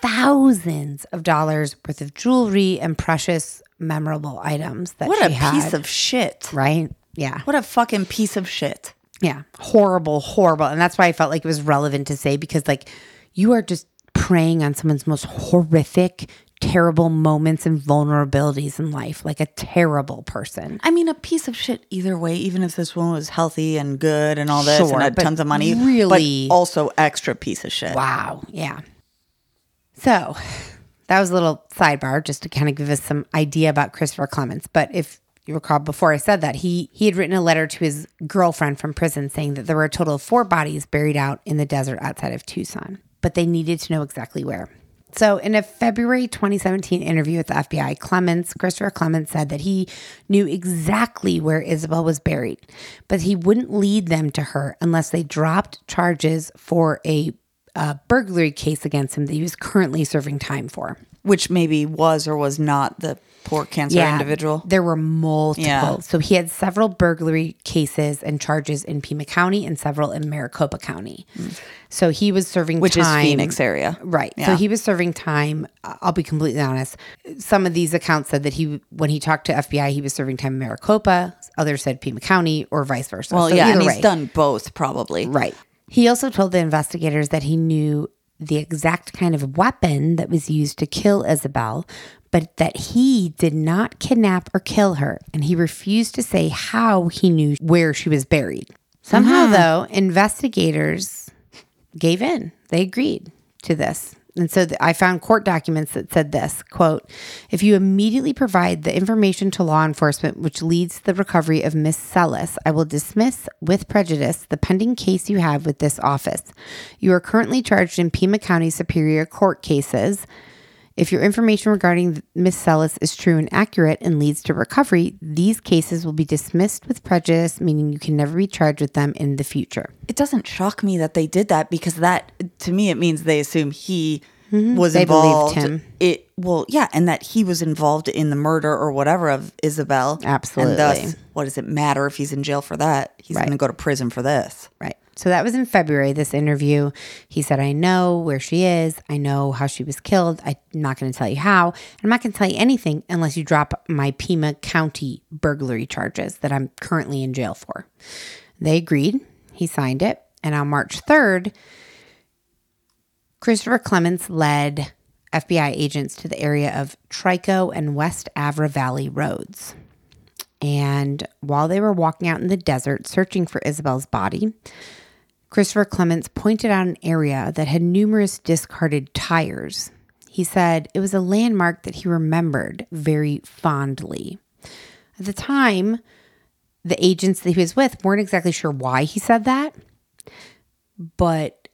thousands 0.00 1.04
of 1.06 1.22
dollars 1.22 1.76
worth 1.86 2.00
of 2.00 2.14
jewelry 2.14 2.78
and 2.80 2.96
precious 2.96 3.62
memorable 3.78 4.40
items 4.42 4.92
that 4.94 5.08
What 5.08 5.24
a 5.30 5.50
piece 5.52 5.72
of 5.72 5.86
shit. 5.86 6.50
right? 6.52 6.90
Yeah. 7.14 7.40
What 7.42 7.56
a 7.56 7.62
fucking 7.62 8.06
piece 8.06 8.36
of 8.36 8.48
shit. 8.48 8.94
yeah. 9.20 9.42
Horrible 9.58 10.20
horrible. 10.20 10.66
And 10.66 10.80
that's 10.80 10.96
why 10.98 11.06
i 11.06 11.12
felt 11.12 11.30
like 11.30 11.44
it 11.44 11.48
was 11.48 11.62
relevant 11.62 12.06
to 12.08 12.16
say 12.16 12.36
because 12.36 12.66
like 12.68 12.88
you 13.34 13.52
are 13.52 13.62
just 13.62 13.86
preying 14.14 14.62
on 14.62 14.74
someone's 14.74 15.06
most 15.06 15.24
horrific 15.26 16.28
terrible 16.60 17.08
moments 17.08 17.66
and 17.66 17.78
vulnerabilities 17.80 18.78
in 18.78 18.90
life 18.90 19.24
like 19.24 19.38
a 19.40 19.46
terrible 19.46 20.22
person 20.22 20.80
I 20.82 20.90
mean, 20.90 21.08
a 21.08 21.14
piece 21.14 21.46
of 21.48 21.56
shit 21.56 21.86
either 21.90 22.18
way, 22.18 22.34
even 22.36 22.62
if 22.62 22.74
this 22.76 22.96
woman 22.96 23.12
was 23.12 23.28
healthy 23.28 23.78
and 23.78 23.98
good 23.98 24.38
and 24.38 24.50
all 24.50 24.62
this 24.64 24.78
Sure, 24.78 24.92
and 24.94 25.02
had 25.02 25.16
tons 25.16 25.38
of 25.40 25.46
money. 25.46 25.74
really- 25.74 26.48
But 26.48 26.54
also 26.54 26.90
extra 26.98 27.34
piece 27.34 27.64
of 27.64 27.72
shit. 27.72 27.94
Wow. 27.94 28.42
Yeah. 28.48 28.80
So 29.96 30.36
that 31.08 31.20
was 31.20 31.30
a 31.30 31.34
little 31.34 31.64
sidebar 31.74 32.24
just 32.24 32.42
to 32.42 32.48
kind 32.48 32.68
of 32.68 32.74
give 32.74 32.90
us 32.90 33.02
some 33.02 33.26
idea 33.34 33.70
about 33.70 33.92
Christopher 33.92 34.26
Clements. 34.26 34.66
But 34.66 34.90
if 34.94 35.20
you 35.46 35.54
recall 35.54 35.78
before 35.78 36.12
I 36.12 36.18
said 36.18 36.40
that, 36.42 36.56
he 36.56 36.90
he 36.92 37.06
had 37.06 37.16
written 37.16 37.36
a 37.36 37.40
letter 37.40 37.66
to 37.66 37.78
his 37.78 38.06
girlfriend 38.26 38.78
from 38.78 38.94
prison 38.94 39.30
saying 39.30 39.54
that 39.54 39.66
there 39.66 39.76
were 39.76 39.84
a 39.84 39.88
total 39.90 40.14
of 40.16 40.22
four 40.22 40.44
bodies 40.44 40.86
buried 40.86 41.16
out 41.16 41.40
in 41.44 41.56
the 41.56 41.64
desert 41.66 41.98
outside 42.02 42.32
of 42.34 42.44
Tucson, 42.44 42.98
but 43.20 43.34
they 43.34 43.46
needed 43.46 43.80
to 43.80 43.92
know 43.92 44.02
exactly 44.02 44.44
where. 44.44 44.68
So, 45.12 45.38
in 45.38 45.54
a 45.54 45.62
February 45.62 46.28
2017 46.28 47.02
interview 47.02 47.38
with 47.38 47.46
the 47.46 47.54
FBI, 47.54 47.98
Christopher 48.58 48.90
Clements 48.90 49.32
said 49.32 49.48
that 49.48 49.62
he 49.62 49.88
knew 50.28 50.46
exactly 50.46 51.40
where 51.40 51.62
Isabel 51.62 52.04
was 52.04 52.20
buried, 52.20 52.60
but 53.08 53.22
he 53.22 53.34
wouldn't 53.34 53.72
lead 53.72 54.08
them 54.08 54.30
to 54.32 54.42
her 54.42 54.76
unless 54.80 55.10
they 55.10 55.22
dropped 55.22 55.86
charges 55.88 56.52
for 56.56 57.00
a 57.06 57.32
uh, 57.74 57.94
burglary 58.06 58.52
case 58.52 58.84
against 58.84 59.16
him 59.16 59.26
that 59.26 59.32
he 59.32 59.42
was 59.42 59.56
currently 59.56 60.04
serving 60.04 60.38
time 60.38 60.68
for. 60.68 60.98
Which 61.22 61.50
maybe 61.50 61.84
was 61.86 62.26
or 62.28 62.36
was 62.36 62.58
not 62.58 63.00
the 63.00 63.18
poor 63.44 63.64
cancer 63.64 64.00
individual. 64.00 64.62
There 64.66 64.82
were 64.82 64.96
multiple. 64.96 65.64
Yeah. 65.66 65.98
So 66.00 66.18
he 66.18 66.34
had 66.34 66.50
several 66.50 66.88
burglary 66.90 67.56
cases 67.64 68.22
and 68.22 68.40
charges 68.40 68.84
in 68.84 69.00
Pima 69.00 69.24
County 69.24 69.64
and 69.64 69.78
several 69.78 70.12
in 70.12 70.28
Maricopa 70.28 70.76
County. 70.78 71.26
So 71.88 72.10
he 72.10 72.30
was 72.30 72.46
serving 72.46 72.78
Mm. 72.78 72.80
Which 72.80 72.96
is 72.98 73.06
Phoenix 73.08 73.58
area. 73.58 73.98
Right. 74.02 74.34
So 74.44 74.54
he 74.54 74.68
was 74.68 74.82
serving 74.82 75.14
time. 75.14 75.66
I'll 75.82 76.12
be 76.12 76.22
completely 76.22 76.60
honest. 76.60 76.96
Some 77.38 77.64
of 77.64 77.72
these 77.72 77.94
accounts 77.94 78.28
said 78.30 78.42
that 78.42 78.52
he, 78.54 78.80
when 78.90 79.08
he 79.08 79.18
talked 79.18 79.46
to 79.46 79.52
FBI, 79.54 79.90
he 79.92 80.02
was 80.02 80.12
serving 80.12 80.36
time 80.36 80.52
in 80.54 80.58
Maricopa. 80.58 81.34
Others 81.56 81.82
said 81.82 82.00
Pima 82.02 82.20
County 82.20 82.66
or 82.70 82.84
vice 82.84 83.08
versa. 83.08 83.34
Well, 83.34 83.48
So 83.48 83.54
yeah, 83.54 83.68
and 83.72 83.80
he's 83.80 83.94
way. 83.96 84.00
done 84.02 84.30
both 84.34 84.74
probably. 84.74 85.26
Right. 85.26 85.54
He 85.90 86.06
also 86.06 86.28
told 86.28 86.52
the 86.52 86.58
investigators 86.58 87.30
that 87.30 87.44
he 87.44 87.56
knew 87.56 88.10
the 88.40 88.56
exact 88.56 89.12
kind 89.12 89.34
of 89.34 89.56
weapon 89.56 90.16
that 90.16 90.30
was 90.30 90.50
used 90.50 90.78
to 90.78 90.86
kill 90.86 91.24
Isabel, 91.24 91.86
but 92.30 92.56
that 92.58 92.76
he 92.76 93.30
did 93.38 93.54
not 93.54 93.98
kidnap 93.98 94.50
or 94.54 94.60
kill 94.60 94.94
her, 94.94 95.18
and 95.32 95.44
he 95.44 95.54
refused 95.54 96.14
to 96.14 96.22
say 96.22 96.48
how 96.48 97.08
he 97.08 97.30
knew 97.30 97.56
where 97.60 97.94
she 97.94 98.08
was 98.08 98.24
buried. 98.24 98.68
Somehow, 99.02 99.44
mm-hmm. 99.44 99.52
though, 99.52 99.86
investigators 99.90 101.30
gave 101.98 102.20
in. 102.20 102.52
They 102.68 102.82
agreed 102.82 103.32
to 103.62 103.74
this. 103.74 104.14
And 104.38 104.50
so 104.50 104.66
I 104.80 104.92
found 104.92 105.20
court 105.20 105.44
documents 105.44 105.92
that 105.92 106.12
said 106.12 106.32
this 106.32 106.62
quote, 106.62 107.10
if 107.50 107.62
you 107.62 107.74
immediately 107.74 108.32
provide 108.32 108.84
the 108.84 108.94
information 108.94 109.50
to 109.52 109.62
law 109.62 109.84
enforcement 109.84 110.38
which 110.38 110.62
leads 110.62 110.98
to 110.98 111.04
the 111.04 111.14
recovery 111.14 111.62
of 111.62 111.74
Miss 111.74 111.96
Celis, 111.96 112.56
I 112.64 112.70
will 112.70 112.84
dismiss 112.84 113.48
with 113.60 113.88
prejudice 113.88 114.46
the 114.48 114.56
pending 114.56 114.96
case 114.96 115.28
you 115.28 115.38
have 115.38 115.66
with 115.66 115.78
this 115.78 115.98
office. 116.00 116.42
You 116.98 117.12
are 117.12 117.20
currently 117.20 117.62
charged 117.62 117.98
in 117.98 118.10
Pima 118.10 118.38
County 118.38 118.70
Superior 118.70 119.26
Court 119.26 119.62
cases. 119.62 120.26
If 120.98 121.12
your 121.12 121.22
information 121.22 121.70
regarding 121.72 122.22
Miss 122.34 122.56
Celis 122.56 122.98
is 123.00 123.14
true 123.14 123.38
and 123.38 123.48
accurate 123.52 123.98
and 124.00 124.18
leads 124.18 124.42
to 124.44 124.54
recovery, 124.54 125.16
these 125.22 125.60
cases 125.60 126.04
will 126.04 126.12
be 126.12 126.24
dismissed 126.24 126.86
with 126.88 127.04
prejudice, 127.04 127.60
meaning 127.60 127.92
you 127.92 127.98
can 127.98 128.16
never 128.16 128.36
be 128.36 128.46
charged 128.46 128.80
with 128.80 128.94
them 128.94 129.12
in 129.16 129.36
the 129.36 129.44
future. 129.44 129.90
It 130.08 130.16
doesn't 130.16 130.46
shock 130.46 130.82
me 130.82 130.98
that 130.98 131.14
they 131.14 131.26
did 131.26 131.48
that 131.48 131.70
because 131.70 131.96
that 131.96 132.32
to 132.60 132.72
me 132.72 132.90
it 132.90 132.96
means 132.96 133.22
they 133.22 133.40
assume 133.40 133.70
he 133.70 134.22
was 134.50 134.94
Mm-hmm. 134.94 134.98
They 134.98 135.04
believed 135.04 135.54
him. 135.54 135.82
It 136.00 136.30
well, 136.36 136.64
yeah, 136.68 136.88
and 136.92 137.08
that 137.08 137.22
he 137.22 137.44
was 137.44 137.62
involved 137.62 138.08
in 138.08 138.30
the 138.30 138.36
murder 138.36 138.72
or 138.72 138.92
whatever 138.92 139.28
of 139.28 139.52
Isabel. 139.62 140.20
Absolutely. 140.24 140.72
And 140.72 140.78
thus, 140.78 141.16
what 141.32 141.44
does 141.44 141.58
it 141.58 141.66
matter 141.66 142.06
if 142.06 142.16
he's 142.16 142.32
in 142.32 142.42
jail 142.42 142.62
for 142.62 142.76
that? 142.76 143.14
He's 143.18 143.36
Right. 143.36 143.42
going 143.42 143.52
to 143.52 143.58
go 143.58 143.66
to 143.66 143.72
prison 143.72 144.08
for 144.10 144.22
this. 144.22 144.68
Right. 144.80 144.96
So 145.18 145.30
that 145.30 145.42
was 145.42 145.56
in 145.56 145.66
February, 145.66 146.12
this 146.12 146.32
interview. 146.32 146.92
He 147.28 147.42
said, 147.42 147.58
I 147.58 147.72
know 147.72 148.18
where 148.18 148.38
she 148.38 148.62
is. 148.62 149.00
I 149.10 149.16
know 149.16 149.50
how 149.50 149.66
she 149.66 149.82
was 149.82 149.98
killed. 149.98 150.40
I'm 150.44 150.54
not 150.72 150.96
going 150.96 151.10
to 151.10 151.18
tell 151.18 151.28
you 151.28 151.34
how. 151.34 151.72
I'm 152.04 152.08
not 152.08 152.22
going 152.22 152.32
to 152.32 152.38
tell 152.38 152.48
you 152.48 152.56
anything 152.56 153.02
unless 153.08 153.36
you 153.36 153.42
drop 153.42 153.84
my 153.88 154.12
Pima 154.12 154.54
County 154.54 155.24
burglary 155.32 155.86
charges 155.86 156.38
that 156.38 156.52
I'm 156.52 156.70
currently 156.80 157.24
in 157.24 157.34
jail 157.34 157.54
for. 157.54 157.84
They 158.60 158.76
agreed. 158.76 159.18
He 159.52 159.66
signed 159.66 160.02
it. 160.02 160.22
And 160.44 160.54
on 160.54 160.68
March 160.68 161.04
3rd, 161.04 161.52
Christopher 163.40 163.80
Clements 163.80 164.30
led 164.30 164.92
FBI 165.32 165.72
agents 165.74 166.14
to 166.14 166.28
the 166.28 166.38
area 166.38 166.80
of 166.80 166.96
Trico 167.10 167.72
and 167.74 167.96
West 167.96 168.28
Avra 168.36 168.70
Valley 168.70 169.08
roads. 169.08 169.74
And 170.62 171.26
while 171.40 171.66
they 171.66 171.80
were 171.80 171.92
walking 171.92 172.28
out 172.28 172.40
in 172.40 172.46
the 172.46 172.56
desert 172.56 173.08
searching 173.08 173.48
for 173.48 173.60
Isabel's 173.66 174.06
body, 174.06 174.54
Christopher 175.50 175.84
Clements 175.84 176.28
pointed 176.28 176.70
out 176.70 176.86
an 176.86 176.96
area 177.02 177.52
that 177.54 177.68
had 177.68 177.82
numerous 177.82 178.38
discarded 178.38 179.12
tires. 179.14 179.90
He 180.28 180.44
said 180.44 180.88
it 180.94 181.00
was 181.00 181.14
a 181.14 181.20
landmark 181.20 181.82
that 181.84 181.96
he 181.96 182.08
remembered 182.08 182.86
very 182.92 183.40
fondly. 183.44 184.38
At 185.18 185.26
the 185.26 185.32
time, 185.32 185.98
the 186.84 187.02
agents 187.04 187.40
that 187.40 187.54
he 187.54 187.60
was 187.60 187.74
with 187.74 188.04
weren't 188.04 188.20
exactly 188.20 188.52
sure 188.52 188.70
why 188.70 189.04
he 189.04 189.18
said 189.18 189.44
that, 189.44 189.74
but 191.16 191.68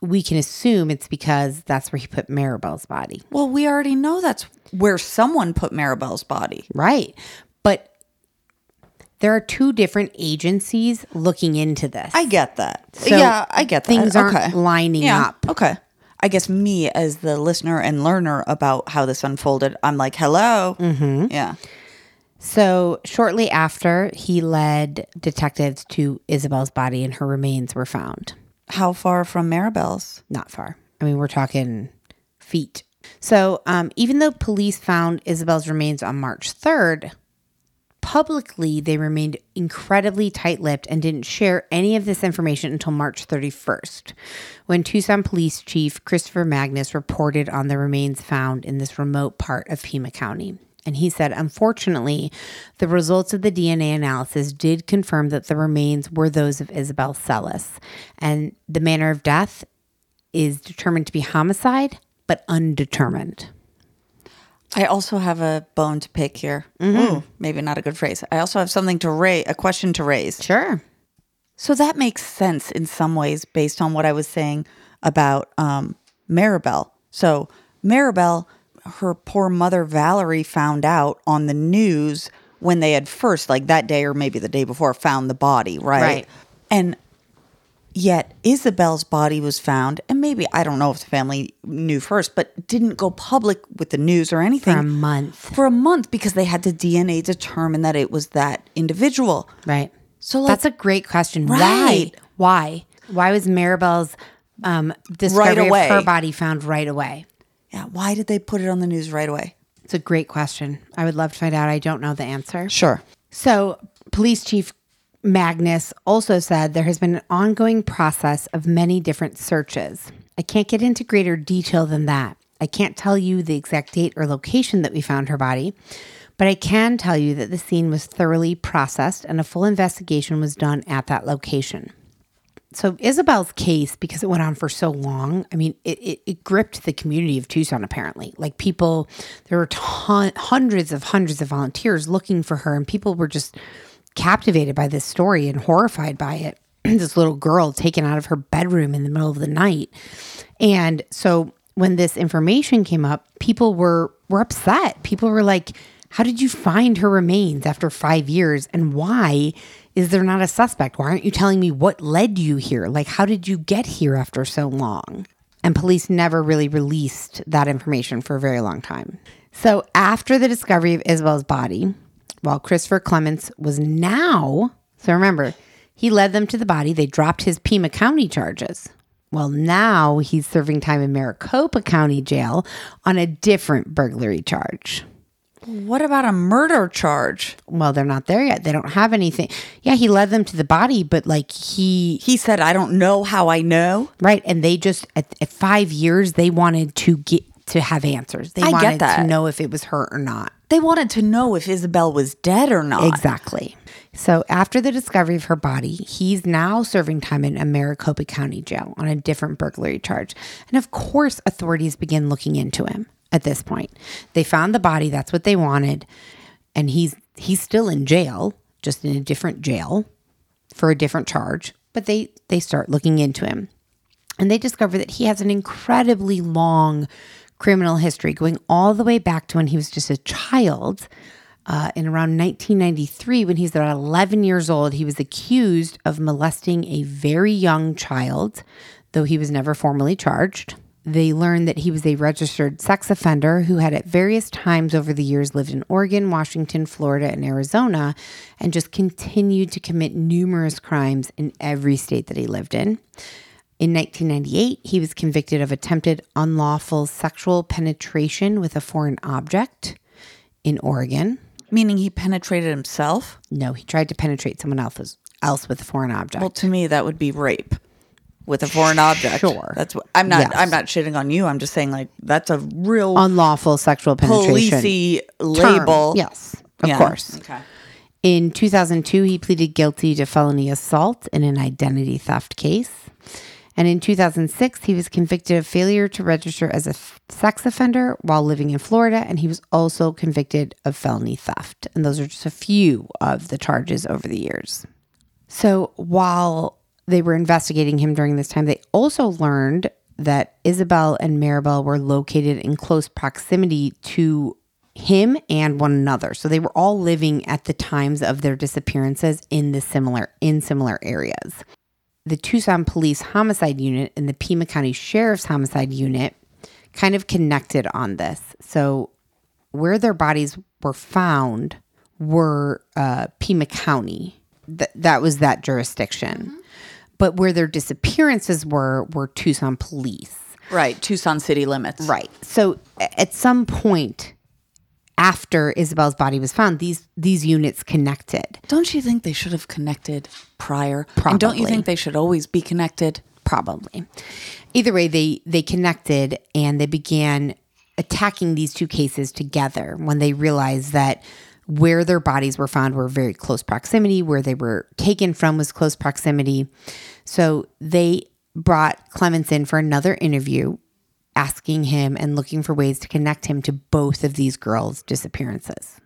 we 0.00 0.22
can 0.22 0.36
assume 0.36 0.90
it's 0.90 1.08
because 1.08 1.62
that's 1.62 1.90
where 1.90 1.98
he 1.98 2.06
put 2.06 2.28
Maribel's 2.28 2.86
body. 2.86 3.22
Well, 3.30 3.48
we 3.48 3.66
already 3.66 3.96
know 3.96 4.20
that's 4.20 4.44
where 4.70 4.98
someone 4.98 5.54
put 5.54 5.72
Maribel's 5.72 6.22
body. 6.22 6.66
Right. 6.74 7.16
There 9.20 9.34
are 9.34 9.40
two 9.40 9.72
different 9.72 10.12
agencies 10.18 11.04
looking 11.12 11.56
into 11.56 11.88
this. 11.88 12.12
I 12.14 12.26
get 12.26 12.56
that. 12.56 12.84
So 12.94 13.16
yeah, 13.16 13.46
I 13.50 13.64
get 13.64 13.84
that. 13.84 13.88
things 13.88 14.14
aren't 14.14 14.36
okay. 14.36 14.52
lining 14.52 15.02
Yeah, 15.02 15.28
up. 15.28 15.46
Okay. 15.48 15.76
I 16.20 16.28
guess 16.28 16.48
me 16.48 16.90
as 16.90 17.18
the 17.18 17.38
listener 17.38 17.80
and 17.80 18.02
learner 18.04 18.44
about 18.46 18.88
how 18.88 19.06
this 19.06 19.22
unfolded, 19.24 19.76
I'm 19.82 19.96
like, 19.96 20.16
hello. 20.16 20.76
Mm-hmm. 20.78 21.26
Yeah. 21.30 21.54
So, 22.40 23.00
shortly 23.04 23.50
after, 23.50 24.10
he 24.14 24.40
led 24.40 25.06
detectives 25.18 25.84
to 25.90 26.20
Isabel's 26.28 26.70
body 26.70 27.02
and 27.02 27.14
her 27.14 27.26
remains 27.26 27.74
were 27.74 27.86
found. 27.86 28.34
How 28.68 28.92
far 28.92 29.24
from 29.24 29.50
Maribel's? 29.50 30.22
Not 30.30 30.50
far. 30.50 30.76
I 31.00 31.04
mean, 31.04 31.16
we're 31.16 31.26
talking 31.28 31.88
feet. 32.38 32.84
So, 33.20 33.62
um, 33.66 33.90
even 33.96 34.18
though 34.20 34.30
police 34.30 34.78
found 34.78 35.22
Isabel's 35.24 35.68
remains 35.68 36.02
on 36.02 36.20
March 36.20 36.52
3rd, 36.52 37.12
publicly 38.08 38.80
they 38.80 38.96
remained 38.96 39.36
incredibly 39.54 40.30
tight 40.30 40.62
lipped 40.62 40.86
and 40.86 41.02
didn't 41.02 41.24
share 41.24 41.66
any 41.70 41.94
of 41.94 42.06
this 42.06 42.24
information 42.24 42.72
until 42.72 42.90
March 42.90 43.26
31st, 43.26 44.14
when 44.64 44.82
Tucson 44.82 45.22
Police 45.22 45.60
Chief 45.60 46.02
Christopher 46.06 46.46
Magnus 46.46 46.94
reported 46.94 47.50
on 47.50 47.68
the 47.68 47.76
remains 47.76 48.22
found 48.22 48.64
in 48.64 48.78
this 48.78 48.98
remote 48.98 49.36
part 49.36 49.68
of 49.68 49.82
Pima 49.82 50.10
County. 50.10 50.56
And 50.86 50.96
he 50.96 51.10
said, 51.10 51.32
unfortunately, 51.32 52.32
the 52.78 52.88
results 52.88 53.34
of 53.34 53.42
the 53.42 53.52
DNA 53.52 53.94
analysis 53.94 54.54
did 54.54 54.86
confirm 54.86 55.28
that 55.28 55.48
the 55.48 55.56
remains 55.56 56.10
were 56.10 56.30
those 56.30 56.62
of 56.62 56.70
Isabel 56.70 57.12
Celis. 57.12 57.78
And 58.16 58.56
the 58.66 58.80
manner 58.80 59.10
of 59.10 59.22
death 59.22 59.64
is 60.32 60.62
determined 60.62 61.08
to 61.08 61.12
be 61.12 61.20
homicide, 61.20 61.98
but 62.26 62.42
undetermined. 62.48 63.50
I 64.76 64.84
also 64.84 65.18
have 65.18 65.40
a 65.40 65.66
bone 65.74 66.00
to 66.00 66.08
pick 66.10 66.36
here. 66.36 66.66
Ooh, 66.82 67.22
maybe 67.38 67.60
not 67.62 67.78
a 67.78 67.82
good 67.82 67.96
phrase. 67.96 68.22
I 68.30 68.38
also 68.38 68.58
have 68.58 68.70
something 68.70 68.98
to 69.00 69.10
raise, 69.10 69.44
a 69.46 69.54
question 69.54 69.92
to 69.94 70.04
raise. 70.04 70.42
Sure. 70.42 70.82
So 71.56 71.74
that 71.74 71.96
makes 71.96 72.24
sense 72.24 72.70
in 72.70 72.86
some 72.86 73.14
ways 73.14 73.44
based 73.44 73.80
on 73.80 73.92
what 73.92 74.06
I 74.06 74.12
was 74.12 74.28
saying 74.28 74.66
about 75.02 75.50
um, 75.58 75.96
Maribel. 76.30 76.90
So 77.10 77.48
Maribel, 77.84 78.46
her 78.84 79.14
poor 79.14 79.48
mother 79.48 79.84
Valerie 79.84 80.42
found 80.42 80.84
out 80.84 81.20
on 81.26 81.46
the 81.46 81.54
news 81.54 82.30
when 82.60 82.80
they 82.80 82.92
had 82.92 83.08
first, 83.08 83.48
like 83.48 83.66
that 83.68 83.86
day 83.86 84.04
or 84.04 84.14
maybe 84.14 84.38
the 84.38 84.48
day 84.48 84.64
before, 84.64 84.92
found 84.94 85.30
the 85.30 85.34
body, 85.34 85.78
right? 85.78 86.02
Right. 86.02 86.26
And 86.70 86.96
yet 87.94 88.34
Isabel's 88.42 89.04
body 89.04 89.40
was 89.40 89.58
found, 89.58 90.00
and 90.08 90.20
maybe 90.20 90.46
I 90.52 90.62
don't 90.62 90.78
know 90.78 90.90
if 90.90 91.00
the 91.00 91.06
family 91.06 91.54
knew 91.64 92.00
first, 92.00 92.34
but 92.34 92.66
didn't 92.66 92.94
go 92.94 93.10
public 93.10 93.60
with 93.76 93.90
the 93.90 93.98
news 93.98 94.32
or 94.32 94.40
anything 94.40 94.74
For 94.74 94.80
a 94.80 94.84
month. 94.84 95.54
For 95.54 95.66
a 95.66 95.70
month 95.70 96.10
because 96.10 96.34
they 96.34 96.44
had 96.44 96.62
to 96.64 96.72
DNA 96.72 97.22
determine 97.22 97.82
that 97.82 97.96
it 97.96 98.10
was 98.10 98.28
that 98.28 98.68
individual. 98.74 99.48
Right. 99.66 99.92
So, 100.20 100.40
like- 100.40 100.48
that's 100.50 100.64
a 100.64 100.70
great 100.70 101.08
question. 101.08 101.46
Right. 101.46 101.60
Why? 101.60 102.12
Why? 102.36 102.86
Why 103.08 103.32
was 103.32 103.46
Maribel's 103.46 104.16
um, 104.62 104.92
discovery 105.16 105.68
away. 105.68 105.84
of 105.84 105.90
her 105.90 106.02
body 106.02 106.32
found 106.32 106.64
right 106.64 106.88
away? 106.88 107.26
Yeah, 107.70 107.84
why 107.84 108.14
did 108.14 108.26
they 108.26 108.38
put 108.38 108.60
it 108.60 108.68
on 108.68 108.80
the 108.80 108.86
news 108.86 109.12
right 109.12 109.28
away? 109.28 109.56
It's 109.84 109.94
a 109.94 109.98
great 109.98 110.28
question. 110.28 110.78
I 110.96 111.04
would 111.04 111.14
love 111.14 111.32
to 111.32 111.38
find 111.38 111.54
out. 111.54 111.68
I 111.68 111.78
don't 111.78 112.00
know 112.00 112.14
the 112.14 112.24
answer. 112.24 112.68
Sure. 112.68 113.02
So, 113.30 113.78
Police 114.10 114.44
Chief 114.44 114.72
Magnus 115.22 115.92
also 116.06 116.38
said 116.38 116.74
there 116.74 116.84
has 116.84 116.98
been 116.98 117.16
an 117.16 117.22
ongoing 117.28 117.82
process 117.82 118.46
of 118.48 118.66
many 118.66 119.00
different 119.00 119.36
searches. 119.36 120.12
I 120.36 120.42
can't 120.42 120.68
get 120.68 120.82
into 120.82 121.02
greater 121.02 121.36
detail 121.36 121.86
than 121.86 122.06
that. 122.06 122.36
I 122.60 122.66
can't 122.66 122.96
tell 122.96 123.18
you 123.18 123.42
the 123.42 123.56
exact 123.56 123.92
date 123.92 124.12
or 124.16 124.26
location 124.26 124.82
that 124.82 124.92
we 124.92 125.00
found 125.00 125.28
her 125.28 125.36
body, 125.36 125.74
but 126.36 126.46
I 126.46 126.54
can 126.54 126.96
tell 126.96 127.16
you 127.16 127.34
that 127.34 127.50
the 127.50 127.58
scene 127.58 127.90
was 127.90 128.06
thoroughly 128.06 128.54
processed 128.54 129.24
and 129.24 129.40
a 129.40 129.44
full 129.44 129.64
investigation 129.64 130.40
was 130.40 130.54
done 130.54 130.84
at 130.86 131.08
that 131.08 131.26
location. 131.26 131.92
So 132.74 132.96
Isabel's 133.00 133.52
case, 133.52 133.96
because 133.96 134.22
it 134.22 134.28
went 134.28 134.42
on 134.42 134.54
for 134.54 134.68
so 134.68 134.90
long, 134.90 135.46
I 135.52 135.56
mean, 135.56 135.74
it, 135.84 135.98
it, 136.00 136.20
it 136.26 136.44
gripped 136.44 136.84
the 136.84 136.92
community 136.92 137.38
of 137.38 137.48
Tucson. 137.48 137.82
Apparently, 137.82 138.34
like 138.36 138.58
people, 138.58 139.08
there 139.44 139.56
were 139.56 139.66
ton, 139.66 140.32
hundreds 140.36 140.92
of 140.92 141.04
hundreds 141.04 141.40
of 141.40 141.48
volunteers 141.48 142.08
looking 142.08 142.42
for 142.42 142.56
her, 142.56 142.76
and 142.76 142.86
people 142.86 143.14
were 143.14 143.26
just 143.26 143.56
captivated 144.18 144.74
by 144.74 144.88
this 144.88 145.04
story 145.04 145.48
and 145.48 145.60
horrified 145.60 146.18
by 146.18 146.34
it. 146.34 146.58
this 146.84 147.16
little 147.16 147.36
girl 147.36 147.72
taken 147.72 148.04
out 148.04 148.18
of 148.18 148.26
her 148.26 148.36
bedroom 148.36 148.94
in 148.94 149.04
the 149.04 149.10
middle 149.10 149.30
of 149.30 149.38
the 149.38 149.46
night, 149.46 149.90
and 150.60 151.02
so 151.10 151.52
when 151.74 151.94
this 151.94 152.16
information 152.16 152.82
came 152.82 153.04
up, 153.04 153.26
people 153.38 153.74
were 153.74 154.12
were 154.28 154.40
upset. 154.40 155.02
People 155.04 155.30
were 155.30 155.44
like, 155.44 155.76
"How 156.10 156.24
did 156.24 156.40
you 156.40 156.48
find 156.48 156.98
her 156.98 157.08
remains 157.08 157.64
after 157.64 157.90
five 157.90 158.28
years? 158.28 158.68
And 158.72 158.92
why 158.92 159.52
is 159.94 160.10
there 160.10 160.24
not 160.24 160.42
a 160.42 160.48
suspect? 160.48 160.98
Why 160.98 161.06
aren't 161.06 161.24
you 161.24 161.30
telling 161.30 161.60
me 161.60 161.70
what 161.70 162.00
led 162.00 162.38
you 162.38 162.56
here? 162.56 162.88
Like, 162.88 163.06
how 163.06 163.24
did 163.24 163.46
you 163.46 163.56
get 163.56 163.86
here 163.86 164.16
after 164.16 164.44
so 164.44 164.66
long?" 164.66 165.26
And 165.62 165.74
police 165.74 166.10
never 166.10 166.42
really 166.42 166.68
released 166.68 167.42
that 167.46 167.68
information 167.68 168.20
for 168.20 168.36
a 168.36 168.40
very 168.40 168.60
long 168.60 168.80
time. 168.80 169.18
So 169.52 169.84
after 169.94 170.38
the 170.38 170.48
discovery 170.48 170.94
of 170.94 171.02
Isabel's 171.04 171.44
body, 171.44 171.94
while 172.42 172.60
Christopher 172.60 173.00
Clements 173.00 173.50
was 173.58 173.78
now, 173.78 174.72
so 174.96 175.12
remember, 175.12 175.54
he 175.94 176.10
led 176.10 176.32
them 176.32 176.46
to 176.48 176.56
the 176.56 176.66
body. 176.66 176.92
They 176.92 177.06
dropped 177.06 177.42
his 177.42 177.58
Pima 177.58 177.88
County 177.88 178.28
charges. 178.28 178.88
Well, 179.30 179.48
now 179.50 180.18
he's 180.18 180.46
serving 180.46 180.80
time 180.80 181.02
in 181.02 181.12
Maricopa 181.12 181.82
County 181.82 182.22
Jail 182.22 182.64
on 183.04 183.18
a 183.18 183.26
different 183.26 183.94
burglary 183.94 184.40
charge. 184.40 185.04
What 185.66 186.00
about 186.00 186.24
a 186.24 186.32
murder 186.32 186.88
charge? 186.88 187.56
Well, 187.66 187.92
they're 187.92 188.04
not 188.04 188.24
there 188.26 188.42
yet. 188.42 188.64
They 188.64 188.72
don't 188.72 188.88
have 188.90 189.12
anything. 189.12 189.48
Yeah, 189.82 189.96
he 189.96 190.08
led 190.08 190.30
them 190.30 190.44
to 190.46 190.56
the 190.56 190.64
body, 190.64 191.02
but 191.02 191.26
like 191.26 191.50
he 191.52 192.16
He 192.22 192.38
said, 192.38 192.60
I 192.60 192.72
don't 192.72 192.96
know 192.96 193.22
how 193.24 193.48
I 193.48 193.60
know. 193.60 194.08
right, 194.20 194.40
and 194.46 194.64
they 194.64 194.78
just 194.78 195.06
at, 195.14 195.26
at 195.42 195.48
five 195.50 195.92
years 195.92 196.34
they 196.34 196.48
wanted 196.48 196.94
to 196.94 197.18
get 197.18 197.42
to 197.66 197.80
have 197.82 198.04
answers. 198.04 198.54
They 198.54 198.62
I 198.62 198.70
get 198.70 198.82
wanted 198.82 198.98
to 199.00 199.24
know 199.26 199.46
if 199.46 199.60
it 199.60 199.70
was 199.70 199.84
her 199.84 200.08
or 200.10 200.18
not. 200.18 200.52
They 200.68 200.80
wanted 200.80 201.10
to 201.10 201.22
know 201.22 201.54
if 201.54 201.68
Isabel 201.68 202.12
was 202.12 202.34
dead 202.36 202.70
or 202.70 202.82
not. 202.82 203.04
Exactly. 203.04 203.76
So 204.12 204.44
after 204.48 204.80
the 204.80 204.92
discovery 204.92 205.36
of 205.36 205.44
her 205.44 205.56
body, 205.56 205.94
he's 205.94 206.44
now 206.44 206.82
serving 206.82 207.20
time 207.20 207.44
in 207.44 207.56
a 207.56 207.64
Maricopa 207.64 208.24
County 208.24 208.60
jail 208.60 208.94
on 208.96 209.06
a 209.06 209.16
different 209.16 209.58
burglary 209.58 209.98
charge. 209.98 210.34
And 210.68 210.76
of 210.76 210.90
course, 210.90 211.40
authorities 211.46 211.96
begin 211.96 212.28
looking 212.28 212.56
into 212.56 212.84
him 212.84 213.06
at 213.32 213.44
this 213.44 213.62
point. 213.62 213.90
They 214.32 214.44
found 214.44 214.74
the 214.74 214.80
body, 214.80 215.08
that's 215.08 215.32
what 215.32 215.44
they 215.44 215.56
wanted, 215.56 216.06
and 216.74 216.90
he's 216.90 217.14
he's 217.36 217.60
still 217.60 217.88
in 217.88 218.06
jail, 218.06 218.54
just 218.82 219.04
in 219.04 219.16
a 219.16 219.20
different 219.20 219.62
jail 219.62 220.04
for 220.74 220.90
a 220.90 220.96
different 220.96 221.28
charge, 221.28 221.74
but 221.92 222.06
they 222.06 222.30
they 222.48 222.60
start 222.60 222.88
looking 222.88 223.18
into 223.18 223.46
him. 223.46 223.68
And 224.38 224.50
they 224.50 224.58
discover 224.58 224.98
that 224.98 225.12
he 225.12 225.24
has 225.24 225.40
an 225.40 225.50
incredibly 225.50 226.40
long 226.40 227.08
criminal 227.58 227.96
history 227.96 228.32
going 228.32 228.58
all 228.68 228.94
the 228.94 229.04
way 229.04 229.18
back 229.18 229.46
to 229.48 229.56
when 229.56 229.68
he 229.68 229.76
was 229.76 229.90
just 229.90 230.10
a 230.10 230.16
child. 230.18 231.08
Uh, 231.66 231.90
in 231.94 232.06
around 232.06 232.38
1993, 232.38 233.44
when 233.44 233.56
he's 233.56 233.74
about 233.74 233.92
11 233.92 234.42
years 234.42 234.70
old, 234.70 234.94
he 234.94 235.04
was 235.04 235.20
accused 235.20 235.98
of 236.04 236.18
molesting 236.18 236.84
a 236.86 237.02
very 237.02 237.52
young 237.52 237.94
child, 237.94 238.62
though 239.12 239.24
he 239.24 239.36
was 239.36 239.50
never 239.50 239.74
formally 239.74 240.16
charged. 240.16 240.76
They 241.04 241.32
learned 241.32 241.68
that 241.68 241.78
he 241.78 241.90
was 241.90 242.04
a 242.04 242.16
registered 242.16 242.80
sex 242.80 243.10
offender 243.10 243.62
who 243.62 243.78
had 243.78 243.94
at 243.94 244.04
various 244.04 244.50
times 244.50 244.94
over 244.94 245.12
the 245.12 245.22
years 245.22 245.54
lived 245.54 245.70
in 245.70 245.84
Oregon, 245.88 246.30
Washington, 246.30 246.84
Florida, 246.84 247.26
and 247.26 247.44
Arizona, 247.44 248.14
and 248.60 248.72
just 248.72 248.92
continued 248.92 249.72
to 249.72 249.80
commit 249.80 250.14
numerous 250.14 250.78
crimes 250.78 251.32
in 251.36 251.52
every 251.60 251.96
state 251.96 252.26
that 252.26 252.36
he 252.36 252.46
lived 252.46 252.74
in. 252.74 252.98
In 253.78 253.94
1998, 253.94 254.80
he 254.82 254.98
was 254.98 255.14
convicted 255.14 255.60
of 255.60 255.70
attempted 255.70 256.22
unlawful 256.34 257.06
sexual 257.06 257.62
penetration 257.62 258.60
with 258.60 258.74
a 258.74 258.80
foreign 258.80 259.18
object 259.22 259.96
in 260.64 260.78
Oregon. 260.80 261.38
Meaning 261.70 261.98
he 261.98 262.10
penetrated 262.10 262.70
himself? 262.70 263.38
No, 263.50 263.74
he 263.74 263.84
tried 263.84 264.08
to 264.08 264.14
penetrate 264.16 264.60
someone 264.60 264.80
else's 264.80 265.16
else 265.42 265.68
with 265.68 265.80
a 265.80 265.84
foreign 265.84 266.10
object. 266.10 266.40
Well, 266.40 266.50
to 266.50 266.66
me, 266.66 266.88
that 266.88 267.04
would 267.04 267.18
be 267.18 267.30
rape 267.30 267.74
with 268.46 268.64
a 268.64 268.66
foreign 268.66 268.98
object. 268.98 269.38
Sure. 269.38 269.72
That's 269.76 269.94
what 269.94 270.06
I'm 270.14 270.28
not. 270.28 270.40
Yes. 270.40 270.52
I'm 270.56 270.70
not 270.70 270.86
shitting 270.86 271.16
on 271.16 271.30
you. 271.30 271.46
I'm 271.46 271.60
just 271.60 271.72
saying, 271.72 271.92
like, 271.92 272.08
that's 272.22 272.50
a 272.50 272.58
real 272.58 273.16
unlawful 273.16 273.78
sexual 273.78 274.16
penetration. 274.16 274.80
policey 274.80 275.20
label. 275.38 276.14
Yes, 276.16 276.56
of 276.82 276.88
Yeah. 276.88 276.98
course. 276.98 277.36
Okay. 277.36 277.58
In 278.24 278.50
2002, 278.50 279.22
he 279.22 279.38
pleaded 279.38 279.68
guilty 279.68 280.16
to 280.16 280.26
felony 280.26 280.68
assault 280.70 281.28
in 281.32 281.44
an 281.44 281.58
identity 281.58 282.18
theft 282.18 282.56
case. 282.56 282.90
And 283.78 283.86
in 283.86 284.00
2006, 284.00 284.84
he 284.84 284.94
was 284.94 285.08
convicted 285.08 285.56
of 285.56 285.64
failure 285.64 286.08
to 286.08 286.24
register 286.24 286.68
as 286.68 286.88
a 286.88 286.94
sex 287.32 287.64
offender 287.64 288.18
while 288.22 288.42
living 288.42 288.70
in 288.70 288.80
Florida. 288.80 289.18
And 289.18 289.38
he 289.38 289.46
was 289.46 289.62
also 289.70 290.10
convicted 290.10 290.74
of 290.84 290.96
felony 290.96 291.36
theft. 291.36 291.86
And 291.94 292.04
those 292.04 292.18
are 292.18 292.26
just 292.26 292.44
a 292.44 292.50
few 292.50 293.08
of 293.20 293.48
the 293.48 293.56
charges 293.56 294.04
over 294.04 294.26
the 294.26 294.40
years. 294.40 294.84
So 295.46 295.92
while 295.94 296.80
they 297.06 297.22
were 297.22 297.36
investigating 297.36 297.98
him 297.98 298.14
during 298.14 298.34
this 298.34 298.48
time, 298.48 298.66
they 298.66 298.82
also 298.90 299.28
learned 299.28 299.92
that 300.16 300.56
Isabel 300.64 301.16
and 301.20 301.40
Maribel 301.40 301.84
were 301.84 302.00
located 302.00 302.58
in 302.58 302.74
close 302.74 303.06
proximity 303.06 303.92
to 304.02 304.56
him 304.96 305.38
and 305.48 305.78
one 305.78 305.92
another. 305.92 306.34
So 306.34 306.48
they 306.48 306.58
were 306.58 306.76
all 306.76 306.98
living 306.98 307.46
at 307.46 307.66
the 307.66 307.74
times 307.74 308.22
of 308.22 308.42
their 308.42 308.56
disappearances 308.56 309.40
in 309.50 309.70
the 309.70 309.80
similar 309.80 310.32
in 310.40 310.62
similar 310.62 310.98
areas. 311.00 311.62
The 312.28 312.36
Tucson 312.36 312.84
Police 312.84 313.22
Homicide 313.22 313.80
Unit 313.80 314.12
and 314.14 314.28
the 314.28 314.34
Pima 314.34 314.66
County 314.66 314.92
Sheriff's 314.92 315.46
Homicide 315.46 315.92
Unit 315.92 316.34
kind 316.92 317.14
of 317.14 317.26
connected 317.26 317.86
on 317.94 318.16
this. 318.16 318.42
So 318.60 319.10
where 319.70 319.98
their 319.98 320.12
bodies 320.12 320.58
were 320.82 320.92
found 320.92 321.76
were 322.18 322.82
uh, 322.96 323.28
Pima 323.38 323.64
County. 323.64 324.42
Th- 324.66 324.90
that 324.94 325.22
was 325.22 325.38
that 325.38 325.62
jurisdiction. 325.62 326.60
But 327.16 327.36
where 327.36 327.52
their 327.52 327.66
disappearances 327.66 328.66
were 328.66 329.04
were 329.14 329.28
Tucson 329.28 329.76
police. 329.76 330.38
Right. 330.70 331.00
Tucson 331.00 331.40
city 331.40 331.64
limits. 331.64 332.06
Right. 332.06 332.30
So 332.44 332.78
at 333.00 333.32
some 333.32 333.64
point 333.64 334.34
after 335.18 335.72
Isabel's 335.72 336.14
body 336.14 336.40
was 336.40 336.52
found, 336.52 336.78
these 336.78 337.06
these 337.16 337.44
units 337.44 337.82
connected. 337.82 338.58
Don't 338.68 338.94
you 338.94 339.02
think 339.02 339.24
they 339.24 339.34
should 339.34 339.52
have 339.52 339.68
connected 339.68 340.28
prior? 340.56 341.06
And 341.26 341.38
don't 341.38 341.58
you 341.58 341.66
think 341.66 341.84
they 341.84 341.96
should 341.96 342.16
always 342.16 342.46
be 342.46 342.62
connected? 342.62 343.20
probably. 343.48 344.04
Either 344.74 344.92
way, 344.92 345.08
they 345.08 345.40
they 345.46 345.62
connected 345.62 346.38
and 346.54 346.78
they 346.78 346.86
began 346.86 347.54
attacking 347.96 348.54
these 348.54 348.74
two 348.74 348.86
cases 348.86 349.32
together 349.32 349.96
when 349.98 350.18
they 350.18 350.34
realized 350.34 350.92
that 350.92 351.22
where 351.66 352.04
their 352.04 352.20
bodies 352.20 352.58
were 352.58 352.68
found 352.68 352.94
were 352.94 353.08
very 353.08 353.32
close 353.32 353.62
proximity, 353.62 354.22
where 354.22 354.42
they 354.42 354.54
were 354.54 354.86
taken 354.96 355.32
from 355.32 355.56
was 355.56 355.72
close 355.72 355.96
proximity. 355.96 356.68
So 357.24 357.66
they 357.80 358.24
brought 358.54 359.10
Clements 359.10 359.50
in 359.50 359.64
for 359.64 359.78
another 359.78 360.18
interview, 360.20 360.76
asking 361.38 361.84
him 361.84 362.16
and 362.18 362.34
looking 362.34 362.64
for 362.64 362.74
ways 362.74 362.98
to 362.98 363.06
connect 363.06 363.46
him 363.46 363.62
to 363.62 363.72
both 363.72 364.24
of 364.24 364.34
these 364.34 364.56
girls' 364.56 365.04
disappearances. 365.04 366.00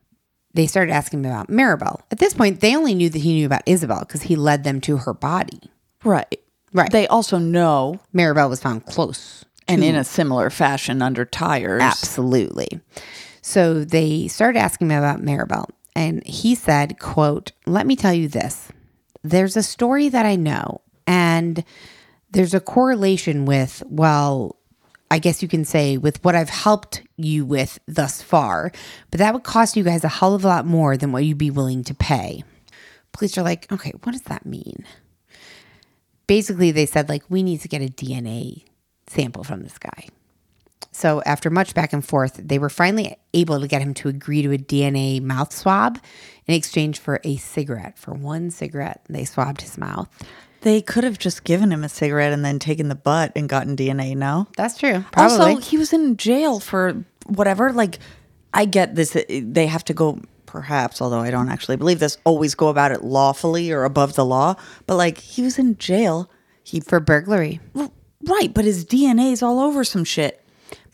They 0.52 0.66
started 0.66 0.92
asking 0.92 1.20
him 1.20 1.30
about 1.30 1.48
Maribel. 1.48 2.02
At 2.10 2.18
this 2.18 2.34
point, 2.34 2.60
they 2.60 2.76
only 2.76 2.94
knew 2.94 3.08
that 3.08 3.18
he 3.18 3.32
knew 3.32 3.46
about 3.46 3.62
Isabel 3.64 4.00
because 4.00 4.22
he 4.22 4.36
led 4.36 4.62
them 4.62 4.82
to 4.82 4.98
her 4.98 5.14
body. 5.14 5.70
Right. 6.04 6.38
Right. 6.74 6.90
They 6.90 7.06
also 7.06 7.38
know, 7.38 7.98
Maribel 8.14 8.50
was 8.50 8.60
found 8.60 8.84
close 8.84 9.46
and 9.66 9.82
in 9.82 9.94
a 9.94 10.04
similar 10.04 10.50
fashion, 10.50 11.00
under 11.00 11.24
tires. 11.24 11.80
Absolutely. 11.80 12.80
So 13.40 13.84
they 13.84 14.28
started 14.28 14.58
asking 14.58 14.88
me 14.88 14.94
about 14.94 15.22
Maribel, 15.22 15.66
and 15.96 16.26
he 16.26 16.54
said, 16.54 16.98
"quote 16.98 17.52
Let 17.66 17.86
me 17.86 17.96
tell 17.96 18.12
you 18.12 18.28
this. 18.28 18.68
There's 19.22 19.56
a 19.56 19.62
story 19.62 20.08
that 20.10 20.26
I 20.26 20.36
know, 20.36 20.82
and 21.06 21.64
there's 22.30 22.54
a 22.54 22.60
correlation 22.60 23.46
with 23.46 23.82
well." 23.86 24.56
I 25.12 25.18
guess 25.18 25.42
you 25.42 25.48
can 25.48 25.66
say 25.66 25.98
with 25.98 26.24
what 26.24 26.34
I've 26.34 26.48
helped 26.48 27.02
you 27.18 27.44
with 27.44 27.78
thus 27.86 28.22
far, 28.22 28.72
but 29.10 29.18
that 29.18 29.34
would 29.34 29.42
cost 29.42 29.76
you 29.76 29.84
guys 29.84 30.04
a 30.04 30.08
hell 30.08 30.34
of 30.34 30.42
a 30.42 30.48
lot 30.48 30.64
more 30.64 30.96
than 30.96 31.12
what 31.12 31.22
you'd 31.26 31.36
be 31.36 31.50
willing 31.50 31.84
to 31.84 31.92
pay. 31.92 32.44
Police 33.12 33.36
are 33.36 33.42
like, 33.42 33.70
okay, 33.70 33.92
what 34.04 34.12
does 34.12 34.22
that 34.22 34.46
mean? 34.46 34.86
Basically, 36.26 36.70
they 36.70 36.86
said, 36.86 37.10
like, 37.10 37.24
we 37.28 37.42
need 37.42 37.60
to 37.60 37.68
get 37.68 37.82
a 37.82 37.92
DNA 37.92 38.64
sample 39.06 39.44
from 39.44 39.62
this 39.62 39.76
guy. 39.76 40.08
So, 40.92 41.20
after 41.26 41.50
much 41.50 41.74
back 41.74 41.92
and 41.92 42.02
forth, 42.02 42.40
they 42.42 42.58
were 42.58 42.70
finally 42.70 43.14
able 43.34 43.60
to 43.60 43.68
get 43.68 43.82
him 43.82 43.92
to 43.92 44.08
agree 44.08 44.40
to 44.40 44.54
a 44.54 44.56
DNA 44.56 45.20
mouth 45.20 45.52
swab 45.52 45.98
in 46.46 46.54
exchange 46.54 46.98
for 46.98 47.20
a 47.22 47.36
cigarette. 47.36 47.98
For 47.98 48.14
one 48.14 48.50
cigarette, 48.50 49.02
they 49.10 49.26
swabbed 49.26 49.60
his 49.60 49.76
mouth. 49.76 50.08
They 50.62 50.80
could 50.80 51.04
have 51.04 51.18
just 51.18 51.44
given 51.44 51.70
him 51.72 51.84
a 51.84 51.88
cigarette 51.88 52.32
and 52.32 52.44
then 52.44 52.58
taken 52.58 52.88
the 52.88 52.94
butt 52.94 53.32
and 53.36 53.48
gotten 53.48 53.76
DNA. 53.76 54.16
No, 54.16 54.46
That's 54.56 54.78
true. 54.78 55.04
Probably. 55.12 55.52
Also, 55.54 55.60
he 55.60 55.76
was 55.78 55.92
in 55.92 56.16
jail 56.16 56.60
for 56.60 57.04
whatever. 57.26 57.72
Like, 57.72 57.98
I 58.54 58.64
get 58.64 58.94
this. 58.94 59.14
uh, 59.16 59.22
They 59.28 59.66
have 59.66 59.84
to 59.86 59.94
go, 59.94 60.20
perhaps, 60.46 61.00
although 61.02 61.20
I 61.20 61.30
don't 61.30 61.48
actually 61.48 61.76
believe 61.76 61.98
this, 61.98 62.16
always 62.24 62.54
go 62.54 62.68
about 62.68 62.92
it 62.92 63.02
lawfully 63.02 63.72
or 63.72 63.84
above 63.84 64.14
the 64.14 64.24
law. 64.24 64.54
But 64.86 64.96
like, 64.96 65.18
he 65.18 65.42
was 65.42 65.58
in 65.58 65.78
jail. 65.78 66.30
He 66.64 66.78
for 66.80 67.00
burglary. 67.00 67.60
right, 67.74 68.54
but 68.54 68.64
his 68.64 68.84
DNA 68.84 69.32
is 69.32 69.42
all 69.42 69.58
over 69.58 69.82
some 69.84 70.04
shit. 70.04 70.44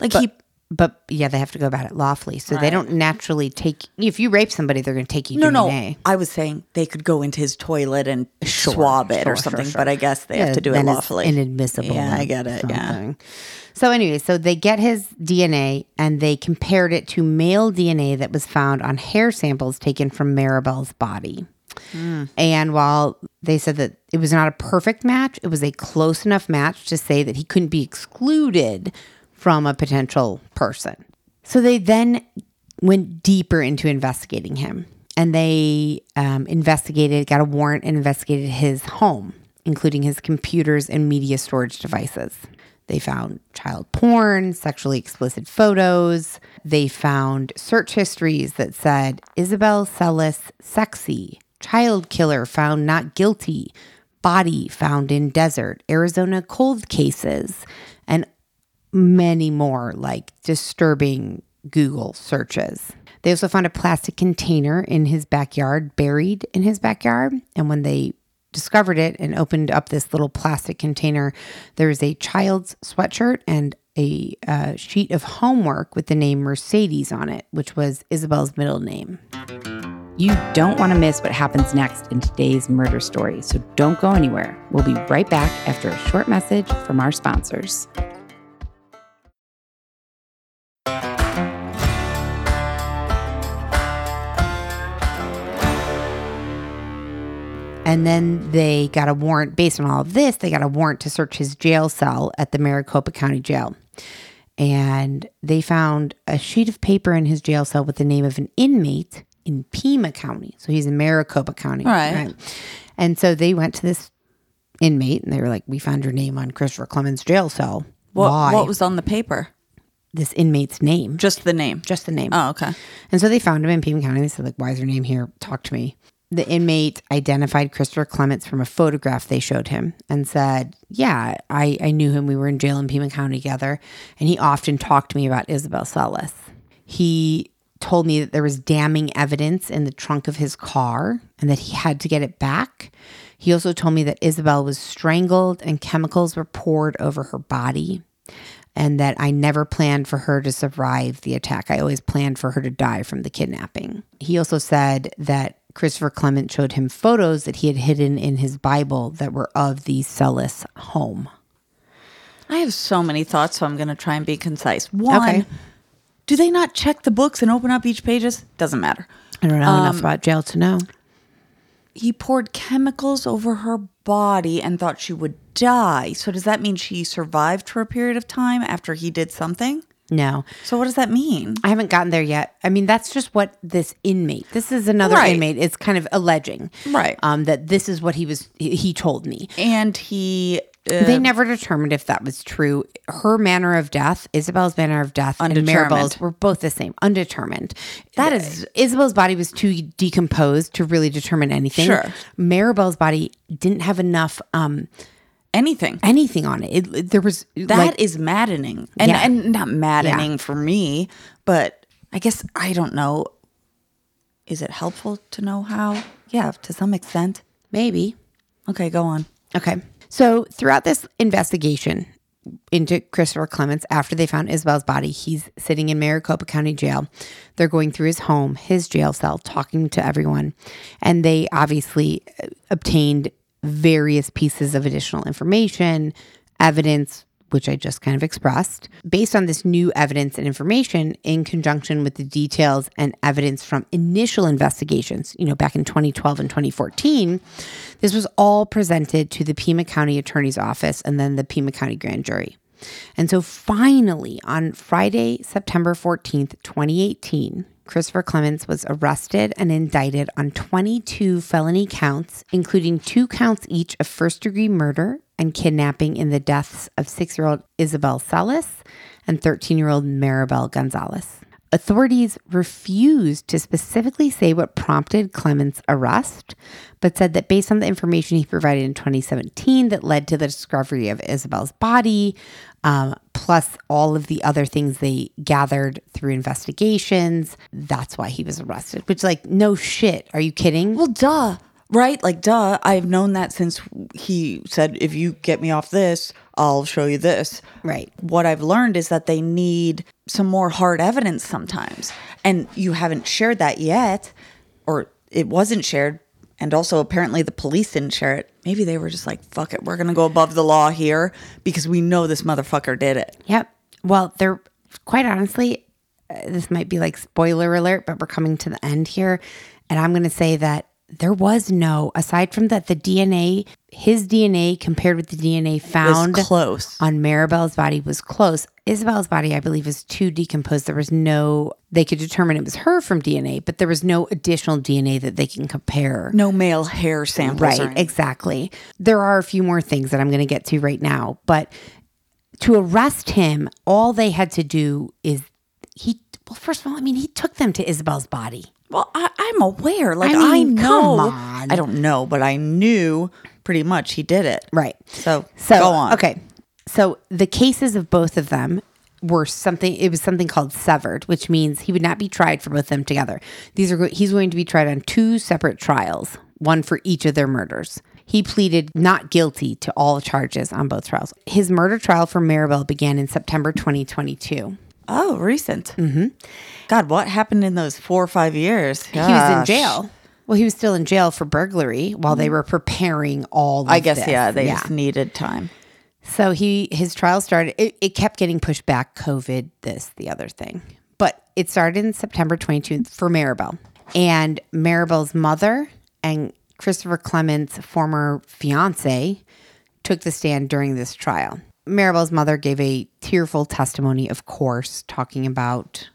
Like 0.00 0.12
he. 0.14 0.30
But 0.70 1.00
yeah, 1.08 1.28
they 1.28 1.38
have 1.38 1.50
to 1.52 1.58
go 1.58 1.66
about 1.66 1.86
it 1.86 1.92
lawfully. 1.96 2.38
So 2.38 2.56
they 2.58 2.68
don't 2.68 2.92
naturally 2.92 3.48
take, 3.48 3.84
if 3.96 4.20
you 4.20 4.28
rape 4.28 4.52
somebody, 4.52 4.82
they're 4.82 4.92
going 4.92 5.06
to 5.06 5.10
take 5.12 5.30
you 5.30 5.38
No, 5.40 5.48
DNA. 5.48 5.90
no. 5.92 5.96
I 6.04 6.16
was 6.16 6.30
saying 6.30 6.62
they 6.74 6.84
could 6.84 7.04
go 7.04 7.22
into 7.22 7.40
his 7.40 7.56
toilet 7.56 8.06
and 8.06 8.26
Sure, 8.42 8.74
swab 8.74 9.10
it 9.10 9.22
sure, 9.22 9.32
or 9.32 9.36
something, 9.36 9.64
sure. 9.64 9.78
but 9.78 9.88
I 9.88 9.94
guess 9.96 10.26
they 10.26 10.36
Yeah, 10.36 10.46
have 10.46 10.54
to 10.56 10.60
do 10.60 10.74
it 10.74 10.84
lawfully. 10.84 11.24
Inadmissible. 11.26 11.94
Yeah, 11.94 12.14
I 12.14 12.26
get 12.26 12.46
it. 12.46 12.66
Yeah. 12.68 13.14
So 13.72 13.90
anyway, 13.92 14.18
so 14.18 14.36
they 14.36 14.56
get 14.56 14.78
his 14.78 15.06
DNA 15.22 15.86
and 15.96 16.20
they 16.20 16.36
compared 16.36 16.92
it 16.92 17.08
to 17.08 17.22
male 17.22 17.72
DNA 17.72 18.18
that 18.18 18.30
was 18.30 18.44
found 18.44 18.82
on 18.82 18.98
hair 18.98 19.32
samples 19.32 19.78
taken 19.78 20.10
from 20.10 20.34
Maribel's 20.36 20.92
body. 20.92 21.46
Hmm. 21.92 22.24
And 22.36 22.74
while 22.74 23.16
they 23.42 23.56
said 23.56 23.76
that 23.76 23.96
it 24.12 24.18
was 24.18 24.32
not 24.34 24.48
a 24.48 24.52
perfect 24.52 25.02
match, 25.02 25.38
it 25.42 25.46
was 25.48 25.62
a 25.62 25.70
close 25.70 26.26
enough 26.26 26.48
match 26.50 26.84
to 26.86 26.98
say 26.98 27.22
that 27.22 27.36
he 27.36 27.44
couldn't 27.44 27.68
be 27.68 27.82
excluded 27.82 28.92
from 29.38 29.66
a 29.66 29.72
potential 29.72 30.40
person. 30.54 31.04
So 31.44 31.60
they 31.60 31.78
then 31.78 32.26
went 32.82 33.22
deeper 33.22 33.62
into 33.62 33.88
investigating 33.88 34.56
him 34.56 34.84
and 35.16 35.34
they 35.34 36.02
um, 36.16 36.46
investigated, 36.46 37.26
got 37.26 37.40
a 37.40 37.44
warrant 37.44 37.84
and 37.84 37.96
investigated 37.96 38.50
his 38.50 38.84
home, 38.84 39.32
including 39.64 40.02
his 40.02 40.20
computers 40.20 40.90
and 40.90 41.08
media 41.08 41.38
storage 41.38 41.78
devices. 41.78 42.36
They 42.88 42.98
found 42.98 43.40
child 43.52 43.90
porn, 43.92 44.52
sexually 44.54 44.98
explicit 44.98 45.46
photos. 45.46 46.40
They 46.64 46.88
found 46.88 47.52
search 47.56 47.94
histories 47.94 48.54
that 48.54 48.74
said 48.74 49.20
Isabel 49.36 49.86
Celis 49.86 50.52
sexy, 50.60 51.38
child 51.60 52.08
killer 52.08 52.46
found 52.46 52.86
not 52.86 53.14
guilty, 53.14 53.72
body 54.22 54.68
found 54.68 55.12
in 55.12 55.30
desert, 55.30 55.82
Arizona 55.90 56.42
cold 56.42 56.88
cases, 56.88 57.64
and 58.06 58.26
many 58.92 59.50
more 59.50 59.92
like 59.96 60.32
disturbing 60.42 61.42
Google 61.70 62.12
searches. 62.12 62.92
They 63.22 63.30
also 63.30 63.48
found 63.48 63.66
a 63.66 63.70
plastic 63.70 64.16
container 64.16 64.82
in 64.82 65.06
his 65.06 65.24
backyard, 65.24 65.96
buried 65.96 66.46
in 66.52 66.62
his 66.62 66.78
backyard. 66.78 67.34
And 67.56 67.68
when 67.68 67.82
they 67.82 68.14
discovered 68.52 68.98
it 68.98 69.16
and 69.18 69.34
opened 69.34 69.70
up 69.70 69.88
this 69.88 70.12
little 70.12 70.28
plastic 70.28 70.78
container, 70.78 71.32
there 71.76 71.88
was 71.88 72.02
a 72.02 72.14
child's 72.14 72.76
sweatshirt 72.82 73.40
and 73.46 73.76
a 73.96 74.34
uh, 74.46 74.76
sheet 74.76 75.10
of 75.10 75.24
homework 75.24 75.96
with 75.96 76.06
the 76.06 76.14
name 76.14 76.40
Mercedes 76.40 77.10
on 77.10 77.28
it, 77.28 77.46
which 77.50 77.74
was 77.76 78.04
Isabel's 78.10 78.56
middle 78.56 78.80
name. 78.80 79.18
You 80.16 80.36
don't 80.52 80.78
want 80.80 80.92
to 80.92 80.98
miss 80.98 81.20
what 81.20 81.32
happens 81.32 81.74
next 81.74 82.10
in 82.10 82.20
today's 82.20 82.68
murder 82.68 83.00
story, 83.00 83.42
so 83.42 83.58
don't 83.76 84.00
go 84.00 84.12
anywhere. 84.12 84.56
We'll 84.70 84.84
be 84.84 84.94
right 85.08 85.28
back 85.28 85.50
after 85.68 85.88
a 85.88 85.98
short 86.08 86.28
message 86.28 86.66
from 86.68 87.00
our 87.00 87.12
sponsors. 87.12 87.86
And 97.88 98.06
then 98.06 98.50
they 98.50 98.88
got 98.88 99.08
a 99.08 99.14
warrant 99.14 99.56
based 99.56 99.80
on 99.80 99.90
all 99.90 100.02
of 100.02 100.12
this. 100.12 100.36
They 100.36 100.50
got 100.50 100.62
a 100.62 100.68
warrant 100.68 101.00
to 101.00 101.10
search 101.10 101.38
his 101.38 101.56
jail 101.56 101.88
cell 101.88 102.30
at 102.36 102.52
the 102.52 102.58
Maricopa 102.58 103.10
County 103.12 103.40
Jail. 103.40 103.74
And 104.58 105.26
they 105.42 105.62
found 105.62 106.14
a 106.26 106.36
sheet 106.36 106.68
of 106.68 106.82
paper 106.82 107.14
in 107.14 107.24
his 107.24 107.40
jail 107.40 107.64
cell 107.64 107.86
with 107.86 107.96
the 107.96 108.04
name 108.04 108.26
of 108.26 108.36
an 108.36 108.50
inmate 108.58 109.24
in 109.46 109.64
Pima 109.64 110.12
County. 110.12 110.54
So 110.58 110.70
he's 110.70 110.84
in 110.84 110.98
Maricopa 110.98 111.54
County. 111.54 111.84
Right. 111.84 112.34
And 112.98 113.18
so 113.18 113.34
they 113.34 113.54
went 113.54 113.74
to 113.76 113.82
this 113.82 114.10
inmate 114.82 115.24
and 115.24 115.32
they 115.32 115.40
were 115.40 115.48
like, 115.48 115.64
We 115.66 115.78
found 115.78 116.04
your 116.04 116.12
name 116.12 116.36
on 116.36 116.50
Christopher 116.50 116.84
Clements' 116.84 117.24
jail 117.24 117.48
cell. 117.48 117.86
What, 118.12 118.30
Why? 118.30 118.52
what 118.52 118.66
was 118.66 118.82
on 118.82 118.96
the 118.96 119.02
paper? 119.02 119.48
this 120.12 120.32
inmate's 120.34 120.82
name? 120.82 121.16
Just 121.16 121.44
the 121.44 121.52
name. 121.52 121.82
Just 121.84 122.04
the 122.06 122.12
name. 122.12 122.30
Oh, 122.32 122.50
okay. 122.50 122.72
And 123.12 123.20
so 123.20 123.28
they 123.28 123.38
found 123.38 123.64
him 123.64 123.70
in 123.70 123.80
Pima 123.80 124.02
County. 124.02 124.20
They 124.20 124.28
said, 124.28 124.44
like, 124.44 124.54
why 124.56 124.72
is 124.72 124.78
your 124.78 124.86
name 124.86 125.04
here? 125.04 125.30
Talk 125.40 125.62
to 125.64 125.74
me. 125.74 125.96
The 126.30 126.46
inmate 126.46 127.00
identified 127.10 127.72
Christopher 127.72 128.04
Clements 128.04 128.46
from 128.46 128.60
a 128.60 128.66
photograph 128.66 129.26
they 129.26 129.40
showed 129.40 129.68
him 129.68 129.94
and 130.10 130.28
said, 130.28 130.76
Yeah, 130.90 131.36
I, 131.48 131.78
I 131.80 131.90
knew 131.90 132.12
him. 132.12 132.26
We 132.26 132.36
were 132.36 132.48
in 132.48 132.58
jail 132.58 132.78
in 132.78 132.86
Pima 132.86 133.08
County 133.08 133.38
together. 133.38 133.80
And 134.20 134.28
he 134.28 134.38
often 134.38 134.76
talked 134.76 135.12
to 135.12 135.16
me 135.16 135.26
about 135.26 135.48
Isabel 135.48 135.86
Celis. 135.86 136.34
He 136.84 137.50
told 137.80 138.06
me 138.06 138.20
that 138.20 138.32
there 138.32 138.42
was 138.42 138.58
damning 138.58 139.16
evidence 139.16 139.70
in 139.70 139.84
the 139.84 139.92
trunk 139.92 140.28
of 140.28 140.36
his 140.36 140.56
car 140.56 141.20
and 141.38 141.48
that 141.48 141.60
he 141.60 141.74
had 141.74 142.00
to 142.00 142.08
get 142.08 142.22
it 142.22 142.38
back. 142.38 142.92
He 143.38 143.52
also 143.52 143.72
told 143.72 143.94
me 143.94 144.02
that 144.02 144.18
Isabel 144.20 144.64
was 144.64 144.78
strangled 144.78 145.62
and 145.62 145.80
chemicals 145.80 146.36
were 146.36 146.44
poured 146.44 146.96
over 146.98 147.22
her 147.24 147.38
body 147.38 148.02
and 148.74 149.00
that 149.00 149.16
I 149.18 149.30
never 149.30 149.64
planned 149.64 150.08
for 150.08 150.18
her 150.18 150.40
to 150.42 150.52
survive 150.52 151.20
the 151.22 151.34
attack. 151.34 151.70
I 151.70 151.78
always 151.78 152.00
planned 152.00 152.38
for 152.38 152.52
her 152.52 152.60
to 152.60 152.70
die 152.70 153.02
from 153.02 153.22
the 153.22 153.30
kidnapping. 153.30 154.02
He 154.20 154.38
also 154.38 154.58
said 154.58 155.14
that 155.18 155.57
Christopher 155.78 156.10
Clement 156.10 156.50
showed 156.50 156.72
him 156.72 156.88
photos 156.88 157.44
that 157.44 157.56
he 157.56 157.68
had 157.68 157.76
hidden 157.76 158.18
in 158.18 158.38
his 158.38 158.58
Bible 158.58 159.10
that 159.10 159.32
were 159.32 159.48
of 159.54 159.84
the 159.84 160.02
Celis 160.02 160.66
home. 160.76 161.28
I 162.48 162.56
have 162.56 162.74
so 162.74 163.00
many 163.00 163.22
thoughts, 163.22 163.58
so 163.58 163.66
I'm 163.66 163.76
going 163.76 163.86
to 163.86 163.94
try 163.94 164.16
and 164.16 164.26
be 164.26 164.36
concise. 164.36 164.92
One, 164.92 165.22
Okay. 165.22 165.44
do 166.26 166.34
they 166.34 166.50
not 166.50 166.74
check 166.74 167.02
the 167.02 167.12
books 167.12 167.42
and 167.42 167.50
open 167.50 167.70
up 167.70 167.86
each 167.86 168.02
pages? 168.02 168.44
Doesn't 168.56 168.80
matter. 168.80 169.06
I 169.40 169.46
don't 169.46 169.60
know 169.60 169.76
enough 169.76 169.94
um, 169.94 169.98
about 170.00 170.22
jail 170.22 170.42
to 170.42 170.58
know. 170.58 170.80
He 171.94 172.12
poured 172.12 172.52
chemicals 172.52 173.24
over 173.24 173.54
her 173.56 173.78
body 174.02 174.60
and 174.60 174.80
thought 174.80 174.98
she 175.00 175.12
would 175.12 175.36
die. 175.54 176.12
So 176.12 176.32
does 176.32 176.42
that 176.42 176.60
mean 176.60 176.74
she 176.74 177.04
survived 177.04 177.68
for 177.68 177.80
a 177.80 177.86
period 177.86 178.16
of 178.16 178.26
time 178.26 178.62
after 178.62 178.94
he 178.94 179.12
did 179.12 179.30
something? 179.30 179.84
No, 180.10 180.44
So 180.64 180.78
what 180.78 180.84
does 180.86 180.94
that 180.94 181.10
mean? 181.10 181.56
I 181.62 181.68
haven't 181.68 181.90
gotten 181.90 182.10
there 182.10 182.22
yet. 182.22 182.54
I 182.64 182.70
mean, 182.70 182.86
that's 182.86 183.12
just 183.12 183.34
what 183.34 183.58
this 183.62 183.94
inmate. 184.02 184.46
This 184.52 184.72
is 184.72 184.88
another 184.88 185.16
Right. 185.16 185.34
inmate. 185.34 185.58
It's 185.58 185.76
kind 185.76 185.98
of 185.98 186.08
alleging, 186.12 186.70
Right. 186.90 187.18
Um, 187.22 187.44
that 187.44 187.66
this 187.68 187.88
is 187.90 188.00
what 188.00 188.14
he 188.14 188.24
was. 188.24 188.48
He 188.58 188.94
told 188.94 189.26
me. 189.26 189.48
And 189.58 189.94
he 189.96 190.62
uh, 190.90 191.04
they 191.04 191.18
never 191.18 191.44
determined 191.44 191.92
if 191.92 192.06
that 192.06 192.24
was 192.24 192.42
true. 192.42 192.84
Her 193.08 193.36
manner 193.36 193.76
of 193.76 193.90
death, 193.90 194.26
Isabel's 194.32 194.74
manner 194.78 195.02
of 195.02 195.12
death, 195.12 195.36
and. 195.40 195.52
Maribel's 195.54 196.18
were 196.18 196.30
both 196.30 196.60
the 196.60 196.70
same, 196.70 196.94
undetermined. 197.02 197.74
That 198.16 198.32
is 198.32 198.66
Isabel's 198.74 199.12
body 199.12 199.36
was 199.36 199.52
too 199.52 199.82
decomposed 199.98 200.72
to 200.74 200.84
really 200.84 201.10
determine 201.10 201.52
anything. 201.52 201.84
Sure. 201.84 202.04
Maribel's 202.38 202.96
body 202.96 203.32
didn't 203.54 203.80
have 203.80 203.98
enough 204.00 204.40
um 204.54 204.88
anything. 205.54 205.98
anything 206.02 206.46
on 206.46 206.62
it. 206.62 206.70
It, 206.86 206.94
it- 206.94 207.10
there 207.10 207.20
was 207.20 207.46
That 207.56 207.98
is 208.00 208.14
like, 208.16 208.24
maddening. 208.24 208.88
And 208.98 209.10
Yeah. 209.10 209.20
and 209.24 209.52
not 209.52 209.68
maddening 209.68 210.38
for 210.38 210.54
me, 210.54 211.08
but 211.44 211.86
I 212.12 212.18
guess 212.18 212.44
I 212.56 212.72
don't 212.72 212.94
know. 212.94 213.24
Is 214.46 214.62
it 214.62 214.70
helpful 214.70 215.18
to 215.32 215.42
know 215.42 215.62
how? 215.62 216.02
Yeah, 216.30 216.52
to 216.52 216.72
some 216.72 216.94
extent. 216.94 217.42
maybe. 217.70 218.16
Okay, 218.68 218.88
go 218.90 219.02
on. 219.04 219.26
Okay. 219.54 219.76
So 220.08 220.44
throughout 220.52 220.84
this 220.84 221.06
investigation 221.18 222.06
into 222.72 223.00
Christopher 223.00 223.46
Clements, 223.46 223.84
after 223.90 224.14
they 224.16 224.26
found 224.26 224.48
Isabel's 224.48 224.84
body, 224.84 225.10
he's 225.10 225.50
sitting 225.58 225.90
in 225.90 225.98
Maricopa 225.98 226.46
County 226.46 226.72
Jail. 226.72 227.06
They're 227.56 227.68
going 227.68 227.92
through 227.92 228.06
his 228.06 228.20
home, 228.20 228.54
his 228.54 228.88
jail 228.88 229.12
cell, 229.12 229.36
talking 229.36 229.90
to 229.90 230.04
everyone. 230.04 230.54
And 231.02 231.24
they 231.26 231.46
obviously 231.52 232.22
obtained 232.70 233.30
various 233.62 234.30
pieces 234.30 234.74
of 234.74 234.86
additional 234.86 235.24
information, 235.24 236.12
evidence, 236.60 237.24
which 237.50 237.68
I 237.68 237.76
just 237.76 238.02
kind 238.02 238.14
of 238.14 238.22
expressed. 238.22 238.88
Based 239.08 239.34
on 239.34 239.46
this 239.46 239.64
new 239.64 239.90
evidence 239.96 240.38
and 240.38 240.46
information, 240.46 241.14
in 241.22 241.44
conjunction 241.44 242.04
with 242.04 242.16
the 242.16 242.24
details 242.24 242.90
and 242.96 243.16
evidence 243.22 243.64
from 243.64 243.86
initial 243.92 244.46
investigations, 244.46 245.34
you 245.38 245.46
know, 245.46 245.54
back 245.54 245.74
in 245.74 245.84
2012 245.84 246.40
and 246.40 246.50
2014, 246.50 247.40
this 248.00 248.14
was 248.14 248.26
all 248.36 248.66
presented 248.66 249.30
to 249.30 249.44
the 249.44 249.54
Pima 249.54 249.84
County 249.84 250.18
Attorney's 250.18 250.58
Office 250.58 251.00
and 251.02 251.18
then 251.18 251.36
the 251.36 251.44
Pima 251.44 251.72
County 251.72 251.96
Grand 251.96 252.24
Jury. 252.24 252.56
And 253.16 253.28
so 253.28 253.40
finally, 253.40 254.40
on 254.44 254.72
Friday, 254.72 255.40
September 255.42 255.94
14th, 255.94 256.54
2018, 256.62 257.64
Christopher 257.88 258.22
Clements 258.22 258.68
was 258.68 258.84
arrested 258.90 259.54
and 259.56 259.72
indicted 259.72 260.28
on 260.36 260.50
22 260.50 261.40
felony 261.40 261.86
counts, 261.86 262.44
including 262.52 262.98
two 262.98 263.26
counts 263.26 263.66
each 263.70 263.96
of 263.98 264.06
first 264.06 264.42
degree 264.42 264.68
murder 264.68 265.20
and 265.38 265.54
kidnapping 265.54 266.18
in 266.18 266.28
the 266.28 266.38
deaths 266.38 266.90
of 266.98 267.08
six 267.08 267.38
year 267.38 267.46
old 267.46 267.62
Isabel 267.78 268.18
Celis 268.18 268.84
and 269.26 269.40
13 269.40 269.78
year 269.78 269.88
old 269.88 270.04
Maribel 270.04 270.70
Gonzalez. 270.70 271.40
Authorities 271.72 272.36
refused 272.50 273.48
to 273.48 273.58
specifically 273.58 274.28
say 274.28 274.52
what 274.52 274.76
prompted 274.76 275.32
Clements' 275.32 275.80
arrest, 275.88 276.54
but 277.00 277.16
said 277.16 277.32
that 277.34 277.48
based 277.48 277.70
on 277.70 277.80
the 277.80 277.86
information 277.86 278.38
he 278.38 278.44
provided 278.44 278.84
in 278.84 278.94
2017 278.94 279.88
that 279.88 280.04
led 280.04 280.28
to 280.28 280.36
the 280.36 280.46
discovery 280.46 281.08
of 281.08 281.20
Isabel's 281.28 281.72
body, 281.72 282.36
um, 282.84 283.14
plus 283.32 283.76
all 283.88 284.16
of 284.16 284.26
the 284.26 284.42
other 284.44 284.64
things 284.64 284.98
they 284.98 285.30
gathered 285.42 286.00
through 286.12 286.32
investigations, 286.32 287.56
that's 287.72 288.16
why 288.18 288.28
he 288.28 288.44
was 288.44 288.60
arrested. 288.60 289.02
Which, 289.08 289.22
like, 289.22 289.46
no 289.46 289.74
shit. 289.74 290.28
Are 290.32 290.40
you 290.40 290.52
kidding? 290.52 290.94
Well, 290.94 291.08
duh. 291.08 291.58
Right? 291.90 292.22
Like, 292.22 292.40
duh. 292.40 292.78
I've 292.82 293.06
known 293.06 293.32
that 293.32 293.52
since 293.52 293.80
he 294.14 294.62
said, 294.66 294.98
if 295.00 295.14
you 295.14 295.32
get 295.32 295.60
me 295.60 295.70
off 295.70 295.90
this, 295.90 296.32
I'll 296.56 296.84
show 296.84 297.06
you 297.06 297.18
this. 297.18 297.62
Right. 297.82 298.12
What 298.20 298.44
I've 298.44 298.62
learned 298.62 298.96
is 298.96 299.08
that 299.08 299.26
they 299.26 299.40
need 299.40 300.04
some 300.26 300.46
more 300.46 300.68
hard 300.68 301.00
evidence 301.00 301.44
sometimes. 301.44 302.12
And 302.44 302.68
you 302.74 302.92
haven't 302.92 303.26
shared 303.26 303.58
that 303.58 303.78
yet, 303.78 304.32
or 304.86 305.10
it 305.30 305.46
wasn't 305.46 305.84
shared. 305.84 306.20
And 306.60 306.74
also, 306.74 306.98
apparently, 306.98 307.42
the 307.42 307.52
police 307.52 307.92
didn't 307.92 308.14
share 308.14 308.34
it. 308.34 308.52
Maybe 308.64 308.84
they 308.84 308.98
were 308.98 309.10
just 309.10 309.26
like, 309.26 309.42
fuck 309.44 309.74
it, 309.74 309.84
we're 309.84 309.96
going 309.96 310.08
to 310.08 310.14
go 310.14 310.24
above 310.24 310.54
the 310.54 310.64
law 310.64 310.90
here 310.90 311.32
because 311.62 311.86
we 311.86 312.00
know 312.00 312.26
this 312.26 312.42
motherfucker 312.42 312.98
did 312.98 313.16
it. 313.16 313.36
Yep. 313.46 313.72
Well, 314.02 314.34
they're 314.38 314.60
quite 315.04 315.26
honestly, 315.26 315.86
uh, 316.30 316.40
this 316.48 316.70
might 316.70 316.88
be 316.88 316.98
like 316.98 317.16
spoiler 317.16 317.74
alert, 317.74 318.06
but 318.06 318.18
we're 318.20 318.26
coming 318.26 318.56
to 318.58 318.70
the 318.70 318.84
end 318.84 319.06
here. 319.06 319.40
And 319.88 319.98
I'm 319.98 320.12
going 320.12 320.24
to 320.24 320.30
say 320.30 320.56
that 320.56 320.88
there 321.08 321.32
was 321.32 321.70
no, 321.70 322.12
aside 322.14 322.52
from 322.52 322.68
that, 322.68 322.86
the 322.86 322.96
DNA, 322.96 323.66
his 323.90 324.28
DNA 324.28 324.78
compared 324.78 325.16
with 325.16 325.28
the 325.28 325.36
DNA 325.36 325.80
found 325.80 326.34
close. 326.34 327.00
on 327.00 327.20
Maribel's 327.20 327.74
body 327.74 328.00
was 328.00 328.20
close. 328.20 328.66
Isabel's 328.84 329.26
body, 329.26 329.54
I 329.54 329.60
believe, 329.60 329.86
is 329.86 330.04
too 330.04 330.30
decomposed. 330.30 330.86
There 330.86 330.94
was 330.94 331.10
no, 331.10 331.72
they 331.90 332.04
could 332.04 332.18
determine 332.18 332.56
it 332.56 332.64
was 332.64 332.76
her 332.76 333.00
from 333.00 333.22
DNA, 333.22 333.64
but 333.64 333.78
there 333.78 333.88
was 333.88 334.04
no 334.04 334.26
additional 334.30 334.78
DNA 334.78 335.20
that 335.20 335.36
they 335.36 335.46
can 335.46 335.68
compare. 335.68 336.30
No 336.34 336.52
male 336.52 336.84
hair 336.84 337.24
samples. 337.24 337.60
Right, 337.60 337.98
exactly. 337.98 338.70
There 338.98 339.20
are 339.22 339.38
a 339.38 339.42
few 339.42 339.62
more 339.62 339.80
things 339.80 340.10
that 340.10 340.20
I'm 340.20 340.28
going 340.28 340.40
to 340.40 340.46
get 340.46 340.66
to 340.66 340.80
right 340.80 341.00
now, 341.00 341.38
but 341.46 341.72
to 342.60 342.74
arrest 342.74 343.30
him, 343.30 343.68
all 343.86 344.12
they 344.12 344.30
had 344.30 344.50
to 344.52 344.62
do 344.64 345.14
is 345.22 345.42
he. 345.94 346.20
Well, 346.48 346.56
first 346.56 346.80
of 346.80 346.86
all, 346.90 346.96
I 346.96 347.00
mean, 347.00 347.16
he 347.16 347.26
took 347.28 347.54
them 347.54 347.72
to 347.74 347.88
Isabel's 347.88 348.26
body. 348.26 348.64
Well, 348.90 349.10
I, 349.14 349.28
I'm 349.38 349.62
aware. 349.62 350.14
Like 350.14 350.34
I 350.34 350.60
I, 350.60 350.62
know. 350.62 351.30
I 351.30 351.76
don't 351.76 352.00
know, 352.00 352.24
but 352.24 352.40
I 352.40 352.56
knew 352.56 353.30
pretty 353.68 353.82
much 353.82 354.14
he 354.14 354.22
did 354.22 354.46
it. 354.46 354.64
Right. 354.72 354.96
So, 355.04 355.44
So 355.56 355.78
go 355.78 355.90
on. 355.90 356.14
Okay. 356.14 356.40
So 356.86 357.18
the 357.28 357.46
cases 357.46 357.96
of 357.96 358.08
both 358.08 358.38
of 358.38 358.48
them 358.48 358.80
were 359.20 359.44
something. 359.44 359.94
It 359.94 360.08
was 360.08 360.22
something 360.22 360.48
called 360.48 360.72
severed, 360.72 361.24
which 361.24 361.50
means 361.50 361.80
he 361.80 361.92
would 361.92 362.00
not 362.00 362.18
be 362.18 362.30
tried 362.30 362.62
for 362.62 362.70
both 362.70 362.84
of 362.84 362.88
them 362.88 363.04
together. 363.04 363.42
These 363.74 363.92
are 363.92 364.06
he's 364.06 364.32
going 364.32 364.48
to 364.48 364.56
be 364.56 364.64
tried 364.64 364.88
on 364.88 365.02
two 365.02 365.38
separate 365.38 365.76
trials, 365.76 366.38
one 366.56 366.82
for 366.82 367.00
each 367.04 367.26
of 367.26 367.34
their 367.34 367.46
murders. 367.46 368.00
He 368.24 368.42
pleaded 368.42 368.90
not 368.94 369.30
guilty 369.30 369.74
to 369.74 369.92
all 369.94 370.22
charges 370.22 370.72
on 370.72 370.88
both 370.88 371.06
trials. 371.06 371.34
His 371.44 371.70
murder 371.70 371.98
trial 371.98 372.24
for 372.24 372.40
Maribel 372.40 372.86
began 372.86 373.18
in 373.18 373.28
September 373.28 373.70
2022. 373.70 374.78
Oh, 375.08 375.36
recent. 375.36 375.94
Mm-hmm. 375.98 376.28
God, 376.88 377.10
what 377.10 377.28
happened 377.28 377.64
in 377.64 377.74
those 377.74 377.98
four 377.98 378.22
or 378.22 378.28
five 378.28 378.54
years? 378.54 379.04
He 379.04 379.18
was 379.18 379.58
in 379.58 379.66
jail. 379.66 380.10
Well, 380.48 380.56
he 380.56 380.64
was 380.64 380.74
still 380.74 380.94
in 380.94 381.04
jail 381.04 381.30
for 381.30 381.44
burglary 381.44 382.12
while 382.12 382.34
they 382.34 382.46
mm-hmm. 382.46 382.52
were 382.52 382.62
preparing 382.62 383.44
all. 383.46 383.88
I 383.88 384.00
guess, 384.00 384.16
this. 384.16 384.28
yeah, 384.28 384.50
they 384.50 384.66
just 384.66 384.90
needed 384.90 385.34
time. 385.34 385.68
So 386.22 386.50
he 386.52 386.88
his 386.90 387.14
trial 387.14 387.40
started. 387.42 387.74
It, 387.78 387.96
it 388.00 388.14
kept 388.14 388.38
getting 388.38 388.58
pushed 388.58 388.86
back. 388.86 389.14
COVID, 389.14 389.70
this, 389.82 390.10
the 390.16 390.30
other 390.30 390.48
thing, 390.48 390.80
but 391.18 391.44
it 391.54 391.68
started 391.68 392.02
in 392.02 392.14
September 392.14 392.56
22 392.56 393.04
for 393.04 393.28
Maribel 393.28 393.78
and 394.14 394.58
Maribel's 394.72 395.34
mother 395.34 395.90
and 396.22 396.52
Christopher 396.78 397.18
Clements' 397.18 397.78
former 397.78 398.40
fiance 398.46 399.42
took 400.02 400.20
the 400.20 400.30
stand 400.30 400.70
during 400.70 400.94
this 400.94 401.14
trial. 401.14 401.60
Maribel's 401.86 402.32
mother 402.32 402.56
gave 402.56 402.80
a 402.80 403.06
tearful 403.20 403.66
testimony, 403.66 404.30
of 404.30 404.46
course, 404.46 405.04
talking 405.08 405.46
about 405.46 406.08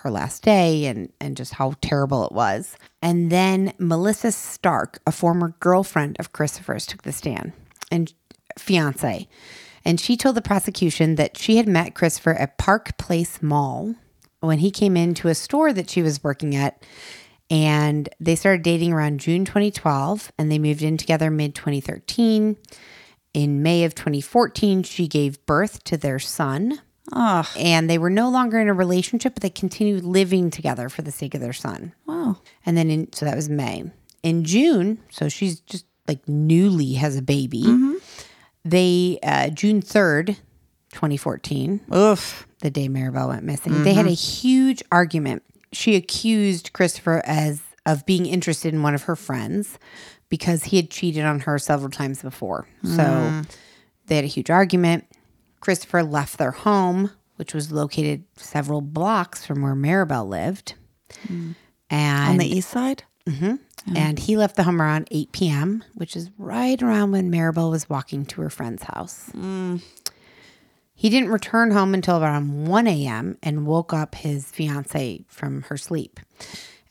her 0.00 0.10
last 0.10 0.42
day 0.42 0.86
and 0.86 1.12
and 1.20 1.36
just 1.36 1.54
how 1.54 1.74
terrible 1.80 2.24
it 2.26 2.32
was. 2.32 2.76
And 3.02 3.30
then 3.30 3.72
Melissa 3.78 4.32
Stark, 4.32 5.00
a 5.06 5.12
former 5.12 5.54
girlfriend 5.60 6.16
of 6.18 6.32
Christopher's, 6.32 6.86
took 6.86 7.02
the 7.02 7.12
stand 7.12 7.52
and 7.90 8.12
fiance. 8.58 9.28
And 9.84 9.98
she 9.98 10.16
told 10.16 10.36
the 10.36 10.42
prosecution 10.42 11.14
that 11.14 11.38
she 11.38 11.56
had 11.56 11.68
met 11.68 11.94
Christopher 11.94 12.34
at 12.34 12.58
Park 12.58 12.98
Place 12.98 13.42
Mall 13.42 13.94
when 14.40 14.58
he 14.58 14.70
came 14.70 14.96
into 14.96 15.28
a 15.28 15.34
store 15.34 15.72
that 15.72 15.90
she 15.90 16.02
was 16.02 16.22
working 16.22 16.54
at. 16.54 16.82
And 17.50 18.08
they 18.20 18.36
started 18.36 18.62
dating 18.62 18.92
around 18.92 19.20
June 19.20 19.44
2012 19.44 20.32
and 20.38 20.50
they 20.50 20.58
moved 20.58 20.82
in 20.82 20.96
together 20.96 21.30
mid 21.30 21.54
2013. 21.54 22.56
In 23.32 23.62
May 23.62 23.84
of 23.84 23.94
2014, 23.94 24.82
she 24.82 25.06
gave 25.06 25.44
birth 25.46 25.84
to 25.84 25.96
their 25.96 26.18
son. 26.18 26.80
And 27.56 27.88
they 27.88 27.98
were 27.98 28.10
no 28.10 28.30
longer 28.30 28.58
in 28.60 28.68
a 28.68 28.74
relationship, 28.74 29.34
but 29.34 29.42
they 29.42 29.50
continued 29.50 30.04
living 30.04 30.50
together 30.50 30.88
for 30.88 31.02
the 31.02 31.10
sake 31.10 31.34
of 31.34 31.40
their 31.40 31.52
son. 31.52 31.92
Wow. 32.06 32.38
And 32.64 32.76
then 32.76 32.90
in 32.90 33.12
so 33.12 33.24
that 33.24 33.36
was 33.36 33.48
May. 33.48 33.84
In 34.22 34.44
June, 34.44 34.98
so 35.10 35.28
she's 35.28 35.60
just 35.60 35.86
like 36.06 36.28
newly 36.28 36.94
has 36.94 37.16
a 37.16 37.22
baby. 37.22 37.62
Mm-hmm. 37.62 37.94
They 38.64 39.18
uh 39.22 39.48
June 39.50 39.80
3rd, 39.80 40.36
2014, 40.92 41.80
Oof. 41.94 42.46
the 42.60 42.70
day 42.70 42.88
Maribel 42.88 43.28
went 43.28 43.44
missing. 43.44 43.82
They 43.82 43.94
had 43.94 44.04
mm-hmm. 44.04 44.12
a 44.12 44.16
huge 44.16 44.82
argument. 44.92 45.42
She 45.72 45.96
accused 45.96 46.72
Christopher 46.72 47.22
as 47.24 47.62
of 47.86 48.04
being 48.06 48.26
interested 48.26 48.74
in 48.74 48.82
one 48.82 48.94
of 48.94 49.04
her 49.04 49.16
friends 49.16 49.78
because 50.28 50.64
he 50.64 50.76
had 50.76 50.90
cheated 50.90 51.24
on 51.24 51.40
her 51.40 51.58
several 51.58 51.90
times 51.90 52.22
before. 52.22 52.66
So 52.84 53.02
mm. 53.02 53.56
they 54.06 54.16
had 54.16 54.24
a 54.24 54.28
huge 54.28 54.50
argument. 54.50 55.04
Christopher 55.60 56.02
left 56.02 56.38
their 56.38 56.50
home, 56.50 57.12
which 57.36 57.54
was 57.54 57.70
located 57.72 58.24
several 58.36 58.80
blocks 58.80 59.44
from 59.46 59.62
where 59.62 59.74
Maribel 59.74 60.28
lived. 60.28 60.74
And 61.28 62.30
On 62.30 62.36
the 62.38 62.46
east 62.46 62.70
side? 62.70 63.04
Mm-hmm. 63.26 63.56
Oh. 63.88 63.92
and 63.96 64.18
he 64.18 64.36
left 64.36 64.56
the 64.56 64.64
home 64.64 64.80
around 64.80 65.08
8 65.10 65.32
p.m., 65.32 65.84
which 65.94 66.14
is 66.14 66.30
right 66.36 66.80
around 66.82 67.12
when 67.12 67.30
Maribel 67.30 67.70
was 67.70 67.88
walking 67.88 68.26
to 68.26 68.42
her 68.42 68.50
friend's 68.50 68.82
house. 68.82 69.30
Mm. 69.34 69.82
He 70.94 71.08
didn't 71.08 71.30
return 71.30 71.70
home 71.70 71.94
until 71.94 72.22
around 72.22 72.66
1 72.66 72.86
a.m. 72.86 73.38
and 73.42 73.66
woke 73.66 73.94
up 73.94 74.16
his 74.16 74.50
fiance 74.50 75.24
from 75.28 75.62
her 75.62 75.78
sleep 75.78 76.20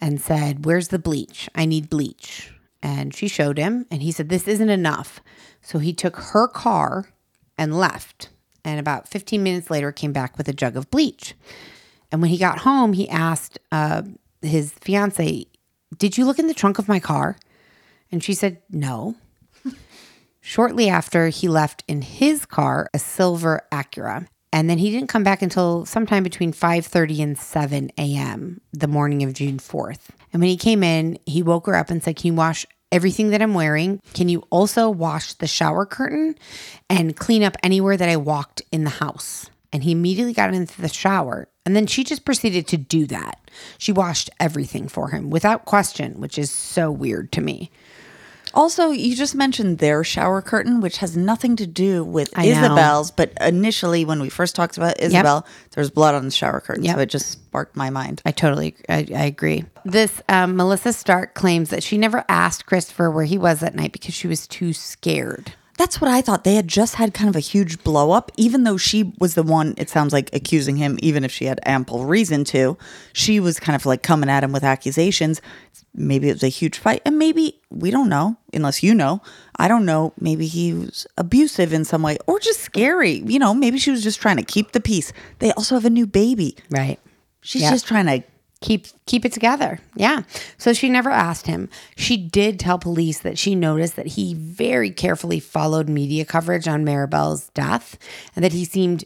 and 0.01 0.19
said, 0.19 0.65
Where's 0.65 0.87
the 0.87 0.97
bleach? 0.97 1.47
I 1.53 1.65
need 1.65 1.89
bleach. 1.91 2.51
And 2.81 3.13
she 3.13 3.27
showed 3.27 3.59
him, 3.59 3.85
and 3.91 4.01
he 4.01 4.11
said, 4.11 4.29
This 4.29 4.47
isn't 4.47 4.69
enough. 4.69 5.19
So 5.61 5.77
he 5.77 5.93
took 5.93 6.15
her 6.15 6.47
car 6.47 7.09
and 7.55 7.77
left. 7.77 8.29
And 8.63 8.79
about 8.79 9.07
15 9.07 9.41
minutes 9.41 9.69
later, 9.69 9.91
came 9.91 10.13
back 10.13 10.37
with 10.37 10.47
a 10.47 10.53
jug 10.53 10.75
of 10.75 10.89
bleach. 10.91 11.35
And 12.11 12.21
when 12.21 12.31
he 12.31 12.37
got 12.37 12.59
home, 12.59 12.93
he 12.93 13.09
asked 13.09 13.59
uh, 13.71 14.03
his 14.41 14.71
fiance, 14.73 15.45
Did 15.97 16.17
you 16.17 16.25
look 16.25 16.39
in 16.39 16.47
the 16.47 16.53
trunk 16.53 16.79
of 16.79 16.87
my 16.87 16.99
car? 16.99 17.37
And 18.11 18.23
she 18.23 18.33
said, 18.33 18.61
No. 18.69 19.15
Shortly 20.41 20.89
after, 20.89 21.27
he 21.27 21.47
left 21.47 21.83
in 21.87 22.01
his 22.01 22.45
car 22.45 22.89
a 22.93 22.99
silver 22.99 23.61
Acura. 23.71 24.27
And 24.51 24.69
then 24.69 24.79
he 24.79 24.89
didn't 24.89 25.09
come 25.09 25.23
back 25.23 25.41
until 25.41 25.85
sometime 25.85 26.23
between 26.23 26.53
5:30 26.53 27.21
and 27.21 27.37
7 27.37 27.91
a.m. 27.97 28.61
the 28.73 28.87
morning 28.87 29.21
of 29.21 29.33
June 29.33 29.59
4th. 29.59 30.09
And 30.33 30.41
when 30.41 30.49
he 30.49 30.57
came 30.57 30.83
in, 30.83 31.19
he 31.25 31.43
woke 31.43 31.67
her 31.67 31.75
up 31.75 31.91
and 31.91 32.01
said, 32.01 32.15
"Can 32.15 32.27
you 32.27 32.33
wash 32.33 32.65
everything 32.91 33.29
that 33.29 33.41
I'm 33.41 33.53
wearing? 33.53 34.01
Can 34.13 34.29
you 34.29 34.43
also 34.49 34.89
wash 34.89 35.33
the 35.33 35.47
shower 35.47 35.85
curtain 35.85 36.35
and 36.89 37.15
clean 37.15 37.43
up 37.43 37.57
anywhere 37.63 37.97
that 37.97 38.09
I 38.09 38.17
walked 38.17 38.61
in 38.71 38.83
the 38.83 38.89
house?" 38.89 39.49
And 39.71 39.83
he 39.83 39.91
immediately 39.91 40.33
got 40.33 40.53
into 40.53 40.81
the 40.81 40.89
shower. 40.89 41.47
And 41.65 41.75
then 41.75 41.85
she 41.85 42.03
just 42.03 42.25
proceeded 42.25 42.65
to 42.67 42.77
do 42.77 43.05
that. 43.07 43.39
She 43.77 43.91
washed 43.91 44.31
everything 44.39 44.87
for 44.87 45.09
him 45.09 45.29
without 45.29 45.65
question, 45.65 46.19
which 46.19 46.39
is 46.39 46.49
so 46.49 46.89
weird 46.89 47.31
to 47.33 47.41
me. 47.41 47.69
Also, 48.53 48.89
you 48.89 49.15
just 49.15 49.35
mentioned 49.35 49.77
their 49.77 50.03
shower 50.03 50.41
curtain, 50.41 50.81
which 50.81 50.97
has 50.97 51.15
nothing 51.15 51.55
to 51.57 51.67
do 51.67 52.03
with 52.03 52.31
I 52.37 52.45
know. 52.45 52.51
Isabel's. 52.51 53.11
But 53.11 53.33
initially, 53.41 54.05
when 54.05 54.21
we 54.21 54.29
first 54.29 54.55
talked 54.55 54.77
about 54.77 54.99
Isabel, 54.99 55.45
there 55.71 55.81
was 55.81 55.91
blood 55.91 56.15
on 56.15 56.25
the 56.25 56.31
shower 56.31 56.59
curtain. 56.59 56.83
Yep. 56.83 56.95
So 56.95 57.01
it 57.01 57.09
just 57.09 57.31
sparked 57.31 57.75
my 57.75 57.89
mind. 57.89 58.21
I 58.25 58.31
totally, 58.31 58.75
I, 58.87 59.07
I 59.15 59.25
agree. 59.25 59.65
This 59.85 60.21
um, 60.29 60.55
Melissa 60.55 60.93
Stark 60.93 61.35
claims 61.35 61.69
that 61.69 61.83
she 61.83 61.97
never 61.97 62.25
asked 62.27 62.65
Christopher 62.65 63.11
where 63.11 63.25
he 63.25 63.37
was 63.37 63.59
that 63.59 63.75
night 63.75 63.91
because 63.91 64.13
she 64.13 64.27
was 64.27 64.47
too 64.47 64.73
scared. 64.73 65.53
That's 65.79 66.01
what 66.01 66.11
I 66.11 66.19
thought. 66.21 66.43
They 66.43 66.55
had 66.55 66.67
just 66.67 66.95
had 66.95 67.13
kind 67.13 67.29
of 67.29 67.37
a 67.37 67.39
huge 67.39 67.85
blow 67.85 68.11
up, 68.11 68.33
even 68.35 68.65
though 68.65 68.75
she 68.75 69.13
was 69.17 69.35
the 69.35 69.43
one, 69.43 69.75
it 69.77 69.89
sounds 69.89 70.11
like, 70.11 70.29
accusing 70.35 70.75
him, 70.75 70.99
even 71.01 71.23
if 71.23 71.31
she 71.31 71.45
had 71.45 71.57
ample 71.65 72.03
reason 72.03 72.43
to. 72.45 72.77
She 73.13 73.39
was 73.39 73.61
kind 73.61 73.77
of 73.77 73.85
like 73.85 74.03
coming 74.03 74.29
at 74.29 74.43
him 74.43 74.51
with 74.51 74.65
accusations. 74.65 75.41
Maybe 75.95 76.27
it 76.29 76.33
was 76.33 76.43
a 76.43 76.49
huge 76.49 76.77
fight. 76.77 77.01
And 77.05 77.17
maybe, 77.17 77.61
we 77.69 77.91
don't 77.91 78.09
know, 78.09 78.35
unless 78.53 78.83
you 78.83 78.93
know. 78.93 79.21
I 79.57 79.69
don't 79.69 79.85
know. 79.85 80.11
Maybe 80.19 80.47
he 80.47 80.73
was 80.73 81.07
abusive 81.17 81.71
in 81.71 81.85
some 81.85 82.01
way 82.01 82.17
or 82.27 82.41
just 82.41 82.59
scary. 82.59 83.23
You 83.25 83.39
know, 83.39 83.53
maybe 83.53 83.77
she 83.77 83.89
was 83.89 84.03
just 84.03 84.19
trying 84.19 84.35
to 84.37 84.43
keep 84.43 84.73
the 84.73 84.81
peace. 84.81 85.13
They 85.39 85.53
also 85.53 85.75
have 85.75 85.85
a 85.85 85.89
new 85.89 86.05
baby. 86.05 86.57
Right. 86.69 86.99
She's 87.41 87.61
Yeah. 87.61 87.71
just 87.71 87.87
trying 87.87 88.05
to. 88.07 88.21
Keep 88.61 88.87
keep 89.05 89.23
it 89.23 89.31
together. 89.31 89.79
Yeah. 89.95 90.23
So 90.57 90.73
she 90.73 90.89
never 90.89 91.09
asked 91.09 91.47
him. 91.47 91.69
She 91.95 92.17
did 92.17 92.59
tell 92.59 92.77
police 92.77 93.19
that 93.19 93.37
she 93.37 93.55
noticed 93.55 93.95
that 93.95 94.07
he 94.07 94.33
very 94.33 94.91
carefully 94.91 95.39
followed 95.39 95.87
media 95.87 96.25
coverage 96.25 96.67
on 96.67 96.83
Maribel's 96.83 97.47
death 97.49 97.97
and 98.35 98.43
that 98.43 98.51
he 98.51 98.65
seemed 98.65 99.05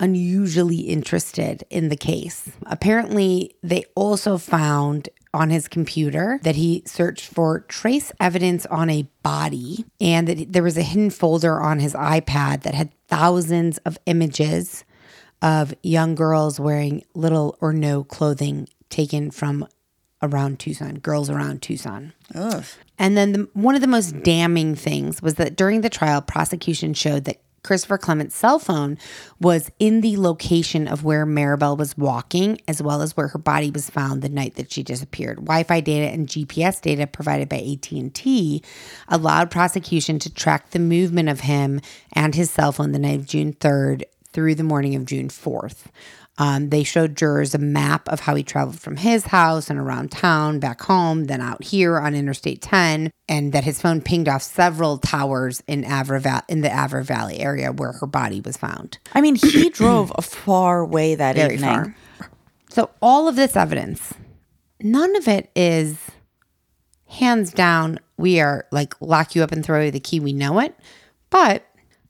unusually 0.00 0.80
interested 0.80 1.62
in 1.70 1.88
the 1.88 1.96
case. 1.96 2.50
Apparently, 2.66 3.54
they 3.62 3.84
also 3.94 4.38
found 4.38 5.08
on 5.32 5.50
his 5.50 5.68
computer 5.68 6.40
that 6.42 6.56
he 6.56 6.82
searched 6.86 7.26
for 7.26 7.60
trace 7.60 8.10
evidence 8.18 8.66
on 8.66 8.90
a 8.90 9.06
body 9.22 9.84
and 10.00 10.26
that 10.26 10.52
there 10.52 10.62
was 10.62 10.76
a 10.76 10.82
hidden 10.82 11.10
folder 11.10 11.60
on 11.60 11.78
his 11.78 11.94
iPad 11.94 12.62
that 12.62 12.74
had 12.74 12.92
thousands 13.06 13.78
of 13.78 13.96
images 14.06 14.84
of 15.42 15.72
young 15.82 16.14
girls 16.14 16.58
wearing 16.58 17.04
little 17.14 17.56
or 17.60 17.72
no 17.72 18.02
clothing 18.02 18.68
taken 18.90 19.30
from 19.30 19.66
around 20.22 20.58
Tucson, 20.58 20.96
girls 20.96 21.30
around 21.30 21.62
Tucson. 21.62 22.12
And 22.98 23.16
then 23.16 23.32
the, 23.32 23.48
one 23.54 23.74
of 23.74 23.80
the 23.80 23.86
most 23.86 24.22
damning 24.22 24.74
things 24.74 25.22
was 25.22 25.34
that 25.34 25.56
during 25.56 25.80
the 25.80 25.88
trial, 25.88 26.20
prosecution 26.20 26.92
showed 26.92 27.24
that 27.24 27.40
Christopher 27.62 27.98
Clement's 27.98 28.36
cell 28.36 28.58
phone 28.58 28.96
was 29.38 29.70
in 29.78 30.00
the 30.00 30.16
location 30.16 30.88
of 30.88 31.04
where 31.04 31.26
Maribel 31.26 31.76
was 31.76 31.96
walking, 31.96 32.60
as 32.66 32.82
well 32.82 33.02
as 33.02 33.16
where 33.16 33.28
her 33.28 33.38
body 33.38 33.70
was 33.70 33.90
found 33.90 34.22
the 34.22 34.28
night 34.28 34.54
that 34.54 34.72
she 34.72 34.82
disappeared. 34.82 35.36
Wi-Fi 35.36 35.80
data 35.80 36.12
and 36.12 36.26
GPS 36.26 36.80
data 36.80 37.06
provided 37.06 37.48
by 37.48 37.56
AT&T 37.56 38.62
allowed 39.08 39.50
prosecution 39.50 40.18
to 40.20 40.32
track 40.32 40.70
the 40.70 40.78
movement 40.78 41.28
of 41.28 41.40
him 41.40 41.80
and 42.12 42.34
his 42.34 42.50
cell 42.50 42.72
phone 42.72 42.92
the 42.92 42.98
night 42.98 43.18
of 43.18 43.26
June 43.26 43.52
3rd 43.52 44.04
through 44.32 44.54
the 44.54 44.64
morning 44.64 44.94
of 44.94 45.04
June 45.04 45.28
4th. 45.28 45.86
Um, 46.40 46.70
they 46.70 46.84
showed 46.84 47.18
jurors 47.18 47.54
a 47.54 47.58
map 47.58 48.08
of 48.08 48.20
how 48.20 48.34
he 48.34 48.42
traveled 48.42 48.80
from 48.80 48.96
his 48.96 49.26
house 49.26 49.68
and 49.68 49.78
around 49.78 50.10
town, 50.10 50.58
back 50.58 50.80
home, 50.80 51.24
then 51.24 51.42
out 51.42 51.62
here 51.62 51.98
on 51.98 52.14
Interstate 52.14 52.62
10, 52.62 53.10
and 53.28 53.52
that 53.52 53.64
his 53.64 53.78
phone 53.78 54.00
pinged 54.00 54.26
off 54.26 54.42
several 54.42 54.96
towers 54.96 55.62
in 55.66 55.84
Avra 55.84 56.42
in 56.48 56.62
the 56.62 56.70
Avra 56.70 57.04
Valley 57.04 57.40
area 57.40 57.70
where 57.72 57.92
her 57.92 58.06
body 58.06 58.40
was 58.40 58.56
found. 58.56 58.96
I 59.12 59.20
mean, 59.20 59.34
he 59.34 59.68
drove 59.74 60.10
a 60.16 60.22
far 60.22 60.82
way 60.82 61.14
that 61.14 61.36
Very 61.36 61.56
evening. 61.56 61.68
far. 61.70 61.96
So 62.70 62.88
all 63.02 63.28
of 63.28 63.36
this 63.36 63.54
evidence, 63.54 64.14
none 64.80 65.14
of 65.16 65.28
it 65.28 65.50
is 65.54 65.98
hands 67.06 67.52
down. 67.52 67.98
We 68.16 68.40
are 68.40 68.66
like 68.72 68.94
lock 69.02 69.34
you 69.34 69.42
up 69.42 69.52
and 69.52 69.62
throw 69.62 69.82
you 69.82 69.90
the 69.90 70.00
key. 70.00 70.20
We 70.20 70.32
know 70.32 70.58
it, 70.58 70.74
but 71.28 71.66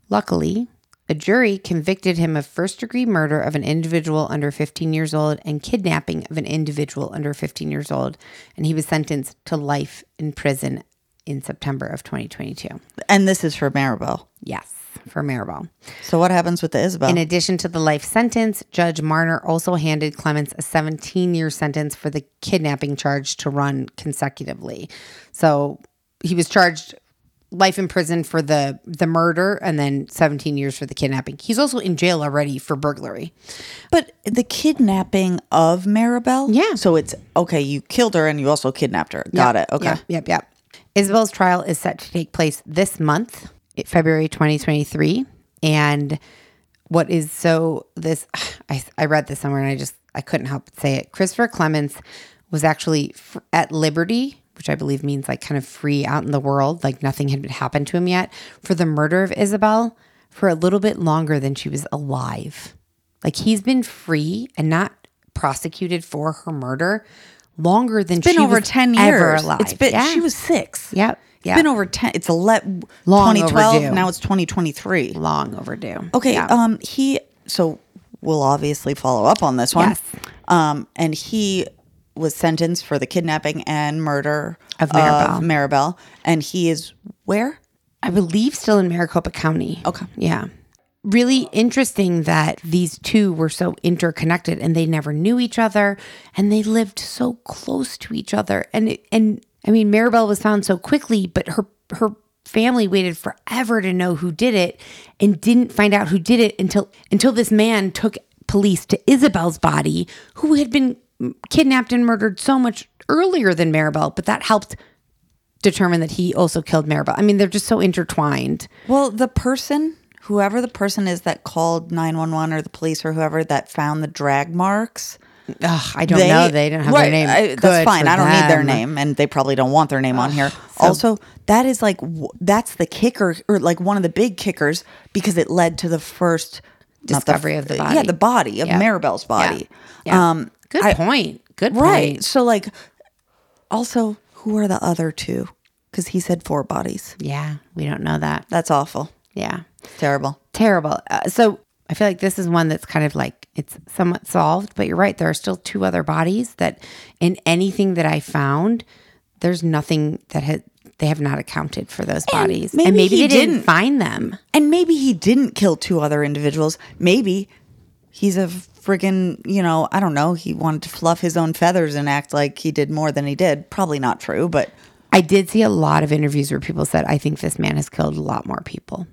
luckily, 0.08 0.68
a 1.10 1.14
jury 1.14 1.58
convicted 1.58 2.16
him 2.16 2.36
of 2.36 2.46
first 2.46 2.78
degree 2.78 3.04
murder 3.04 3.40
of 3.40 3.56
an 3.56 3.64
individual 3.64 4.28
under 4.30 4.52
15 4.52 4.92
years 4.92 5.12
old 5.12 5.40
and 5.44 5.60
kidnapping 5.60 6.24
of 6.30 6.38
an 6.38 6.46
individual 6.46 7.10
under 7.12 7.34
15 7.34 7.68
years 7.68 7.90
old, 7.90 8.16
and 8.56 8.64
he 8.64 8.72
was 8.72 8.86
sentenced 8.86 9.36
to 9.46 9.56
life 9.56 10.04
in 10.20 10.32
prison 10.32 10.84
in 11.26 11.42
September 11.42 11.86
of 11.86 12.04
2022. 12.04 12.68
And 13.08 13.26
this 13.26 13.42
is 13.42 13.56
for 13.56 13.72
Maribel. 13.72 14.28
Yes, 14.44 14.72
for 15.08 15.24
Maribel. 15.24 15.68
So 16.02 16.20
what 16.20 16.30
happens 16.30 16.62
with 16.62 16.70
the 16.70 16.80
Isabel? 16.80 17.10
In 17.10 17.18
addition 17.18 17.58
to 17.58 17.68
the 17.68 17.80
life 17.80 18.04
sentence, 18.04 18.62
Judge 18.70 19.02
Marner 19.02 19.44
also 19.44 19.74
handed 19.74 20.16
Clements 20.16 20.54
a 20.58 20.62
17 20.62 21.34
year 21.34 21.50
sentence 21.50 21.96
for 21.96 22.08
the 22.08 22.24
kidnapping 22.40 22.94
charge 22.94 23.36
to 23.38 23.50
run 23.50 23.88
consecutively. 23.96 24.88
So 25.32 25.80
he 26.22 26.36
was 26.36 26.48
charged 26.48 26.94
life 27.52 27.78
in 27.78 27.88
prison 27.88 28.22
for 28.24 28.40
the 28.42 28.78
the 28.84 29.06
murder 29.06 29.54
and 29.62 29.78
then 29.78 30.06
17 30.08 30.56
years 30.56 30.78
for 30.78 30.86
the 30.86 30.94
kidnapping. 30.94 31.36
He's 31.40 31.58
also 31.58 31.78
in 31.78 31.96
jail 31.96 32.22
already 32.22 32.58
for 32.58 32.76
burglary. 32.76 33.32
but 33.90 34.12
the 34.24 34.44
kidnapping 34.44 35.40
of 35.50 35.84
Maribel? 35.84 36.48
Yeah. 36.52 36.74
So 36.76 36.96
it's 36.96 37.14
okay, 37.36 37.60
you 37.60 37.80
killed 37.82 38.14
her 38.14 38.26
and 38.28 38.40
you 38.40 38.48
also 38.48 38.70
kidnapped 38.72 39.12
her. 39.12 39.24
Got 39.34 39.56
Yep, 39.56 39.68
it. 39.68 39.74
Okay. 39.74 39.86
Yep, 39.86 40.04
yep, 40.08 40.28
yep. 40.28 40.52
Isabel's 40.94 41.30
trial 41.30 41.62
is 41.62 41.78
set 41.78 41.98
to 42.00 42.10
take 42.10 42.32
place 42.32 42.62
this 42.66 42.98
month, 43.00 43.50
eh, 43.76 43.82
February 43.86 44.28
2023. 44.28 45.24
And 45.62 46.18
what 46.88 47.10
is 47.10 47.30
so 47.32 47.86
this, 47.96 48.26
I, 48.68 48.82
I 48.98 49.04
read 49.06 49.26
this 49.26 49.38
somewhere 49.40 49.60
and 49.62 49.70
I 49.70 49.76
just, 49.76 49.94
I 50.14 50.20
couldn't 50.20 50.46
help 50.46 50.64
but 50.66 50.80
say 50.80 50.94
it. 50.96 51.12
Christopher 51.12 51.46
Clements 51.48 51.96
was 52.50 52.64
actually 52.64 53.12
f- 53.14 53.36
at 53.52 53.70
liberty, 53.70 54.42
which 54.60 54.68
I 54.68 54.74
believe 54.74 55.02
means 55.02 55.26
like 55.26 55.40
kind 55.40 55.56
of 55.56 55.64
free 55.64 56.04
out 56.04 56.22
in 56.22 56.32
the 56.32 56.38
world, 56.38 56.84
like 56.84 57.02
nothing 57.02 57.28
had 57.28 57.46
happened 57.46 57.86
to 57.86 57.96
him 57.96 58.06
yet, 58.06 58.30
for 58.62 58.74
the 58.74 58.84
murder 58.84 59.22
of 59.22 59.32
Isabel 59.32 59.96
for 60.28 60.50
a 60.50 60.54
little 60.54 60.80
bit 60.80 60.98
longer 60.98 61.40
than 61.40 61.54
she 61.54 61.70
was 61.70 61.86
alive. 61.90 62.74
Like 63.24 63.36
he's 63.36 63.62
been 63.62 63.82
free 63.82 64.48
and 64.58 64.68
not 64.68 64.92
prosecuted 65.32 66.04
for 66.04 66.32
her 66.32 66.52
murder 66.52 67.06
longer 67.56 68.04
than 68.04 68.18
It's 68.18 68.26
been 68.26 68.36
she 68.36 68.42
over 68.42 68.56
was 68.60 68.68
10 68.68 68.98
ever 68.98 69.16
years. 69.30 69.44
alive. 69.44 69.60
It's 69.62 69.72
been 69.72 69.92
Yeah. 69.92 70.12
she 70.12 70.20
was 70.20 70.34
6. 70.34 70.92
Yep. 70.92 71.18
It's 71.38 71.46
Yep. 71.46 71.56
been 71.56 71.66
over 71.66 71.86
10. 71.86 72.10
It's 72.14 72.28
a 72.28 72.34
let 72.34 72.66
Long 73.06 73.34
2012, 73.34 73.74
overdue. 73.76 73.94
now 73.94 74.08
it's 74.08 74.18
2023. 74.20 75.12
long 75.14 75.54
overdue. 75.54 76.10
Okay, 76.12 76.34
Yeah. 76.34 76.48
um 76.50 76.78
he 76.82 77.18
so 77.46 77.78
we'll 78.20 78.42
obviously 78.42 78.92
follow 78.92 79.24
up 79.24 79.42
on 79.42 79.56
this 79.56 79.74
one. 79.74 79.88
Yes. 79.88 80.02
Um 80.48 80.86
and 80.96 81.14
he 81.14 81.66
was 82.14 82.34
sentenced 82.34 82.84
for 82.84 82.98
the 82.98 83.06
kidnapping 83.06 83.62
and 83.62 84.02
murder 84.02 84.58
Of 84.78 84.90
Maribel. 84.90 85.40
Maribel 85.40 85.98
and 86.24 86.42
he 86.42 86.70
is 86.70 86.92
where? 87.24 87.60
I 88.02 88.10
believe 88.10 88.54
still 88.54 88.78
in 88.78 88.88
Maricopa 88.88 89.30
County. 89.30 89.82
Okay. 89.84 90.06
Yeah. 90.16 90.46
Really 91.02 91.48
interesting 91.52 92.22
that 92.24 92.60
these 92.62 92.98
two 92.98 93.32
were 93.32 93.48
so 93.48 93.74
interconnected 93.82 94.58
and 94.58 94.74
they 94.74 94.86
never 94.86 95.12
knew 95.12 95.38
each 95.38 95.58
other 95.58 95.96
and 96.36 96.50
they 96.52 96.62
lived 96.62 96.98
so 96.98 97.34
close 97.44 97.96
to 97.98 98.14
each 98.14 98.34
other. 98.34 98.66
And 98.72 98.90
it, 98.90 99.06
and 99.10 99.44
I 99.66 99.70
mean 99.70 99.90
Maribel 99.90 100.28
was 100.28 100.42
found 100.42 100.64
so 100.64 100.76
quickly, 100.76 101.26
but 101.26 101.48
her 101.48 101.66
her 101.92 102.10
family 102.44 102.88
waited 102.88 103.16
forever 103.16 103.80
to 103.80 103.92
know 103.92 104.16
who 104.16 104.32
did 104.32 104.54
it 104.54 104.80
and 105.18 105.40
didn't 105.40 105.72
find 105.72 105.94
out 105.94 106.08
who 106.08 106.18
did 106.18 106.40
it 106.40 106.54
until 106.58 106.90
until 107.10 107.32
this 107.32 107.50
man 107.50 107.92
took 107.92 108.16
police 108.46 108.84
to 108.86 108.98
Isabel's 109.06 109.58
body 109.58 110.08
who 110.34 110.54
had 110.54 110.70
been 110.70 110.96
kidnapped 111.50 111.92
and 111.92 112.04
murdered 112.06 112.40
so 112.40 112.58
much 112.58 112.88
earlier 113.08 113.54
than 113.54 113.72
Maribel, 113.72 114.14
but 114.14 114.26
that 114.26 114.42
helped 114.42 114.76
determine 115.62 116.00
that 116.00 116.12
he 116.12 116.34
also 116.34 116.62
killed 116.62 116.86
Maribel. 116.86 117.14
I 117.16 117.22
mean, 117.22 117.36
they're 117.36 117.46
just 117.48 117.66
so 117.66 117.80
intertwined. 117.80 118.66
Well, 118.88 119.10
the 119.10 119.28
person, 119.28 119.96
whoever 120.22 120.60
the 120.60 120.68
person 120.68 121.06
is 121.06 121.22
that 121.22 121.44
called 121.44 121.92
911 121.92 122.52
or 122.54 122.62
the 122.62 122.70
police 122.70 123.04
or 123.04 123.12
whoever 123.12 123.44
that 123.44 123.68
found 123.68 124.02
the 124.02 124.06
drag 124.08 124.54
marks, 124.54 125.18
Ugh, 125.64 125.92
I 125.96 126.06
don't 126.06 126.18
know. 126.20 126.48
They 126.48 126.70
didn't 126.70 126.84
have 126.84 126.94
Right, 126.94 127.10
their 127.10 127.10
name. 127.10 127.28
I- 127.28 127.54
that's 127.56 127.84
fine. 127.84 128.06
I 128.06 128.14
don't 128.14 128.30
need 128.30 128.48
their 128.48 128.62
name, 128.62 128.96
and 128.96 129.16
they 129.16 129.26
probably 129.26 129.56
don't 129.56 129.72
want 129.72 129.90
their 129.90 130.00
name 130.00 130.16
on 130.20 130.30
here. 130.30 130.52
also, 130.78 131.18
that 131.46 131.66
is 131.66 131.82
like 131.82 131.96
w- 132.00 132.28
that's 132.40 132.76
the 132.76 132.86
kicker, 132.86 133.34
or 133.48 133.58
like 133.58 133.80
one 133.80 133.96
of 133.96 134.04
the 134.04 134.08
big 134.10 134.36
kickers, 134.36 134.84
because 135.12 135.36
it 135.36 135.50
led 135.50 135.76
to 135.78 135.88
the 135.88 135.98
first 135.98 136.62
the 137.02 137.14
Discovery 137.14 137.54
f- 137.56 137.62
of 137.62 137.68
the 137.68 137.76
Yeah, 137.78 137.94
body. 137.94 138.06
the 138.06 138.12
body 138.12 138.60
of 138.60 138.68
Yeah. 138.68 138.78
Maribel's 138.80 139.24
body. 139.24 139.68
Yeah. 140.04 140.14
Yeah. 140.14 140.30
Um, 140.30 140.50
Good 140.70 140.84
I- 140.84 140.94
point. 140.94 141.42
Good 141.56 141.76
right. 141.76 142.12
point. 142.14 142.24
So, 142.24 142.42
like, 142.42 142.68
also, 143.70 144.16
who 144.32 144.56
are 144.58 144.68
the 144.68 144.82
other 144.82 145.12
two? 145.12 145.48
Because 145.90 146.08
he 146.08 146.20
said 146.20 146.42
four 146.44 146.62
bodies. 146.64 147.16
Yeah, 147.18 147.56
we 147.74 147.84
don't 147.84 148.02
know 148.02 148.18
that. 148.18 148.46
That's 148.48 148.70
awful. 148.70 149.10
Yeah, 149.34 149.60
Terrible. 149.98 150.40
terrible. 150.52 150.98
Uh, 151.10 151.28
so 151.28 151.60
I 151.88 151.94
feel 151.94 152.06
like 152.06 152.20
this 152.20 152.38
is 152.38 152.48
one 152.48 152.68
that's 152.68 152.84
kind 152.86 153.04
of 153.04 153.14
like 153.14 153.48
it's 153.54 153.76
somewhat 153.88 154.26
solved, 154.26 154.74
but 154.74 154.86
you're 154.86 154.96
right. 154.96 155.16
There 155.16 155.28
are 155.28 155.34
still 155.34 155.56
two 155.56 155.84
other 155.84 156.02
bodies 156.02 156.54
that, 156.56 156.82
in 157.20 157.36
anything 157.46 157.94
that 157.94 158.06
I 158.06 158.20
found, 158.20 158.84
there's 159.40 159.62
nothing 159.62 160.20
that 160.30 160.42
had 160.42 160.62
they 160.98 161.06
have 161.06 161.20
not 161.20 161.38
accounted 161.38 161.88
for 161.88 162.04
those 162.04 162.24
bodies, 162.26 162.74
maybe 162.74 162.86
and 162.88 162.96
maybe 162.96 163.16
he 163.16 163.22
they 163.22 163.28
didn't 163.28 163.54
didn't. 163.54 163.64
find 163.66 164.00
them. 164.00 164.36
And 164.52 164.68
maybe 164.70 164.94
he 164.96 165.12
didn't 165.14 165.54
kill 165.54 165.76
two 165.76 166.00
other 166.00 166.22
individuals. 166.22 166.76
Maybe 166.98 167.48
he's 168.10 168.36
a 168.36 168.50
friggin', 168.82 169.40
you 169.46 169.62
know, 169.62 169.88
I 169.92 170.00
don't 170.00 170.14
know. 170.14 170.34
He 170.34 170.54
wanted 170.54 170.82
to 170.82 170.88
fluff 170.88 171.20
his 171.20 171.36
own 171.36 171.52
feathers 171.52 171.94
and 171.94 172.08
act 172.08 172.32
like 172.32 172.58
he 172.58 172.72
did 172.72 172.90
more 172.90 173.12
than 173.12 173.26
he 173.26 173.34
did. 173.34 173.70
Probably 173.70 173.98
not 173.98 174.20
true, 174.20 174.48
but 174.48 174.70
I 175.12 175.20
did 175.20 175.50
see 175.50 175.62
a 175.62 175.68
lot 175.68 176.02
of 176.02 176.12
interviews 176.12 176.50
where 176.50 176.60
people 176.60 176.84
said, 176.84 177.04
"I 177.06 177.18
think 177.18 177.40
this 177.40 177.58
man 177.58 177.76
has 177.76 177.88
killed 177.88 178.16
a 178.16 178.22
lot 178.22 178.46
more 178.46 178.62
people." 178.64 179.06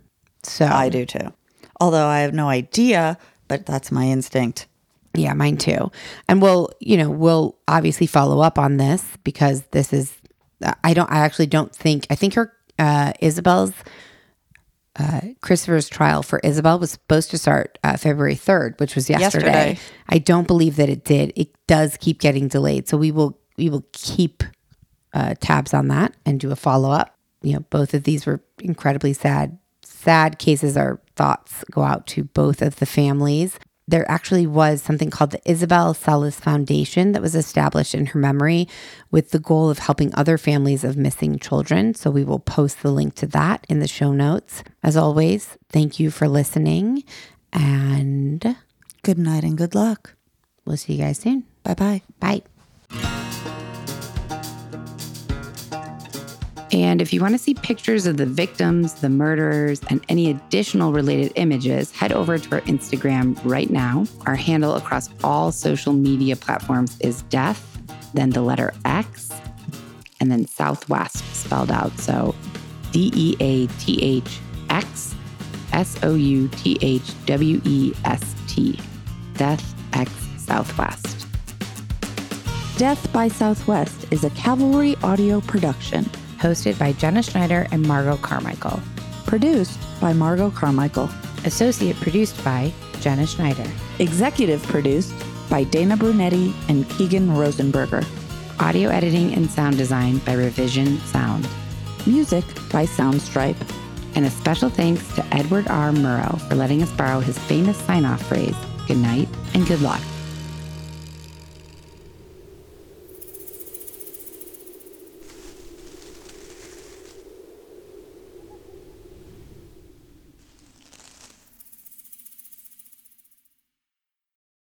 So 0.43 0.65
I 0.65 0.89
do 0.89 1.05
too. 1.05 1.33
Although 1.79 2.07
I 2.07 2.19
have 2.21 2.33
no 2.33 2.49
idea, 2.49 3.17
but 3.47 3.65
that's 3.65 3.91
my 3.91 4.05
instinct. 4.05 4.67
Yeah, 5.13 5.33
mine 5.33 5.57
too. 5.57 5.91
And 6.27 6.41
we'll, 6.41 6.69
you 6.79 6.97
know, 6.97 7.09
we'll 7.09 7.57
obviously 7.67 8.07
follow 8.07 8.41
up 8.41 8.59
on 8.59 8.77
this 8.77 9.03
because 9.23 9.63
this 9.71 9.91
is, 9.91 10.15
I 10.83 10.93
don't, 10.93 11.09
I 11.11 11.19
actually 11.19 11.47
don't 11.47 11.75
think, 11.75 12.05
I 12.09 12.15
think 12.15 12.35
her, 12.35 12.53
uh, 12.77 13.13
Isabel's, 13.19 13.73
uh, 14.99 15.21
Christopher's 15.41 15.87
trial 15.87 16.23
for 16.23 16.39
Isabel 16.39 16.79
was 16.79 16.91
supposed 16.91 17.29
to 17.31 17.37
start 17.37 17.77
uh, 17.83 17.97
February 17.97 18.35
3rd, 18.35 18.79
which 18.79 18.95
was 18.95 19.09
yesterday. 19.09 19.45
Yesterday. 19.45 19.79
I 20.09 20.17
don't 20.17 20.47
believe 20.47 20.75
that 20.77 20.89
it 20.89 21.03
did. 21.03 21.33
It 21.35 21.49
does 21.67 21.97
keep 21.97 22.19
getting 22.19 22.47
delayed. 22.47 22.87
So 22.87 22.97
we 22.97 23.11
will, 23.11 23.39
we 23.57 23.69
will 23.69 23.85
keep 23.91 24.43
uh, 25.13 25.35
tabs 25.39 25.73
on 25.73 25.87
that 25.89 26.15
and 26.25 26.39
do 26.39 26.51
a 26.51 26.55
follow 26.55 26.91
up. 26.91 27.15
You 27.41 27.53
know, 27.53 27.59
both 27.69 27.93
of 27.93 28.03
these 28.03 28.25
were 28.25 28.41
incredibly 28.59 29.13
sad, 29.13 29.59
sad 29.83 30.39
cases. 30.39 30.75
Our 30.75 30.99
thoughts 31.15 31.63
go 31.71 31.83
out 31.83 32.07
to 32.07 32.23
both 32.23 32.61
of 32.61 32.77
the 32.77 32.85
families. 32.87 33.59
There 33.89 34.09
actually 34.11 34.45
was 34.47 34.81
something 34.81 35.09
called 35.09 35.31
the 35.31 35.41
Isabel 35.49 35.93
Celis 35.93 36.39
Foundation 36.39 37.13
that 37.13 37.21
was 37.21 37.35
established 37.35 37.95
in 37.95 38.07
her 38.07 38.19
memory 38.19 38.67
with 39.11 39.31
the 39.31 39.39
goal 39.39 39.69
of 39.69 39.79
helping 39.79 40.13
other 40.13 40.37
families 40.37 40.83
of 40.83 40.97
missing 40.97 41.39
children. 41.39 41.93
So 41.95 42.11
we 42.11 42.25
will 42.25 42.39
post 42.39 42.81
the 42.81 42.91
link 42.91 43.15
to 43.15 43.27
that 43.27 43.65
in 43.69 43.79
the 43.79 43.87
show 43.87 44.11
notes. 44.11 44.63
As 44.83 44.97
always, 44.97 45.57
thank 45.69 45.99
you 45.99 46.11
for 46.11 46.27
listening 46.27 47.03
and 47.53 48.55
Good 49.03 49.17
night 49.17 49.43
and 49.45 49.57
good 49.57 49.73
luck. 49.73 50.15
we'll 50.65 50.75
see 50.75 50.93
you 50.95 51.03
guys 51.03 51.19
soon. 51.19 51.45
Bye 51.63 51.75
bye. 51.75 52.01
Bye. 52.19 53.33
And 56.71 57.01
if 57.01 57.13
you 57.13 57.21
want 57.21 57.33
to 57.33 57.37
see 57.37 57.53
pictures 57.53 58.05
of 58.05 58.17
the 58.17 58.25
victims, 58.25 58.95
the 58.95 59.09
murderers, 59.09 59.79
and 59.89 60.03
any 60.09 60.29
additional 60.29 60.91
related 60.91 61.31
images, 61.35 61.91
head 61.91 62.11
over 62.11 62.37
to 62.37 62.55
our 62.55 62.61
Instagram 62.61 63.39
right 63.45 63.69
now. 63.69 64.05
Our 64.25 64.35
handle 64.35 64.75
across 64.75 65.09
all 65.23 65.51
social 65.51 65.93
media 65.93 66.35
platforms 66.35 66.97
is 66.99 67.21
death, 67.23 67.63
then 68.13 68.31
the 68.31 68.41
letter 68.41 68.73
X, 68.83 69.31
and 70.19 70.29
then 70.29 70.45
Southwest 70.45 71.23
spelled 71.33 71.71
out. 71.71 71.97
So 71.99 72.35
D 72.91 73.11
E 73.15 73.37
A 73.39 73.67
T 73.79 74.01
H 74.01 74.39
X 74.69 75.15
S 75.71 75.97
O 76.03 76.15
U 76.15 76.49
T 76.49 76.77
H 76.81 77.25
W 77.25 77.61
E 77.63 77.93
S 78.03 78.35
T. 78.47 78.79
Death 79.35 79.75
X 79.93 80.11
Southwest. 80.37 81.27
Death 82.77 83.11
by 83.13 83.27
Southwest 83.27 84.11
is 84.11 84.23
a 84.23 84.29
Cavalry 84.31 84.95
audio 85.03 85.41
production, 85.41 86.09
Hosted 86.39 86.77
by 86.77 86.93
Jenna 86.93 87.23
Schneider 87.23 87.67
and 87.71 87.87
Margot 87.87 88.17
Carmichael. 88.17 88.79
produced 89.25 89.77
by 89.99 90.13
Margot 90.13 90.49
Carmichael. 90.51 91.09
Associate 91.45 91.95
produced 91.97 92.43
by 92.43 92.71
Jenna 93.01 93.27
Schneider. 93.27 93.69
Executive 93.99 94.63
produced 94.63 95.13
by 95.49 95.63
Dana 95.65 95.97
Brunetti 95.97 96.53
and 96.69 96.89
Keegan 96.91 97.29
Rosenberger. 97.29 98.05
Audio 98.59 98.89
editing 98.89 99.33
and 99.33 99.49
sound 99.49 99.77
design 99.77 100.17
by 100.19 100.33
Revision 100.33 100.97
Sound. 100.99 101.47
Music 102.05 102.45
by 102.71 102.85
Soundstripe. 102.85 103.57
And 104.15 104.25
a 104.25 104.29
special 104.29 104.69
thanks 104.69 105.13
to 105.15 105.25
Edward 105.35 105.67
R. 105.67 105.91
Murrow 105.91 106.39
for 106.47 106.55
letting 106.55 106.81
us 106.81 106.91
borrow 106.93 107.19
his 107.19 107.37
famous 107.37 107.77
sign 107.77 108.05
off 108.05 108.25
phrase 108.27 108.55
good 108.87 108.97
night 108.97 109.27
and 109.53 109.67
good 109.67 109.81
luck. 109.81 110.01